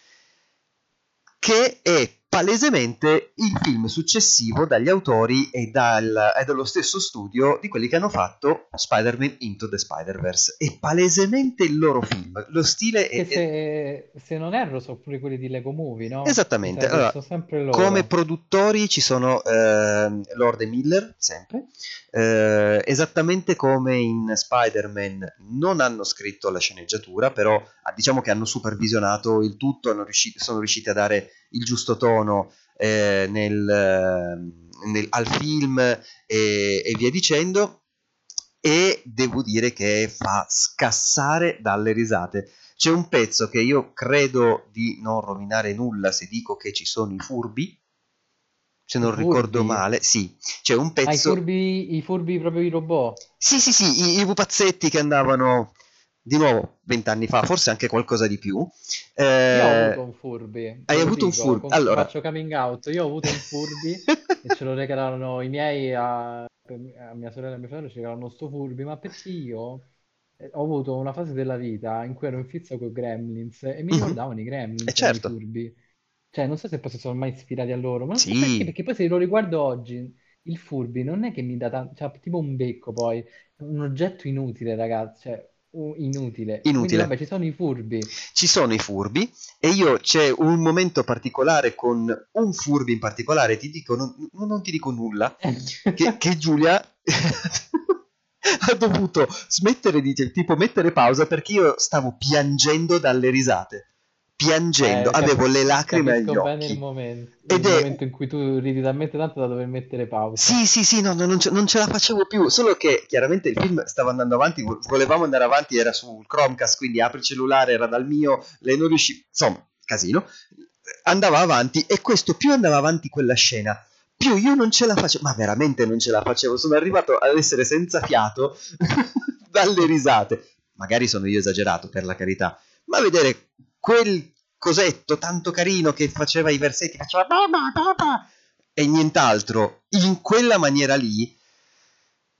che 1.38 1.80
è 1.80 2.19
palesemente 2.30 3.32
il 3.34 3.58
film 3.60 3.86
successivo 3.86 4.64
dagli 4.64 4.88
autori 4.88 5.50
e, 5.50 5.66
dal- 5.66 6.32
e 6.40 6.44
dallo 6.44 6.64
stesso 6.64 7.00
studio 7.00 7.58
di 7.60 7.66
quelli 7.66 7.88
che 7.88 7.96
hanno 7.96 8.08
fatto 8.08 8.68
Spider-Man 8.72 9.34
Into 9.40 9.68
the 9.68 9.76
Spider-Verse. 9.76 10.54
È 10.56 10.78
palesemente 10.78 11.64
il 11.64 11.76
loro 11.76 12.00
film. 12.02 12.32
Lo 12.50 12.62
stile 12.62 13.08
è, 13.08 13.26
Che 13.26 13.34
è- 13.34 14.10
se, 14.14 14.20
se 14.24 14.38
non 14.38 14.54
erro 14.54 14.78
sono 14.78 14.98
pure 14.98 15.18
quelli 15.18 15.38
di 15.38 15.48
Lego 15.48 15.72
Movie, 15.72 16.08
no? 16.08 16.24
Esattamente. 16.24 16.86
Che 16.86 16.92
Allora, 16.92 17.12
come 17.72 18.04
produttori 18.04 18.88
ci 18.88 19.00
sono 19.00 19.42
ehm, 19.42 20.22
Lord 20.36 20.60
e 20.60 20.66
Miller, 20.66 21.14
sempre, 21.18 21.64
eh, 22.12 22.80
esattamente 22.84 23.56
come 23.56 23.96
in 23.96 24.32
Spider-Man 24.36 25.34
non 25.58 25.80
hanno 25.80 26.04
scritto 26.04 26.48
la 26.50 26.60
sceneggiatura, 26.60 27.32
però 27.32 27.56
ah, 27.56 27.92
diciamo 27.92 28.20
che 28.20 28.30
hanno 28.30 28.44
supervisionato 28.44 29.42
il 29.42 29.56
tutto, 29.56 29.90
hanno 29.90 30.04
riusci- 30.04 30.34
sono 30.36 30.58
riusciti 30.58 30.88
a 30.88 30.92
dare 30.92 31.32
il 31.50 31.64
giusto 31.64 31.96
tono 31.96 32.52
eh, 32.76 33.26
nel, 33.30 33.68
ehm, 33.68 34.68
nel- 34.92 35.06
al 35.10 35.26
film 35.26 35.78
e, 35.78 35.98
e 36.26 36.94
via 36.96 37.10
dicendo. 37.10 37.82
E 38.62 39.02
devo 39.04 39.42
dire 39.42 39.72
che 39.72 40.08
fa 40.14 40.46
scassare 40.48 41.58
dalle 41.60 41.92
risate. 41.92 42.50
C'è 42.76 42.90
un 42.90 43.08
pezzo 43.08 43.48
che 43.48 43.60
io 43.60 43.92
credo 43.92 44.68
di 44.72 44.98
non 45.02 45.20
rovinare 45.20 45.72
nulla 45.74 46.12
se 46.12 46.26
dico 46.26 46.56
che 46.56 46.72
ci 46.72 46.84
sono 46.84 47.14
i 47.14 47.18
furbi. 47.18 47.78
Se 48.84 48.98
non 48.98 49.12
I 49.12 49.16
ricordo 49.16 49.62
furbi? 49.62 49.64
male, 49.64 50.02
sì, 50.02 50.36
c'è 50.62 50.74
un 50.74 50.92
Ah, 51.02 51.12
i 51.12 51.18
pezzo. 51.18 51.20
furbi, 51.20 51.94
i 51.96 52.00
furbi 52.00 52.38
proprio 52.38 52.62
i 52.62 52.70
robot. 52.70 53.18
Sì, 53.36 53.58
sì, 53.60 53.72
sì, 53.72 54.18
i, 54.18 54.20
i 54.20 54.24
pupazzetti 54.24 54.88
che 54.90 54.98
andavano 55.00 55.72
di 56.22 56.36
nuovo 56.36 56.78
vent'anni 56.84 57.26
fa, 57.26 57.42
forse 57.44 57.70
anche 57.70 57.88
qualcosa 57.88 58.26
di 58.26 58.38
più. 58.38 58.66
Io 59.52 59.66
ho 59.66 59.70
Eh, 59.70 59.72
avuto 59.72 60.02
un 60.02 60.12
furbi, 60.12 60.86
te 60.88 60.96
hai 60.96 61.00
avuto 61.00 61.26
un 61.26 61.32
dico, 61.32 61.42
furbi? 61.42 61.60
con- 61.60 61.74
Allora, 61.74 61.90
faccio 61.92 62.20
coming 62.20 62.52
out. 62.52 62.86
Io 62.86 63.02
ho 63.04 63.06
avuto 63.08 63.30
un 63.30 63.40
furbi 63.40 64.00
e 64.40 64.50
ce 64.52 64.64
lo 64.64 64.74
regalarono 64.74 65.40
i 65.40 65.48
miei 65.48 65.92
a, 65.94 66.44
a 66.44 67.14
mia 67.14 67.30
sorella 67.32 67.56
e 67.56 67.58
mio 67.58 67.66
fratello, 67.68 67.88
ci 67.88 67.96
regalarono 67.96 68.28
sto 68.28 68.48
furbi, 68.48 68.84
ma 68.84 68.96
perché 68.98 69.28
io 69.30 69.88
eh, 70.36 70.50
ho 70.52 70.62
avuto 70.62 70.96
una 70.96 71.12
fase 71.12 71.32
della 71.32 71.56
vita 71.56 72.04
in 72.04 72.14
cui 72.14 72.28
ero 72.28 72.38
in 72.38 72.46
fizza 72.46 72.78
con 72.78 72.88
i 72.88 72.92
Gremlins 72.92 73.62
e 73.64 73.82
mi 73.82 73.92
Mhm. 73.92 73.92
ricordavano 73.92 74.40
i 74.40 74.44
Gremlins, 74.44 74.90
Eh, 74.90 74.92
erano 75.00 75.16
certo. 75.16 75.18
i 75.18 75.20
furbi. 75.20 75.74
Cioè, 76.30 76.46
non 76.46 76.56
so 76.58 76.68
se 76.68 76.78
poi 76.78 76.90
si 76.92 76.98
sono 76.98 77.14
mai 77.18 77.32
ispirati 77.32 77.72
a 77.72 77.76
loro, 77.76 78.06
ma 78.06 78.12
non 78.14 78.24
so 78.24 78.36
Sì. 78.36 78.36
perché, 78.36 78.64
perché 78.64 78.82
poi 78.84 78.94
se 78.94 79.08
lo 79.08 79.16
riguardo 79.18 79.60
oggi, 79.62 80.14
il 80.42 80.58
furbi 80.58 81.02
non 81.02 81.24
è 81.24 81.32
che 81.32 81.42
mi 81.42 81.56
dà 81.56 81.68
tanto, 81.70 81.94
cioè, 81.96 82.20
tipo 82.20 82.38
un 82.38 82.54
becco 82.56 82.92
poi, 82.92 83.24
un 83.58 83.80
oggetto 83.80 84.28
inutile, 84.28 84.76
ragazzi, 84.76 85.22
cioè, 85.22 85.50
un- 85.72 85.94
inutile. 85.96 86.60
Quindi 86.60 86.78
inutile. 86.78 87.02
vabbè, 87.02 87.16
ci 87.16 87.26
sono 87.26 87.44
i 87.44 87.52
furbi. 87.52 88.00
Ci 88.32 88.46
sono 88.46 88.72
i 88.74 88.78
furbi 88.78 89.30
e 89.58 89.68
io 89.68 89.98
c'è 89.98 90.32
un 90.36 90.60
momento 90.60 91.04
particolare 91.04 91.74
con 91.74 92.12
un 92.32 92.52
furbi 92.52 92.92
in 92.92 92.98
particolare, 92.98 93.56
ti 93.56 93.70
dico, 93.70 93.94
non, 93.96 94.14
non 94.32 94.62
ti 94.62 94.70
dico 94.70 94.90
nulla, 94.90 95.36
che, 95.94 96.16
che 96.18 96.36
Giulia 96.36 96.80
ha 98.68 98.74
dovuto 98.74 99.26
smettere 99.48 100.00
di 100.00 100.14
tipo 100.32 100.56
mettere 100.56 100.92
pausa 100.92 101.26
perché 101.26 101.52
io 101.52 101.74
stavo 101.78 102.16
piangendo 102.16 102.98
dalle 102.98 103.30
risate. 103.30 103.89
Piangendo, 104.46 105.10
Eh, 105.10 105.12
cap- 105.12 105.22
avevo 105.22 105.46
le 105.46 105.64
lacrime 105.64 106.12
agli 106.12 106.24
bene 106.32 106.64
il 106.64 106.70
occhi. 106.70 106.78
momento, 106.78 107.32
Ed 107.46 107.62
il 107.64 107.70
è- 107.70 107.74
momento 107.74 108.04
in 108.04 108.10
cui 108.10 108.26
tu 108.26 108.58
ridi 108.58 108.80
talmente 108.80 109.18
tanto 109.18 109.38
da 109.38 109.46
dover 109.46 109.66
mettere 109.66 110.06
pausa. 110.06 110.42
Sì, 110.42 110.66
sì, 110.66 110.82
sì, 110.82 111.02
no, 111.02 111.12
no, 111.12 111.26
non, 111.26 111.38
ce, 111.38 111.50
non 111.50 111.66
ce 111.66 111.76
la 111.78 111.86
facevo 111.86 112.24
più. 112.26 112.48
Solo 112.48 112.74
che 112.74 113.04
chiaramente 113.06 113.50
il 113.50 113.60
film 113.60 113.84
stava 113.84 114.08
andando 114.10 114.36
avanti, 114.36 114.62
vo- 114.62 114.78
volevamo 114.88 115.24
andare 115.24 115.44
avanti, 115.44 115.76
era 115.76 115.92
sul 115.92 116.26
Chromecast, 116.26 116.78
quindi 116.78 117.02
apri 117.02 117.18
il 117.18 117.24
cellulare, 117.24 117.72
era 117.74 117.86
dal 117.86 118.06
mio, 118.06 118.42
lei 118.60 118.78
non 118.78 118.88
riusciva, 118.88 119.20
insomma, 119.28 119.62
casino. 119.84 120.24
Andava 121.02 121.38
avanti 121.40 121.84
e 121.86 122.00
questo 122.00 122.32
più 122.34 122.50
andava 122.52 122.76
avanti 122.76 123.10
quella 123.10 123.34
scena, 123.34 123.78
più 124.16 124.36
io 124.36 124.54
non 124.54 124.70
ce 124.70 124.86
la 124.86 124.96
facevo, 124.96 125.22
ma 125.22 125.34
veramente 125.34 125.84
non 125.84 125.98
ce 125.98 126.10
la 126.10 126.22
facevo, 126.22 126.56
sono 126.56 126.76
arrivato 126.76 127.16
ad 127.16 127.36
essere 127.36 127.64
senza 127.64 128.00
fiato 128.00 128.56
dalle 129.50 129.84
risate. 129.86 130.54
Magari 130.76 131.06
sono 131.08 131.26
io 131.26 131.38
esagerato, 131.38 131.88
per 131.90 132.04
la 132.04 132.14
carità, 132.14 132.58
ma 132.86 133.00
vedere 133.00 133.48
quel 133.80 134.32
cosetto 134.58 135.18
tanto 135.18 135.50
carino 135.50 135.92
che 135.92 136.08
faceva 136.08 136.50
i 136.50 136.58
versetti, 136.58 136.96
faceva 136.98 137.24
baba, 137.24 137.70
baba, 137.72 138.28
e 138.74 138.86
nient'altro, 138.86 139.82
in 139.90 140.20
quella 140.20 140.58
maniera 140.58 140.94
lì, 140.94 141.36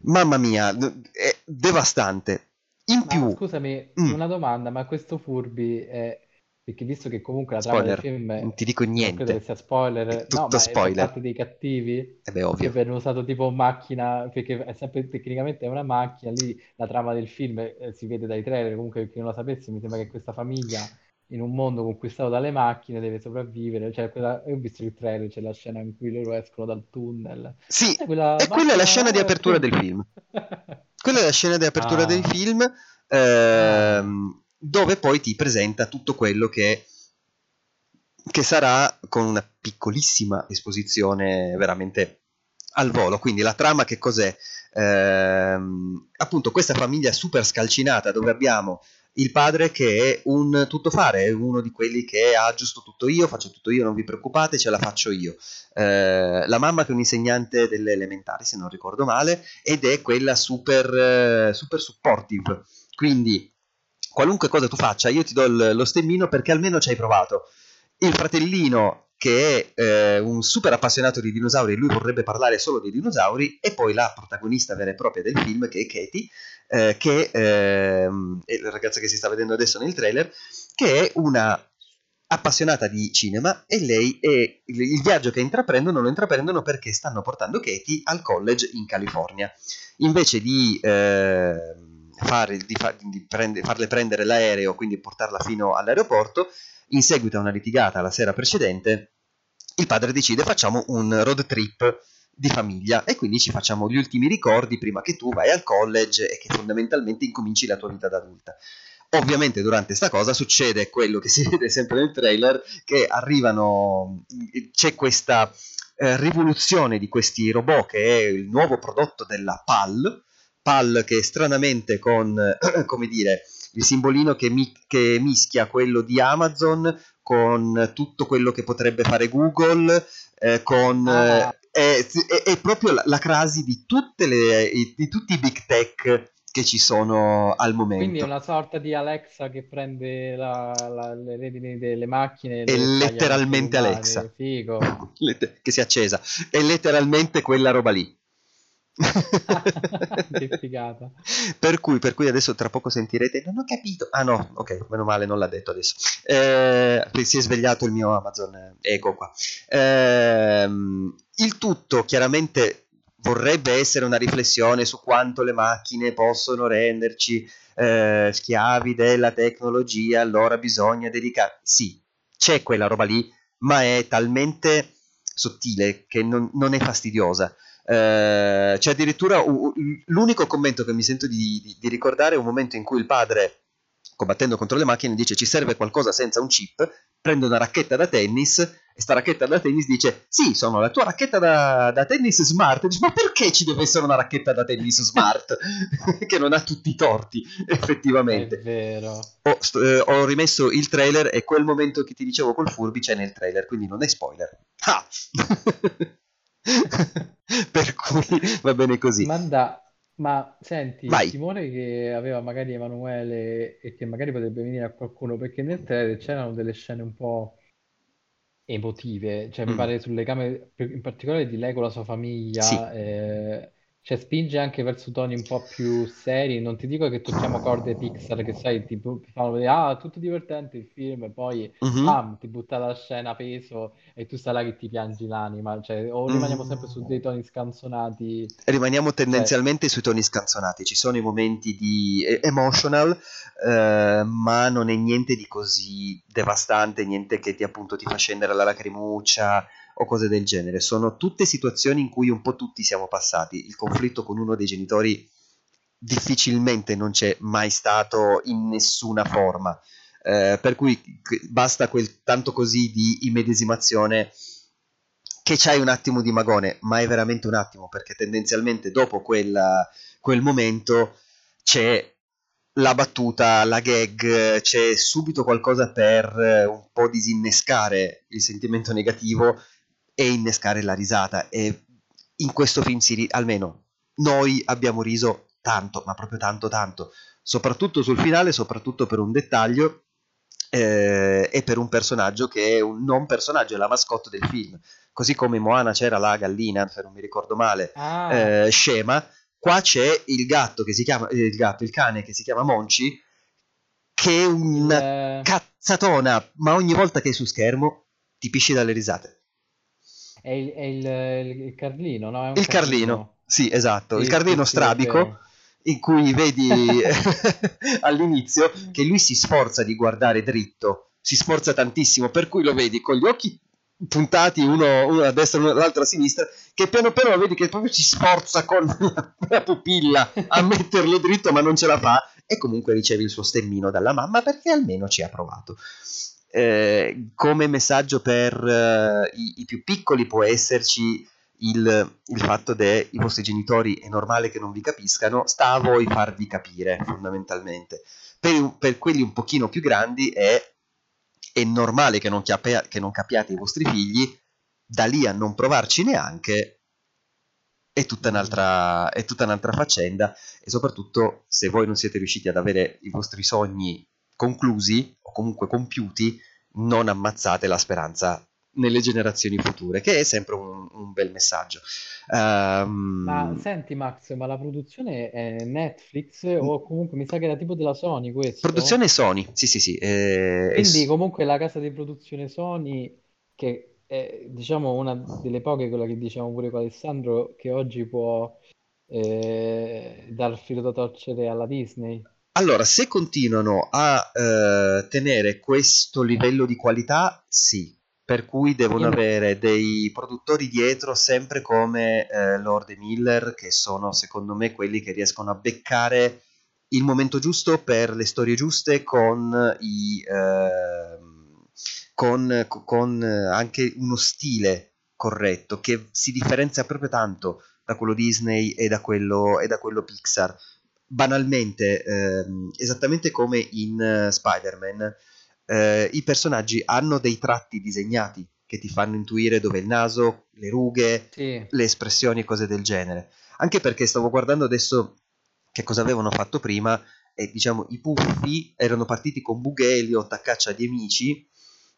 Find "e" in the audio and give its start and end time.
12.24-12.30, 27.96-28.04, 28.36-28.48, 73.60-73.74, 74.92-74.94, 83.66-83.80, 84.20-84.62, 103.04-103.16, 106.26-106.38, 142.62-142.64, 188.58-189.00, 201.32-201.44, 213.80-213.94, 231.24-231.30, 234.14-234.26, 242.24-242.40, 280.20-280.30, 281.48-281.86, 291.50-291.62, 325.58-325.62, 332.46-332.56, 360.62-360.70, 402.90-402.96, 418.70-418.88, 419.60-419.66, 432.40-432.44, 437.34-437.50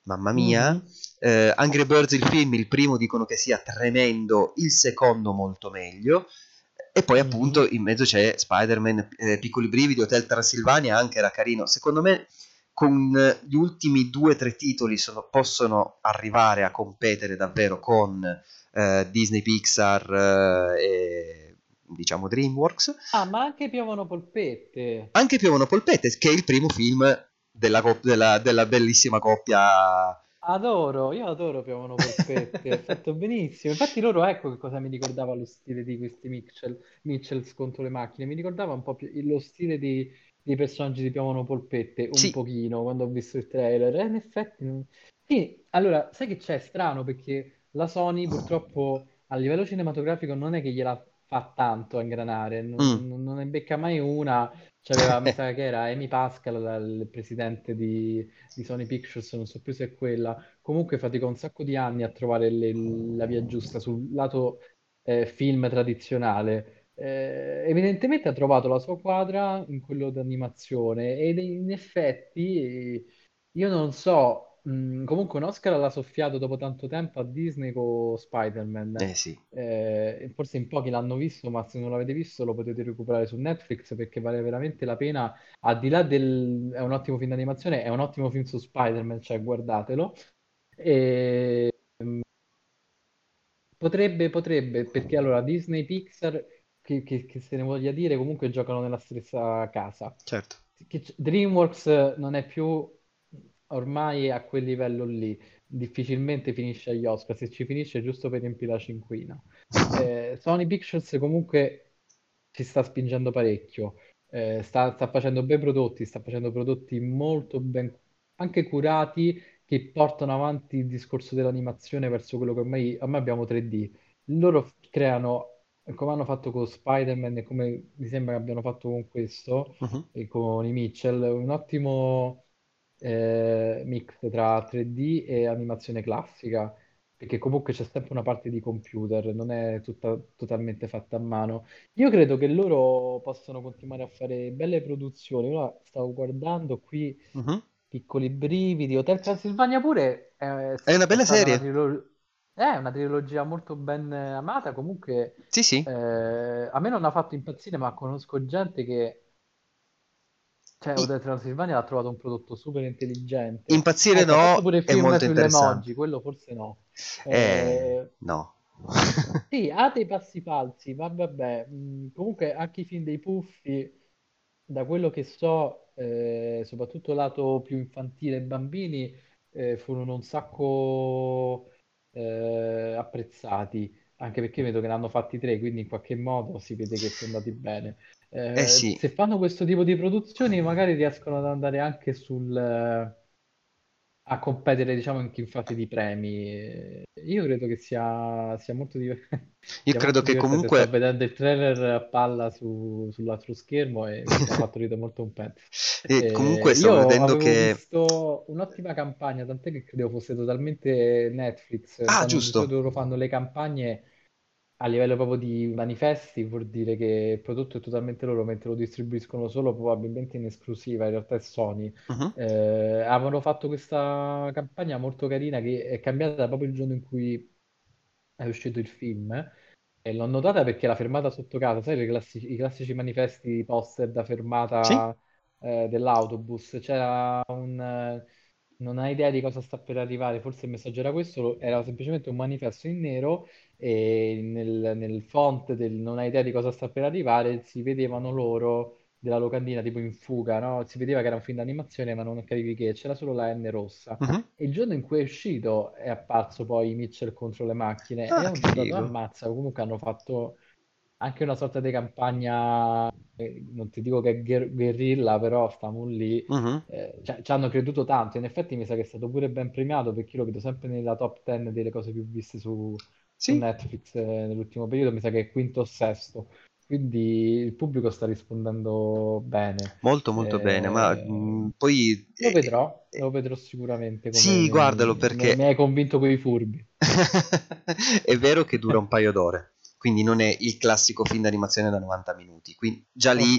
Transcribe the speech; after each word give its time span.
mamma 0.05 0.33
mia. 0.33 0.73
Mhm. 0.73 0.85
Eh, 1.19 1.53
Angry 1.55 1.85
Birds 1.85 2.13
il 2.13 2.25
film, 2.25 2.55
il 2.55 2.67
primo 2.67 2.97
dicono 2.97 3.27
che 3.27 3.37
sia 3.37 3.59
tremendo, 3.59 4.55
il 4.57 4.73
secondo 4.73 5.33
molto 5.33 5.69
meglio. 5.69 6.29
E 6.95 7.03
poi 7.03 7.19
appunto 7.19 7.67
in 7.69 7.83
mezzo 7.83 8.05
c'è 8.05 8.35
Spider-Man, 8.37 9.09
eh, 9.17 9.39
Piccoli 9.39 9.69
Brividi, 9.69 10.03
Hotel 10.03 10.27
Transilvania, 10.27 10.99
anche 10.99 11.19
era 11.19 11.31
carino. 11.31 11.67
Secondo 11.67 12.03
me 12.03 12.27
con 12.75 13.17
eh, 13.17 13.39
gli 13.47 13.55
ultimi 13.55 14.11
due 14.11 14.33
o 14.33 14.37
tre 14.37 14.57
titoli 14.57 14.99
sono- 14.99 15.27
possono 15.31 15.99
arrivare 16.03 16.65
a 16.65 16.71
competere 16.71 17.37
davvero 17.37 17.79
con 17.81 18.23
eh, 18.75 19.09
Disney, 19.11 19.41
Pixar 19.43 20.13
eh, 20.13 20.83
e 20.83 21.57
diciamo 21.97 22.29
DreamWorks. 22.29 22.95
Ah, 23.13 23.25
ma 23.25 23.41
anche 23.43 23.71
piovono 23.71 24.07
polpette. 24.07 25.09
Anche 25.13 25.39
Piovono 25.39 25.67
Polpette, 25.67 26.15
che 26.19 26.29
è 26.29 26.33
il 26.33 26.45
primo 26.45 26.69
film 26.69 27.05
della, 27.51 27.83
della- 28.03 28.39
della 28.39 28.67
bellissima 28.67 29.19
coppia 29.19 30.19
Adoro, 30.45 31.13
io 31.13 31.27
adoro 31.27 31.63
Piovono 31.63 31.99
Polpette, 31.99 32.73
è 32.75 32.79
fatto 32.79 33.15
benissimo. 33.15 33.73
Infatti 33.73 34.01
loro, 34.01 34.25
ecco 34.25 34.51
che 34.51 34.57
cosa 34.57 34.81
mi 34.81 34.89
ricordava 34.89 35.35
lo 35.35 35.45
stile 35.45 35.85
di 35.85 35.97
questi 35.99 36.29
Mitchell, 36.29 36.77
Mitchells 37.03 37.55
contro 37.55 37.83
le 37.85 37.91
macchine, 37.91 38.27
mi 38.27 38.35
ricordava 38.35 38.73
un 38.73 38.83
po' 38.83 38.97
più 38.97 39.09
lo 39.25 39.39
stile 39.39 39.79
di- 39.79 40.11
dei 40.43 40.57
personaggi 40.57 41.03
di 41.03 41.13
Piovono 41.13 41.45
Polpette, 41.45 42.09
un 42.11 42.19
Sì. 42.19 42.31
pochino, 42.31 42.83
quando 42.83 43.05
ho 43.05 43.09
visto 43.09 43.37
il 43.39 43.47
trailer. 43.47 43.95
E 43.95 44.05
in 44.05 44.15
effetti... 44.17 44.65
non- 44.65 44.85
Sì, 45.25 45.65
allora, 45.71 46.11
sai 46.13 46.27
che 46.27 46.37
c'è? 46.37 46.59
Strano, 46.59 47.05
perché 47.05 47.67
la 47.73 47.87
Sony 47.87 48.29
purtroppo 48.29 49.07
a 49.29 49.37
livello 49.37 49.65
cinematografico 49.65 50.35
non 50.35 50.55
è 50.57 50.61
che 50.63 50.73
gliela 50.73 51.01
fa 51.25 51.53
tanto 51.55 51.99
a 51.99 52.03
ingranare, 52.03 52.61
non, 52.63 52.83
Mm. 52.83 53.23
non 53.23 53.37
ne 53.37 53.47
becca 53.47 53.77
mai 53.77 53.99
una. 54.01 54.51
C'aveva, 54.85 55.21
mi 55.21 55.31
sa 55.33 55.53
che 55.55 55.63
era 55.63 55.85
Amy 55.85 56.09
Pascal, 56.09 56.57
il 57.01 57.09
presidente 57.09 57.75
di, 57.77 58.29
di 58.53 58.65
Sony 58.65 58.85
Pictures, 58.87 59.33
non 59.35 59.47
so 59.47 59.61
più 59.61 59.73
se 59.73 59.85
è 59.85 59.95
quella. 59.95 60.37
Comunque 60.61 60.99
fatica 60.99 61.27
un 61.27 61.37
sacco 61.37 61.63
di 61.63 61.77
anni 61.77 62.03
a 62.03 62.11
trovare 62.11 62.51
le- 62.51 62.73
la 63.17 63.27
via 63.27 63.47
giusta 63.47 63.79
sul 63.79 64.13
lato 64.13 64.59
eh, 65.03 65.27
film 65.27 65.69
tradizionale. 65.69 66.89
Eh, 66.95 67.65
evidentemente 67.69 68.29
ha 68.29 68.33
trovato 68.33 68.67
la 68.69 68.79
sua 68.81 68.99
quadra 69.01 69.65
in 69.69 69.81
quello 69.81 70.11
d'animazione 70.11 71.17
ed 71.19 71.39
in 71.39 71.71
effetti 71.71 73.05
io 73.53 73.69
non 73.69 73.93
so, 73.93 74.52
mh, 74.63 75.05
comunque 75.05 75.39
un 75.39 75.45
Oscar 75.47 75.79
l'ha 75.79 75.91
soffiato 75.91 76.39
dopo 76.39 76.57
tanto 76.57 76.87
tempo 76.89 77.21
a 77.21 77.25
Disney 77.25 77.73
con 77.73 78.17
Spider-Man. 78.17 78.97
Eh 79.01 79.15
sì. 79.15 79.39
Eh, 79.55 80.31
forse 80.35 80.57
in 80.57 80.67
pochi 80.67 80.89
l'hanno 80.91 81.17
visto, 81.17 81.51
ma 81.51 81.63
se 81.69 81.79
non 81.79 81.91
l'avete 81.91 82.15
visto 82.15 82.45
lo 82.45 82.55
potete 82.55 82.83
recuperare 82.83 83.27
su 83.27 83.37
Netflix 83.37 83.95
perché 83.95 84.21
vale 84.21 84.41
veramente 84.41 84.85
la 84.85 84.97
pena. 84.97 85.35
Al 85.61 85.79
di 85.79 85.89
là 85.89 86.03
del... 86.03 86.71
è 86.75 86.81
un 86.81 86.93
ottimo 86.93 87.19
film 87.19 87.31
d'animazione, 87.31 87.83
è 87.83 87.89
un 87.89 88.01
ottimo 88.01 88.31
film 88.31 88.45
su 88.45 88.59
Spider-Man, 88.59 89.21
cioè 89.21 89.43
guardatelo. 89.43 90.15
E... 90.77 91.71
mm, 92.03 92.21
Potrebbe, 93.77 94.31
potrebbe, 94.31 94.85
perché 94.85 95.17
allora 95.17 95.43
Disney, 95.43 95.85
Pixar, 95.85 96.45
che, 96.81 97.03
che- 97.03 97.27
che 97.27 97.41
se 97.41 97.57
ne 97.57 97.63
voglia 97.63 97.91
dire, 97.93 98.17
comunque 98.17 98.49
giocano 98.51 98.81
nella 98.81 98.99
stessa 98.99 99.69
casa. 99.71 100.15
Certo. 100.25 100.57
Che 100.87 101.05
DreamWorks 101.17 102.15
non 102.19 102.35
è 102.35 102.47
più 102.47 102.89
ormai 103.73 104.31
a 104.31 104.43
quel 104.45 104.65
livello 104.65 105.05
lì, 105.05 105.39
difficilmente 105.67 106.53
finisce 106.53 106.91
agli 106.91 107.07
Oscar, 107.07 107.37
se 107.37 107.49
ci 107.51 107.65
finisce 107.65 107.99
è 107.99 108.03
giusto 108.03 108.29
per 108.31 108.41
riempire 108.41 108.73
la 108.73 108.79
cinquina. 108.79 109.43
Eh, 109.89 110.37
Sony 110.41 110.67
Pictures 110.67 111.17
comunque 111.19 111.93
ci 112.51 112.65
sta 112.65 112.83
spingendo 112.83 113.31
parecchio, 113.31 113.95
Eh, 114.35 114.63
sta, 114.63 114.93
sta 114.95 115.09
facendo 115.11 115.43
bei 115.43 115.59
prodotti, 115.59 116.07
sta 116.07 116.21
facendo 116.23 116.51
prodotti 116.53 116.99
molto 117.01 117.61
ben, 117.61 117.95
anche 118.37 118.67
curati, 118.67 119.39
che 119.65 119.91
portano 119.93 120.33
avanti 120.35 120.77
il 120.79 120.87
discorso 120.87 121.35
dell'animazione 121.35 122.09
verso 122.09 122.39
quello 122.39 122.55
che 122.55 122.61
ormai, 122.61 122.97
ormai 123.01 123.21
abbiamo 123.21 123.45
3D. 123.45 123.91
Loro 124.27 124.71
creano, 124.91 125.65
come 125.95 126.13
hanno 126.13 126.25
fatto 126.25 126.51
con 126.51 126.67
Spider-Man 126.67 127.39
e 127.39 127.43
come 127.43 127.91
mi 127.97 128.07
sembra 128.07 128.35
che 128.37 128.41
abbiano 128.41 128.61
fatto 128.63 128.89
con 128.89 129.07
questo, 129.09 129.77
Mhm. 129.81 130.03
e 130.13 130.27
con 130.29 130.65
i 130.67 130.73
Mitchell, 130.73 131.21
un 131.23 131.51
ottimo 131.51 132.42
eh, 133.03 133.83
mix 133.87 134.19
tra 134.31 134.63
3D 134.65 135.25
e 135.27 135.47
animazione 135.47 136.03
classica, 136.03 136.75
perché 137.17 137.39
comunque 137.39 137.73
c'è 137.73 137.85
sempre 137.85 138.13
una 138.13 138.23
parte 138.23 138.51
di 138.51 138.61
computer, 138.61 139.35
non 139.35 139.51
è 139.51 139.81
tutta 139.83 140.19
totalmente 140.37 140.89
fatta 140.89 141.17
a 141.17 141.19
mano. 141.21 141.67
Io 141.95 142.11
credo 142.11 142.37
che 142.37 142.49
loro 142.49 143.21
possano 143.21 143.61
continuare 143.63 144.03
a 144.05 144.09
fare 144.09 144.51
belle 144.53 144.83
produzioni. 144.83 145.55
Ora 145.55 145.77
stavo 145.85 146.13
guardando 146.13 146.79
qui 146.81 147.17
Mhm. 147.35 147.63
Piccoli 147.89 148.31
brividi, 148.31 148.97
Hotel 148.97 149.21
Transilvania 149.21 149.81
pure 149.81 150.35
è, 150.37 150.75
È 150.85 150.95
una 150.95 151.07
bella 151.07 151.25
stata 151.25 151.45
una 151.45 151.59
serie. 151.59 151.59
trilo- 151.59 152.11
è 152.55 152.77
una 152.77 152.91
trilogia 152.91 153.45
molto 153.45 153.77
ben 153.77 154.11
amata. 154.13 154.73
Comunque, 154.73 155.35
Sì, 155.49 155.63
sì. 155.63 155.85
eh, 155.85 155.91
a 156.73 156.81
me 156.81 156.89
non 156.89 157.05
ha 157.05 157.11
fatto 157.11 157.35
impazzire, 157.35 157.77
ma 157.77 157.93
conosco 157.93 158.45
gente 158.47 158.85
che, 158.85 159.22
cioè, 160.83 160.99
Hotel 160.99 161.21
Transilvania 161.21 161.75
l'ha 161.77 161.85
trovato 161.85 162.09
un 162.09 162.17
prodotto 162.17 162.55
super 162.55 162.83
intelligente. 162.85 163.89
impazzire 164.13 164.25
ha 164.31 164.39
fatto 164.39 164.61
no, 164.63 164.63
pure 164.63 164.83
è 164.85 164.95
molto 164.95 165.25
interessante. 165.25 165.91
emoji, 165.91 165.95
quello 165.95 166.21
forse 166.21 166.53
no. 166.55 166.85
Eh, 167.29 167.29
Eh, 167.29 168.11
no. 168.21 168.55
sì, 169.49 169.71
ha 169.71 169.91
dei 169.91 170.07
passi 170.07 170.41
falsi, 170.41 170.95
ma 170.95 171.09
vabbè. 171.09 171.67
mm, 171.69 172.09
Comunque 172.13 172.55
anche 172.55 172.83
i 172.83 172.85
film 172.85 173.05
dei 173.05 173.19
Puffi, 173.19 174.01
da 174.65 174.85
quello 174.87 175.11
che 175.11 175.25
so, 175.25 175.93
eh, 175.95 176.63
soprattutto 176.65 177.13
lato 177.15 177.61
più 177.63 177.77
infantile 177.77 178.37
e 178.37 178.41
bambini, 178.43 179.15
eh, 179.51 179.77
furono 179.77 180.15
un 180.15 180.23
sacco 180.23 181.71
eh, 182.13 182.95
apprezzati, 182.97 183.95
anche 184.17 184.41
perché 184.41 184.63
vedo 184.63 184.81
che 184.81 184.87
ne 184.87 184.93
hanno 184.95 185.09
fatti 185.11 185.39
tre, 185.39 185.59
quindi 185.59 185.81
in 185.83 185.89
qualche 185.89 186.17
modo 186.17 186.59
si 186.59 186.75
vede 186.75 186.97
che 186.99 187.11
sono 187.11 187.33
andati 187.37 187.53
bene. 187.53 187.97
Eh 188.55 188.67
Eh, 188.67 188.67
sì, 188.67 188.99
se 188.99 189.09
fanno 189.11 189.39
questo 189.39 189.65
tipo 189.65 189.85
di 189.85 189.97
produzioni, 189.97 190.61
magari 190.63 190.95
riescono 190.95 191.39
ad 191.39 191.45
andare 191.47 191.79
anche 191.81 192.15
sul, 192.15 192.51
a 194.25 194.39
competere, 194.39 194.95
diciamo, 194.95 195.19
anche 195.19 195.41
in 195.41 195.49
fase 195.49 195.75
di 195.75 195.87
premi. 195.89 196.47
Eh, 196.47 197.05
Io 197.25 197.45
credo 197.45 197.67
che 197.67 197.77
sia, 197.77 198.57
sia 198.59 198.75
molto 198.75 198.99
diver- 198.99 199.29
io 199.85 199.95
credo 199.95 200.23
che 200.23 200.35
divertente. 200.35 200.69
Sto 200.69 200.85
comunque, 200.85 200.89
vedendo 200.89 201.25
il 201.25 201.33
trailer 201.33 201.79
a 201.95 202.01
palla 202.03 202.51
su- 202.51 203.09
sull'altro 203.13 203.55
schermo 203.55 204.07
e 204.07 204.41
mi 204.45 204.51
ha 204.53 204.57
fatto 204.57 204.79
ridere 204.79 205.01
molto 205.01 205.23
un 205.23 205.33
pezzo. 205.33 205.67
e 206.03 206.31
Eh, 206.39 206.71
comunque 206.71 206.75
stavo 206.75 206.97
vedendo 206.99 207.37
che... 207.37 207.77
visto 207.91 208.45
un'ottima 208.49 208.95
campagna, 208.95 209.45
tant'è 209.45 209.71
che 209.73 209.83
credevo 209.85 210.11
fosse 210.11 210.35
totalmente 210.37 211.31
Netflix. 211.33 212.01
Ah, 212.07 212.27
giusto. 212.27 212.69
loro 212.69 212.91
fanno 212.93 213.17
le 213.17 213.29
campagne 213.29 214.05
a 214.83 214.87
livello 214.89 215.15
proprio 215.17 215.37
di 215.39 215.67
manifesti, 215.75 216.45
vuol 216.45 216.67
dire 216.69 216.97
che 216.97 217.05
il 217.37 217.41
prodotto 217.41 217.79
è 217.79 217.81
totalmente 217.81 218.27
loro, 218.27 218.45
mentre 218.45 218.69
lo 218.71 218.75
distribuiscono 218.75 219.49
solo 219.49 219.75
probabilmente 219.75 220.37
in 220.37 220.47
esclusiva, 220.47 221.05
in 221.05 221.11
realtà 221.13 221.37
è 221.37 221.39
Sony. 221.41 221.93
Mhm, 222.09 222.33
Eh, 222.35 223.03
avevano 223.03 223.41
fatto 223.41 223.69
questa 223.69 224.51
campagna 224.53 224.99
molto 224.99 225.27
carina 225.29 225.61
che 225.61 225.85
è 225.89 226.01
cambiata 226.01 226.47
proprio 226.49 226.69
il 226.69 226.75
giorno 226.75 226.95
in 226.95 227.03
cui 227.03 227.51
è 228.35 228.45
uscito 228.47 228.79
il 228.79 228.89
film 228.89 229.33
e 230.05 230.13
l'ho 230.15 230.27
notata 230.27 230.65
perché 230.65 230.87
la 230.87 230.97
fermata 230.97 231.31
sotto 231.31 231.59
casa, 231.59 231.83
sai, 231.83 232.03
i 232.03 232.07
classici, 232.07 232.53
i 232.53 232.57
classici 232.57 232.93
manifesti 232.95 233.65
poster 233.65 234.11
da 234.11 234.25
Sì. 234.81 235.03
fermata 235.05 235.17
eh, 235.61 235.89
dell'autobus, 235.89 236.79
c'era 236.81 237.43
un... 237.49 238.25
non 238.83 238.99
hai 238.99 239.13
idea 239.13 239.31
di 239.31 239.41
cosa 239.41 239.61
sta 239.61 239.79
per 239.79 239.97
arrivare, 239.99 240.41
forse 240.41 240.67
il 240.67 240.73
messaggio 240.73 241.01
era 241.01 241.13
questo, 241.13 241.59
era 241.61 241.83
semplicemente 241.85 242.29
un 242.31 242.37
manifesto 242.37 242.89
in 242.89 243.01
nero 243.01 243.47
e 243.77 244.41
nel, 244.43 244.93
nel 244.97 245.23
font 245.23 245.73
del 245.75 245.93
non 245.93 246.19
hai 246.19 246.29
idea 246.29 246.43
di 246.43 246.53
cosa 246.53 246.71
sta 246.73 246.89
per 246.89 247.05
arrivare 247.05 247.63
si 247.65 247.83
vedevano 247.83 248.31
loro 248.31 248.99
della 249.19 249.39
locandina 249.39 249.83
tipo 249.83 249.99
in 250.01 250.13
fuga, 250.13 250.59
no? 250.59 250.85
Si 250.87 250.99
vedeva 250.99 251.21
che 251.21 251.27
era 251.29 251.37
un 251.37 251.43
film 251.43 251.59
d'animazione 251.59 252.15
ma 252.15 252.23
non 252.25 252.43
capivi 252.45 252.75
che, 252.75 252.93
c'era 252.93 253.15
solo 253.15 253.33
la 253.33 253.53
N 253.55 253.71
rossa. 253.71 254.21
mhm. 254.21 254.43
E 254.55 254.65
il 254.65 254.73
giorno 254.73 254.95
in 254.95 255.03
cui 255.03 255.21
è 255.21 255.23
uscito 255.23 255.95
è 255.95 256.09
apparso 256.09 256.67
poi 256.67 256.95
Mitchell 256.95 257.33
contro 257.33 257.65
le 257.67 257.73
macchine 257.75 258.35
e 258.35 258.45
Ah, 258.45 258.51
ho 258.51 258.55
che 258.55 258.61
notato, 258.61 258.95
figo. 258.95 258.97
ammazza, 258.97 259.47
comunque 259.49 259.83
hanno 259.83 259.99
fatto 259.99 260.57
anche 261.23 261.43
una 261.45 261.55
sorta 261.55 261.81
di 261.81 261.91
campagna, 261.91 263.09
eh, 263.37 263.65
non 263.73 263.91
ti 263.91 264.03
dico 264.03 264.21
che 264.21 264.31
è 264.31 264.43
guer- 264.43 264.71
guerrilla, 264.73 265.39
però 265.41 265.71
stavamo 265.71 266.07
lì, 266.07 266.45
Mhm. 266.49 266.83
eh, 266.87 267.21
ci 267.43 267.53
hanno 267.53 267.69
creduto 267.69 268.05
tanto. 268.05 268.39
In 268.39 268.45
effetti 268.45 268.77
mi 268.77 268.85
sa 268.87 268.95
che 268.95 269.01
è 269.03 269.05
stato 269.05 269.29
pure 269.31 269.49
ben 269.51 269.71
premiato 269.71 270.13
perché 270.13 270.33
io 270.37 270.41
lo 270.43 270.45
vedo 270.47 270.61
sempre 270.61 270.89
nella 270.89 271.17
top 271.17 271.43
10 271.45 271.73
delle 271.73 271.91
cose 271.91 272.13
più 272.13 272.25
viste 272.27 272.59
su, 272.59 273.01
su 273.39 273.55
Sì, 273.55 273.55
Netflix 273.55 274.15
eh, 274.15 274.23
nell'ultimo 274.23 274.87
periodo, 274.89 275.13
mi 275.13 275.21
sa 275.21 275.31
che 275.31 275.41
è 275.41 275.51
quinto 275.51 275.81
o 275.81 275.85
sesto. 275.85 276.49
Quindi 276.87 277.19
il 277.61 277.75
pubblico 277.75 278.11
sta 278.11 278.27
rispondendo 278.27 279.41
bene. 279.45 280.01
molto 280.01 280.33
molto 280.33 280.61
bene, 280.61 280.89
ma 280.91 281.15
Eh, 281.15 281.25
mh, 281.25 281.73
poi... 281.77 282.27
lo 282.37 282.51
eh, 282.51 282.53
vedrò, 282.53 283.07
eh, 283.11 283.21
lo 283.21 283.31
vedrò 283.31 283.55
sicuramente 283.55 284.31
come 284.31 284.55
sì, 284.55 284.69
guardalo 284.69 285.17
mi, 285.29 285.53
mi- 285.53 285.53
perché 285.53 285.65
hai 285.65 285.75
convinto 285.75 286.19
con 286.19 286.31
i 286.31 286.37
furbi. 286.39 286.85
è 288.25 288.37
vero 288.39 288.65
che 288.65 288.79
dura 288.79 288.99
un 288.99 289.09
paio 289.09 289.33
d'ore, 289.33 289.72
quindi 290.03 290.25
non 290.25 290.41
è 290.41 290.57
il 290.59 290.79
classico 290.79 291.25
film 291.25 291.43
d'animazione 291.43 291.89
da 291.89 292.01
90 292.01 292.35
minuti, 292.35 292.75
quindi 292.75 293.07
già 293.13 293.33
lì 293.33 293.57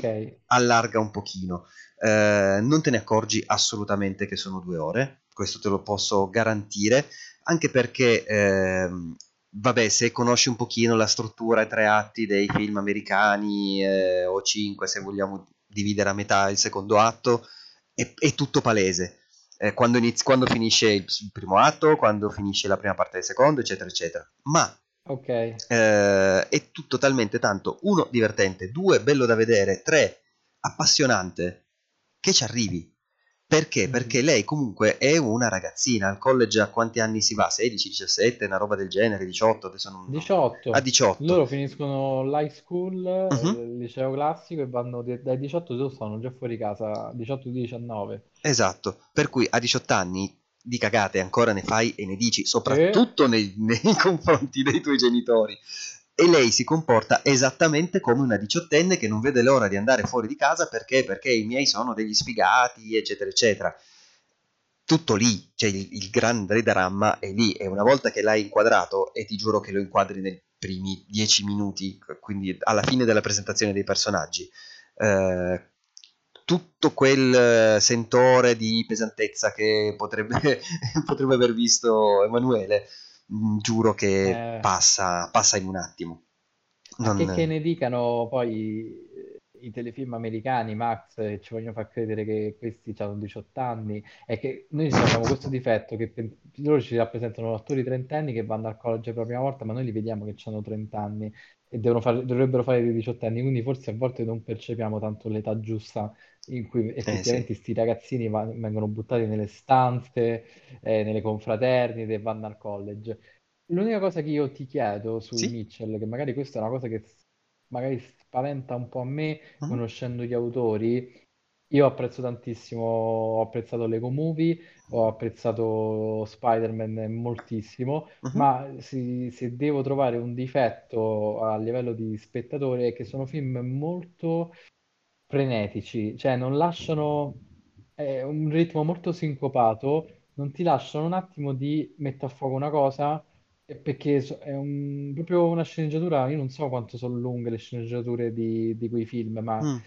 allarga 0.47 0.99
un 0.99 1.09
pochino. 1.09 1.67
Eh, 1.97 2.59
non 2.61 2.81
te 2.81 2.89
ne 2.89 2.97
accorgi 2.97 3.41
assolutamente 3.45 4.25
che 4.25 4.35
sono 4.35 4.59
due 4.59 4.75
ore, 4.75 5.23
questo 5.31 5.59
te 5.59 5.69
lo 5.69 5.81
posso 5.81 6.29
garantire, 6.29 7.07
anche 7.43 7.69
perché, 7.69 8.25
ehm, 8.25 9.15
vabbè, 9.51 9.87
se 9.87 10.11
conosci 10.11 10.49
un 10.49 10.57
pochino 10.57 10.97
la 10.97 11.07
struttura 11.07 11.61
e 11.61 11.67
tre 11.67 11.87
atti 11.87 12.25
dei 12.25 12.49
film 12.53 12.75
americani, 12.75 13.81
eh, 13.81 14.25
o 14.25 14.41
cinque, 14.41 14.87
se 14.87 14.99
vogliamo 14.99 15.47
dividere 15.65 16.09
a 16.09 16.13
metà 16.13 16.49
il 16.49 16.57
secondo 16.57 16.99
atto, 16.99 17.47
è, 17.93 18.13
è 18.17 18.33
tutto 18.35 18.59
palese. 18.59 19.19
Eh, 19.57 19.73
quando, 19.73 19.97
inizi- 19.97 20.25
quando 20.25 20.45
finisce 20.45 20.91
il 20.91 21.05
primo 21.31 21.57
atto, 21.57 21.95
quando 21.95 22.29
finisce 22.29 22.67
la 22.67 22.75
prima 22.75 22.95
parte 22.95 23.13
del 23.13 23.23
secondo, 23.23 23.61
eccetera, 23.61 23.87
eccetera. 23.87 24.29
Ma 24.41 24.77
ok. 25.05 25.27
eh, 25.67 26.47
è 26.49 26.71
tutto 26.71 26.97
talmente 26.97 27.39
tanto, 27.39 27.79
uno, 27.83 28.07
divertente, 28.11 28.71
due, 28.71 29.01
bello 29.01 29.25
da 29.25 29.35
vedere, 29.35 29.81
tre, 29.83 30.21
appassionante, 30.59 31.67
che 32.19 32.33
ci 32.33 32.43
arrivi. 32.43 32.91
Perché? 33.45 33.87
Perché 33.87 34.21
Mm. 34.21 34.25
lei 34.25 34.43
comunque 34.43 34.97
è 34.97 35.15
una 35.17 35.47
ragazzina, 35.47 36.07
al 36.09 36.17
college 36.17 36.59
a 36.59 36.69
quanti 36.69 36.99
anni 36.99 37.21
si 37.21 37.35
va? 37.35 37.49
16, 37.51 37.89
17, 37.89 38.45
una 38.45 38.57
roba 38.57 38.75
del 38.75 38.87
genere, 38.89 39.25
18, 39.25 39.67
adesso 39.67 39.91
non... 39.91 40.05
non- 40.05 40.09
A 40.15 40.19
18. 40.19 40.71
18. 40.81 41.23
Loro 41.25 41.45
finiscono 41.45 42.23
l'high 42.23 42.49
school, 42.49 43.27
Mhm. 43.29 43.47
il 43.73 43.77
liceo 43.77 44.11
classico 44.11 44.61
e 44.61 44.67
vanno 44.67 45.03
dai 45.03 45.37
18 45.37 45.73
loro 45.75 45.89
stanno 45.93 46.19
già 46.19 46.31
fuori 46.31 46.57
casa, 46.57 47.11
18-19. 47.13 48.29
Esatto, 48.41 49.03
per 49.13 49.29
cui 49.29 49.45
a 49.47 49.59
18 49.59 49.93
anni 49.93 50.35
di 50.65 50.77
cagate 50.77 51.19
ancora 51.19 51.51
ne 51.51 51.61
fai 51.61 51.93
e 51.95 52.05
ne 52.05 52.15
dici, 52.15 52.45
soprattutto 52.45 53.27
nei, 53.27 53.53
nei 53.57 53.81
confronti 53.99 54.63
dei 54.63 54.79
tuoi 54.79 54.97
genitori. 54.97 55.57
E 56.15 56.27
lei 56.27 56.51
si 56.51 56.63
comporta 56.63 57.21
esattamente 57.23 57.99
come 57.99 58.21
una 58.21 58.37
diciottenne 58.37 58.97
che 58.97 59.07
non 59.07 59.19
vede 59.19 59.41
l'ora 59.41 59.67
di 59.67 59.75
andare 59.75 60.03
fuori 60.03 60.27
di 60.27 60.35
casa 60.35 60.67
perché, 60.67 61.03
perché 61.03 61.31
i 61.31 61.43
miei 61.43 61.65
sono 61.65 61.93
degli 61.93 62.13
sfigati, 62.13 62.95
eccetera, 62.95 63.29
eccetera. 63.29 63.75
Tutto 64.85 65.15
lì, 65.15 65.51
cioè 65.55 65.69
il, 65.69 65.87
il 65.91 66.09
grande 66.09 66.61
dramma 66.61 67.19
è 67.19 67.31
lì 67.31 67.51
e 67.53 67.67
una 67.67 67.83
volta 67.83 68.11
che 68.11 68.21
l'hai 68.21 68.43
inquadrato, 68.43 69.13
e 69.13 69.25
ti 69.25 69.35
giuro 69.35 69.59
che 69.59 69.71
lo 69.71 69.79
inquadri 69.79 70.21
nei 70.21 70.41
primi 70.57 71.03
10 71.09 71.43
minuti, 71.43 71.99
quindi 72.21 72.55
alla 72.61 72.83
fine 72.83 73.05
della 73.05 73.21
presentazione 73.21 73.73
dei 73.73 73.83
personaggi, 73.83 74.47
eh, 74.95 75.72
tutto 76.45 76.91
quel 76.93 77.75
eh, 77.77 77.79
sentore 77.79 78.55
di 78.57 78.83
pesantezza 78.87 79.53
che 79.53 79.93
potrebbe, 79.97 80.61
potrebbe 81.05 81.35
aver 81.35 81.53
visto 81.53 82.23
Emanuele, 82.23 82.87
mh, 83.27 83.57
giuro 83.59 83.93
che 83.93 84.45
eh, 84.45 84.59
passa, 84.59 85.29
passa 85.31 85.57
in 85.57 85.67
un 85.67 85.75
attimo. 85.77 86.23
a 87.01 87.13
che, 87.13 87.29
che 87.29 87.45
Non... 87.45 87.45
ne 87.45 87.59
dicano 87.61 88.27
poi 88.29 89.11
i 89.61 89.71
telefilm 89.71 90.13
americani, 90.13 90.75
Max, 90.75 91.15
ci 91.41 91.53
vogliono 91.53 91.73
far 91.73 91.87
credere 91.89 92.25
che 92.25 92.55
questi 92.57 92.93
hanno 92.97 93.15
18 93.17 93.59
anni 93.61 94.03
e 94.25 94.37
che 94.39 94.67
noi 94.71 94.87
abbiamo 94.91 95.25
questo 95.25 95.47
difetto 95.49 95.95
che 95.95 96.09
pen- 96.09 96.37
loro 96.57 96.81
ci 96.81 96.95
rappresentano 96.97 97.53
attori 97.53 97.83
trentenni 97.83 98.33
che 98.33 98.45
vanno 98.45 98.67
al 98.67 98.77
college 98.77 99.11
per 99.11 99.21
la 99.21 99.25
prima 99.27 99.41
volta, 99.41 99.63
ma 99.65 99.73
noi 99.73 99.85
li 99.85 99.91
vediamo 99.91 100.25
che 100.25 100.35
hanno 100.45 100.61
30 100.61 100.99
anni 100.99 101.31
e 101.69 101.79
fare- 102.01 102.25
dovrebbero 102.25 102.63
fare 102.63 102.81
dei 102.83 102.93
18 102.93 103.25
anni, 103.25 103.41
quindi 103.41 103.63
forse 103.63 103.91
a 103.91 103.95
volte 103.95 104.23
non 104.25 104.43
percepiamo 104.43 104.99
tanto 104.99 105.29
l'età 105.29 105.57
giusta 105.59 106.13
in 106.47 106.67
cui 106.67 106.93
Eh 107.05 107.23
sì, 107.23 107.39
effettivamente 107.39 107.53
sti 107.53 107.73
ragazzini 107.73 108.27
va- 108.29 108.45
vengono 108.45 108.87
buttati 108.87 109.25
nelle 109.25 109.47
stanze, 109.47 110.45
eh, 110.81 111.03
nelle 111.03 111.21
confraternite 111.21 112.13
e 112.13 112.19
vanno 112.21 112.45
al 112.47 112.57
college. 112.57 113.19
L'unica 113.67 113.99
cosa 113.99 114.21
che 114.21 114.29
io 114.29 114.51
ti 114.51 114.65
chiedo 114.65 115.19
sui 115.19 115.47
sì, 115.47 115.47
Mitchell, 115.47 115.97
che 115.97 116.05
magari 116.05 116.33
questa 116.33 116.59
è 116.59 116.61
una 116.61 116.69
cosa 116.71 116.87
che 116.87 117.03
magari 117.67 117.99
spaventa 117.99 118.75
un 118.75 118.89
po' 118.89 118.99
a 119.01 119.05
me, 119.05 119.39
mhm, 119.61 119.77
conoscendo 119.77 120.23
gli 120.23 120.33
autori, 120.33 121.11
io 121.73 121.85
apprezzo 121.87 122.21
tantissimo, 122.21 122.83
ho 122.83 123.41
apprezzato 123.41 123.87
Lego 123.87 124.09
Movie, 124.11 124.59
ho 124.89 125.07
apprezzato 125.07 126.23
Spider-Man 126.25 127.11
moltissimo, 127.13 128.09
mhm, 128.21 128.23
ma 128.31 128.75
si- 128.79 129.31
se 129.31 129.55
devo 129.55 129.81
trovare 129.81 130.17
un 130.17 130.33
difetto 130.35 131.41
a 131.41 131.57
livello 131.57 131.93
di 131.93 132.15
spettatore 132.17 132.89
è 132.89 132.93
che 132.93 133.05
sono 133.05 133.25
film 133.25 133.57
molto 133.59 134.53
frenetici, 135.33 136.15
cioè 136.17 136.35
non 136.35 136.57
lasciano 136.57 137.39
è 137.95 138.21
un 138.23 138.49
ritmo 138.49 138.83
molto 138.83 139.11
sincopato, 139.11 140.07
non 140.33 140.51
ti 140.51 140.63
lasciano 140.63 141.05
un 141.05 141.13
attimo 141.13 141.53
di 141.53 141.93
mettere 141.99 142.25
a 142.31 142.35
fuoco 142.35 142.55
una 142.55 142.69
cosa, 142.69 143.23
perché 143.65 144.21
so- 144.21 144.37
è 144.39 144.51
un- 144.55 145.11
proprio 145.15 145.47
una 145.47 145.63
sceneggiatura, 145.63 146.27
io 146.29 146.37
non 146.37 146.49
so 146.49 146.69
quanto 146.69 146.97
sono 146.97 147.15
lunghe 147.17 147.49
le 147.49 147.57
sceneggiature 147.57 148.33
di, 148.33 148.75
di 148.77 148.89
quei 148.89 149.05
film, 149.05 149.39
ma 149.39 149.63
Mm. 149.63 149.83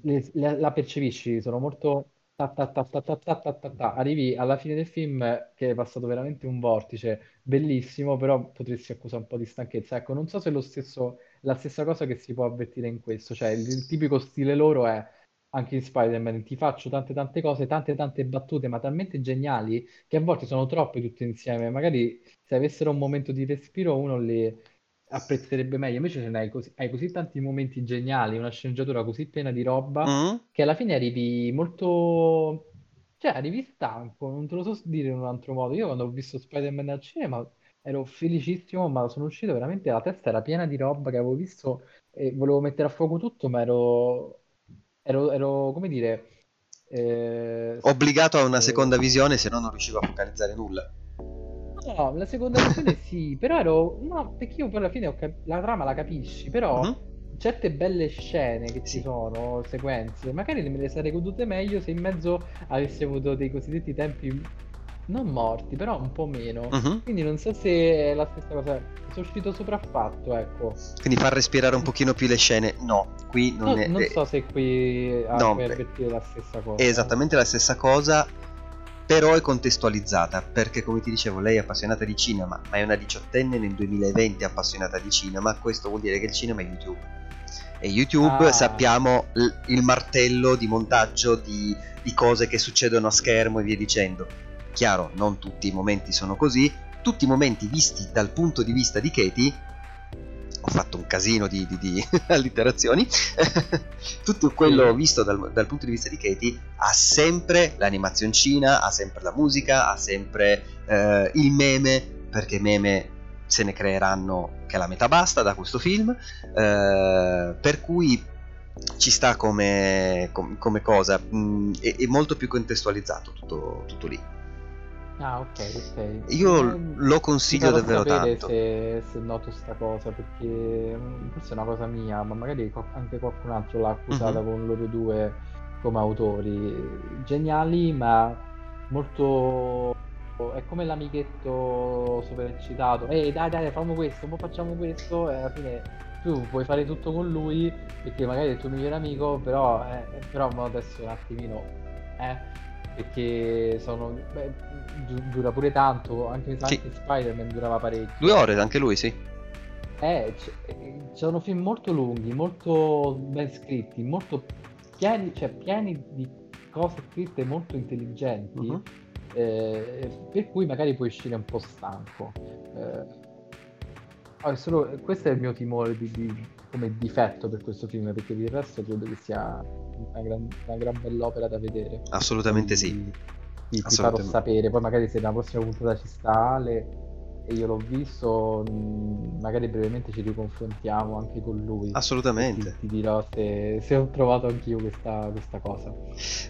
le- 0.00 0.30
le- 0.34 0.58
la 0.58 0.72
percepisci, 0.72 1.40
sono 1.40 1.58
molto 1.58 2.12
ta 2.36 2.48
ta 2.48 2.66
ta 2.66 2.84
ta 2.84 3.00
ta 3.02 3.16
ta 3.16 3.34
ta 3.40 3.52
ta 3.54 3.70
ta. 3.70 3.94
Arrivi 3.94 4.36
alla 4.36 4.56
fine 4.58 4.74
del 4.74 4.86
film 4.86 5.20
che 5.54 5.70
è 5.70 5.74
passato 5.74 6.06
veramente 6.06 6.46
un 6.46 6.60
vortice 6.60 7.38
bellissimo, 7.42 8.16
però 8.16 8.50
potresti 8.52 8.92
accusare 8.92 9.22
un 9.22 9.28
po' 9.28 9.38
di 9.38 9.46
stanchezza. 9.46 9.96
Ecco, 9.96 10.12
non 10.14 10.28
so 10.28 10.38
se 10.40 10.50
è 10.50 10.52
lo 10.52 10.60
stesso, 10.60 11.18
la 11.42 11.54
stessa 11.54 11.84
cosa 11.84 12.04
che 12.06 12.16
si 12.16 12.34
può 12.34 12.44
avvertire 12.44 12.88
in 12.88 13.00
questo, 13.00 13.34
cioè 13.34 13.50
il, 13.50 13.66
il 13.66 13.86
tipico 13.86 14.18
stile 14.18 14.54
loro 14.54 14.86
è 14.86 15.02
anche 15.50 15.74
in 15.76 15.82
Spider-Man, 15.82 16.42
ti 16.44 16.56
faccio 16.56 16.90
tante 16.90 17.14
tante 17.14 17.40
cose, 17.40 17.66
tante 17.66 17.94
tante 17.94 18.24
battute, 18.26 18.68
ma 18.68 18.78
talmente 18.80 19.20
geniali 19.22 19.86
che 20.06 20.16
a 20.18 20.20
volte 20.20 20.44
sono 20.44 20.66
troppe 20.66 21.00
tutte 21.00 21.24
insieme. 21.24 21.70
Magari 21.70 22.20
se 22.44 22.54
avessero 22.54 22.90
un 22.90 22.98
momento 22.98 23.32
di 23.32 23.44
respiro 23.46 23.96
uno 23.96 24.18
le 24.18 24.62
apprezzerebbe 25.08 25.76
meglio. 25.78 25.96
Invece 25.96 26.20
ce 26.22 26.28
n'hai 26.28 26.48
così, 26.50 26.72
hai 26.76 26.90
così 26.90 27.10
tanti 27.10 27.40
momenti 27.40 27.84
geniali, 27.84 28.38
una 28.38 28.50
sceneggiatura 28.50 29.04
così 29.04 29.26
piena 29.26 29.52
di 29.52 29.62
roba 29.62 30.04
Mm? 30.06 30.38
che 30.50 30.62
alla 30.62 30.74
fine 30.74 30.94
arrivi 30.94 31.52
molto... 31.52 32.72
Cioè, 33.18 33.32
arrivi 33.32 33.62
stanco, 33.62 34.28
non 34.30 34.46
te 34.46 34.54
lo 34.54 34.62
so 34.62 34.80
dire 34.84 35.08
in 35.08 35.18
un 35.18 35.26
altro 35.26 35.54
modo. 35.54 35.74
Io 35.74 35.86
quando 35.86 36.04
ho 36.04 36.10
visto 36.10 36.38
Spider-Man 36.38 36.88
al 36.90 37.00
cinema 37.00 37.48
ero 37.80 38.04
felicissimo, 38.04 38.88
ma 38.88 39.08
sono 39.08 39.26
uscito 39.26 39.52
veramente, 39.52 39.90
la 39.90 40.00
testa 40.02 40.28
era 40.30 40.42
piena 40.42 40.66
di 40.66 40.76
roba 40.76 41.10
che 41.10 41.16
avevo 41.16 41.34
visto 41.34 41.82
e 42.10 42.32
volevo 42.34 42.60
mettere 42.60 42.88
a 42.88 42.90
fuoco 42.90 43.16
tutto, 43.18 43.48
ma 43.48 43.60
ero, 43.62 44.42
ero, 45.02 45.30
ero 45.32 45.72
come 45.72 45.88
dire, 45.88 46.28
eh, 46.88 47.78
Obbligato 47.80 48.36
a 48.36 48.44
una 48.44 48.58
eh, 48.58 48.60
seconda 48.60 48.98
visione, 48.98 49.38
se 49.38 49.48
no 49.48 49.60
non 49.60 49.70
riuscivo 49.70 49.98
a 49.98 50.02
focalizzare 50.02 50.54
nulla. 50.54 50.92
No, 51.94 52.12
la 52.16 52.26
seconda 52.26 52.60
visione 52.64 52.96
sì, 53.02 53.36
però 53.38 53.58
ero... 53.58 53.98
No, 54.02 54.34
perché 54.36 54.60
io 54.62 54.68
poi 54.68 54.78
alla 54.78 54.90
fine 54.90 55.06
ho 55.06 55.14
cap- 55.14 55.38
la 55.44 55.60
trama 55.60 55.84
la 55.84 55.94
capisci, 55.94 56.50
però 56.50 56.82
Mhm. 56.82 56.96
certe 57.38 57.70
belle 57.70 58.08
scene 58.08 58.66
che 58.72 58.82
ci 58.84 58.98
Sì. 58.98 59.00
sono, 59.02 59.62
sequenze, 59.68 60.32
magari 60.32 60.68
me 60.68 60.78
le 60.78 60.88
sarei 60.88 61.10
godute 61.12 61.44
meglio 61.44 61.80
se 61.80 61.90
in 61.90 62.00
mezzo 62.00 62.46
avessi 62.68 63.04
avuto 63.04 63.34
dei 63.34 63.50
cosiddetti 63.50 63.94
tempi 63.94 64.42
non 65.08 65.26
morti, 65.28 65.76
però 65.76 66.00
un 66.00 66.10
po' 66.12 66.26
meno. 66.26 66.68
Mhm. 66.70 67.02
Quindi 67.04 67.22
non 67.22 67.38
so 67.38 67.52
se 67.52 67.70
è 68.10 68.14
la 68.14 68.26
stessa 68.32 68.48
cosa. 68.54 68.80
Sono 69.12 69.24
uscito 69.24 69.52
sopraffatto, 69.52 70.36
ecco. 70.36 70.74
Quindi 71.00 71.18
far 71.20 71.32
respirare 71.32 71.76
un 71.76 71.82
pochino 71.82 72.12
più 72.12 72.26
le 72.26 72.36
scene. 72.36 72.74
No, 72.80 73.14
qui 73.28 73.54
non 73.56 73.68
Non, 73.68 73.78
è... 73.78 73.86
non 73.86 74.02
è- 74.02 74.08
so 74.08 74.24
se 74.24 74.42
qui 74.44 75.24
ah, 75.28 75.36
no, 75.36 75.54
beh, 75.54 75.64
avvertire 75.64 76.10
la 76.10 76.20
stessa 76.20 76.58
cosa. 76.60 76.82
è 76.82 76.86
esattamente 76.86 77.36
la 77.36 77.44
stessa 77.44 77.76
cosa, 77.76 78.26
però 79.06 79.34
è 79.34 79.40
contestualizzata, 79.40 80.42
perché 80.42 80.82
come 80.82 81.00
ti 81.00 81.10
dicevo, 81.10 81.38
lei 81.38 81.56
è 81.56 81.60
appassionata 81.60 82.04
di 82.04 82.16
cinema, 82.16 82.60
ma 82.68 82.76
è 82.76 82.82
una 82.82 82.96
diciottenne 82.96 83.56
nel 83.56 83.74
2020 83.74 84.42
appassionata 84.42 84.98
di 84.98 85.10
cinema, 85.10 85.54
questo 85.54 85.88
vuol 85.88 86.00
dire 86.00 86.18
che 86.18 86.26
il 86.26 86.32
cinema 86.32 86.60
è 86.60 86.64
YouTube. 86.64 86.98
E 87.78 87.88
YouTube 87.88 88.46
Ah. 88.46 88.52
sappiamo 88.52 89.26
il 89.66 89.82
martello 89.82 90.56
di 90.56 90.66
montaggio 90.66 91.36
di, 91.36 91.76
di 92.02 92.14
cose 92.14 92.48
che 92.48 92.58
succedono 92.58 93.06
a 93.06 93.10
schermo 93.10 93.60
e 93.60 93.62
via 93.62 93.76
dicendo. 93.76 94.26
Chiaro, 94.72 95.10
non 95.14 95.38
tutti 95.38 95.68
i 95.68 95.72
momenti 95.72 96.10
sono 96.10 96.36
così, 96.36 96.72
tutti 97.02 97.24
i 97.24 97.28
momenti 97.28 97.66
visti 97.66 98.08
dal 98.12 98.30
punto 98.30 98.62
di 98.62 98.72
vista 98.72 98.98
di 98.98 99.10
Katie 99.10 99.54
ho 100.66 100.70
fatto 100.70 100.96
un 100.96 101.06
casino 101.06 101.46
di, 101.46 101.64
di- 101.66 101.78
di 101.78 102.08
allitterazioni. 102.28 103.06
Tutto 104.24 104.50
quello 104.50 104.92
visto 104.94 105.22
dal, 105.22 105.50
dal 105.52 105.66
punto 105.66 105.84
di 105.86 105.92
vista 105.92 106.08
di 106.08 106.16
Katie 106.16 106.58
ha 106.76 106.92
sempre 106.92 107.74
l'animazioncina, 107.78 108.82
ha 108.82 108.90
sempre 108.90 109.22
la 109.22 109.32
musica, 109.34 109.90
ha 109.90 109.96
sempre 109.96 110.64
eh, 110.86 111.30
il 111.34 111.52
meme, 111.52 112.00
perché 112.28 112.58
meme 112.58 113.10
se 113.46 113.62
ne 113.62 113.72
creeranno 113.72 114.64
che 114.66 114.76
la 114.76 114.88
metà 114.88 115.06
basta 115.06 115.42
da 115.42 115.54
questo 115.54 115.78
film. 115.78 116.10
eh, 116.10 117.54
per 117.60 117.80
cui 117.80 118.24
ci 118.98 119.10
sta 119.10 119.36
come, 119.36 120.28
com- 120.32 120.58
come 120.58 120.82
cosa, 120.82 121.18
mm, 121.18 121.74
è, 121.80 121.94
è 121.96 122.06
molto 122.06 122.36
più 122.36 122.48
contestualizzato 122.48 123.32
tutto, 123.32 123.84
tutto 123.86 124.06
lì. 124.08 124.20
Ah, 125.18 125.40
ok, 125.40 125.48
ok. 125.74 126.32
Io 126.34 126.72
Eh, 126.72 126.78
lo 126.96 127.20
consiglio 127.20 127.70
davvero 127.70 128.02
tanto. 128.04 128.48
se, 128.48 129.02
se 129.10 129.18
noto 129.18 129.50
sta 129.50 129.72
cosa, 129.74 130.10
perché 130.10 130.94
mm, 130.96 131.28
forse 131.30 131.50
è 131.50 131.52
una 131.54 131.64
cosa 131.64 131.86
mia, 131.86 132.22
ma 132.22 132.34
magari 132.34 132.70
anche 132.92 133.18
qualcun 133.18 133.50
altro 133.50 133.80
l'ha 133.80 133.90
accusata 133.90 134.40
Mhm. 134.40 134.44
con 134.44 134.66
loro 134.66 134.84
due 134.86 135.32
come 135.80 135.98
autori. 135.98 136.74
Geniali, 137.24 137.92
ma 137.92 138.34
molto... 138.88 139.94
È 140.54 140.62
come 140.68 140.84
l'amichetto 140.84 142.22
sovraeccitato. 142.28 143.06
Ehi, 143.08 143.32
dai, 143.32 143.48
dai, 143.48 143.70
facciamo 143.70 143.94
questo, 143.94 144.26
poi 144.26 144.38
facciamo 144.38 144.74
questo, 144.74 145.30
e 145.30 145.34
alla 145.36 145.50
fine 145.50 145.82
tu 146.22 146.46
puoi 146.50 146.64
fare 146.66 146.84
tutto 146.84 147.10
con 147.10 147.30
lui, 147.30 147.72
perché 148.02 148.26
magari 148.26 148.48
è 148.48 148.50
il 148.52 148.58
tuo 148.58 148.68
migliore 148.68 148.96
amico, 148.96 149.40
però, 149.42 149.82
eh, 149.90 150.04
però 150.30 150.48
adesso 150.48 151.02
un 151.02 151.08
attimino... 151.08 151.62
Eh, 152.18 152.64
perché 152.96 153.78
sono 153.78 154.18
beh, 154.32 154.52
du- 155.06 155.22
dura 155.30 155.52
pure 155.52 155.70
tanto 155.70 156.28
anche, 156.28 156.56
Sì. 156.58 156.74
anche 156.74 156.90
Spider-Man 156.94 157.48
durava 157.48 157.78
parecchio 157.78 158.14
Due 158.18 158.32
ore 158.32 158.58
anche 158.58 158.78
lui, 158.78 158.96
sì. 158.96 159.14
eh, 160.00 160.34
c- 160.36 160.52
sono 161.12 161.38
film 161.40 161.60
molto 161.60 161.92
lunghi 161.92 162.32
molto 162.32 163.14
ben 163.18 163.50
scritti 163.52 164.02
molto 164.02 164.44
pieni 164.98 165.32
cioè 165.34 165.50
pieni 165.50 166.02
di 166.10 166.26
cose 166.70 166.96
scritte 167.10 167.44
molto 167.44 167.76
intelligenti 167.76 168.60
Mhm. 168.66 168.82
eh, 169.34 170.10
per 170.32 170.50
cui 170.50 170.66
magari 170.66 170.94
puoi 170.94 171.08
uscire 171.08 171.34
un 171.34 171.44
po' 171.44 171.58
stanco 171.58 172.32
Eh, 172.76 173.04
oh, 174.42 174.54
solo- 174.54 174.86
questo 175.02 175.28
è 175.28 175.32
il 175.32 175.40
mio 175.40 175.52
timore 175.54 175.96
di, 175.96 176.10
di- 176.10 176.46
come 176.70 176.94
difetto 176.98 177.48
per 177.48 177.62
questo 177.64 177.86
film 177.86 178.12
perché 178.12 178.34
per 178.34 178.42
il 178.42 178.48
resto 178.50 178.82
credo 178.82 179.06
che 179.06 179.16
sia 179.16 179.62
una 179.98 180.22
gran, 180.22 180.48
una 180.66 180.76
gran 180.76 181.00
bell'opera 181.00 181.48
da 181.48 181.58
vedere 181.58 182.02
Assolutamente 182.10 182.76
sì. 182.76 182.90
quindi 182.90 183.10
ti, 183.10 183.76
ti 183.76 183.80
farò 183.80 183.86
Assolutamente. 183.86 184.30
sapere. 184.30 184.70
Poi 184.70 184.80
magari 184.80 185.08
se 185.08 185.18
nella 185.18 185.32
prossima 185.32 185.62
puntata 185.62 185.96
ci 185.96 186.06
sta 186.06 186.54
Ale 186.54 187.04
e 187.48 187.54
io 187.54 187.66
l'ho 187.66 187.76
visto, 187.76 188.64
mh, 188.68 189.38
magari 189.40 189.68
brevemente 189.68 190.12
ci 190.12 190.20
riconfrontiamo 190.20 191.16
anche 191.16 191.40
con 191.40 191.62
lui. 191.64 191.90
Assolutamente. 191.92 192.76
Ti, 192.80 192.86
ti 192.88 192.96
dirò 192.96 193.24
se, 193.32 193.80
se 193.82 193.96
ho 193.96 194.08
trovato 194.10 194.46
anch'io 194.48 194.78
questa, 194.78 195.28
questa 195.30 195.58
cosa. 195.60 195.94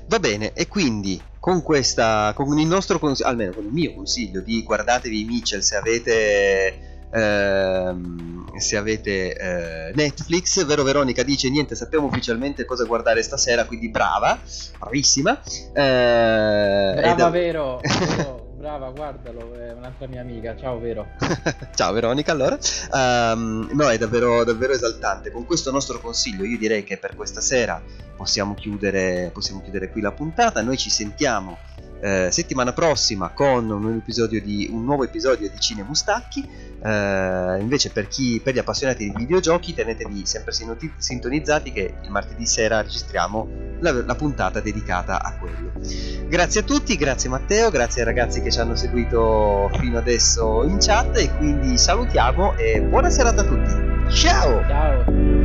Va 0.08 0.18
bene, 0.18 0.52
e 0.54 0.68
quindi 0.68 1.20
con 1.38 1.62
questa, 1.62 2.32
con 2.34 2.58
il 2.58 2.66
nostro 2.66 2.98
consiglio, 2.98 3.28
almeno 3.28 3.52
con 3.52 3.64
il 3.64 3.72
mio 3.72 3.94
consiglio 3.94 4.40
di 4.40 4.62
guardatevi 4.62 5.20
i 5.20 5.24
Mitchell 5.24 5.60
se 5.60 5.76
avete, 5.76 6.95
ehm, 7.16 8.56
se 8.58 8.76
avete 8.76 9.34
eh, 9.34 9.92
Netflix, 9.94 10.64
vero 10.64 10.82
Veronica 10.82 11.22
dice 11.22 11.50
niente, 11.50 11.74
sappiamo 11.74 12.06
ufficialmente 12.06 12.64
cosa 12.64 12.84
guardare 12.84 13.22
stasera, 13.22 13.64
quindi 13.66 13.88
brava, 13.90 14.38
bravissima. 14.78 15.40
Eh, 15.72 16.92
Brava, 16.96 17.28
è- 17.28 17.30
vero, 17.30 17.80
vero, 17.82 18.48
brava, 18.56 18.90
guardalo, 18.90 19.54
è 19.54 19.72
un'altra 19.72 20.06
mia 20.08 20.20
amica. 20.22 20.56
Ciao, 20.56 20.78
vero. 20.78 21.06
Ciao 21.74 21.92
Veronica, 21.92 22.32
allora. 22.32 22.58
Ehm, 22.94 23.68
no, 23.72 23.88
è 23.90 23.98
davvero, 23.98 24.44
davvero 24.44 24.72
esaltante. 24.72 25.30
Con 25.30 25.44
questo 25.44 25.70
nostro 25.70 26.00
consiglio, 26.00 26.44
io 26.44 26.58
direi 26.58 26.82
che 26.84 26.96
per 26.96 27.14
questa 27.14 27.40
sera 27.40 27.82
possiamo 28.16 28.54
chiudere, 28.54 29.30
possiamo 29.32 29.60
chiudere 29.62 29.90
qui 29.90 30.00
la 30.00 30.12
puntata. 30.12 30.62
Noi 30.62 30.76
ci 30.78 30.88
sentiamo 30.90 31.58
eh, 32.06 32.30
settimana 32.30 32.72
prossima 32.72 33.30
con 33.30 33.68
un 33.68 33.80
nuovo 33.80 33.96
episodio 33.96 34.40
di, 34.40 34.68
un 34.70 34.84
nuovo 34.84 35.02
episodio 35.02 35.50
di 35.50 35.58
Cine 35.58 35.82
Mustacchi. 35.82 36.48
Eh, 36.80 37.56
invece, 37.58 37.90
per, 37.90 38.06
chi, 38.06 38.40
per 38.40 38.54
gli 38.54 38.58
appassionati 38.58 39.10
di 39.10 39.12
videogiochi, 39.16 39.74
tenetevi 39.74 40.24
sempre 40.24 40.52
sintonizzati 40.52 41.72
che 41.72 41.94
il 42.00 42.10
martedì 42.10 42.46
sera 42.46 42.80
registriamo 42.80 43.48
la, 43.80 44.04
la 44.04 44.14
puntata 44.14 44.60
dedicata 44.60 45.20
a 45.20 45.36
quello. 45.36 45.72
Grazie 46.28 46.60
a 46.60 46.62
tutti, 46.62 46.94
grazie 46.96 47.28
Matteo, 47.28 47.70
grazie 47.70 48.02
ai 48.02 48.06
ragazzi 48.06 48.40
che 48.40 48.52
ci 48.52 48.60
hanno 48.60 48.76
seguito 48.76 49.68
fino 49.80 49.98
adesso 49.98 50.62
in 50.62 50.78
chat 50.78 51.16
e 51.16 51.34
quindi 51.36 51.76
salutiamo 51.76 52.54
e 52.56 52.82
buona 52.82 53.10
serata 53.10 53.40
a 53.40 53.44
tutti. 53.44 54.12
Ciao! 54.12 54.64
Ciao. 54.68 55.35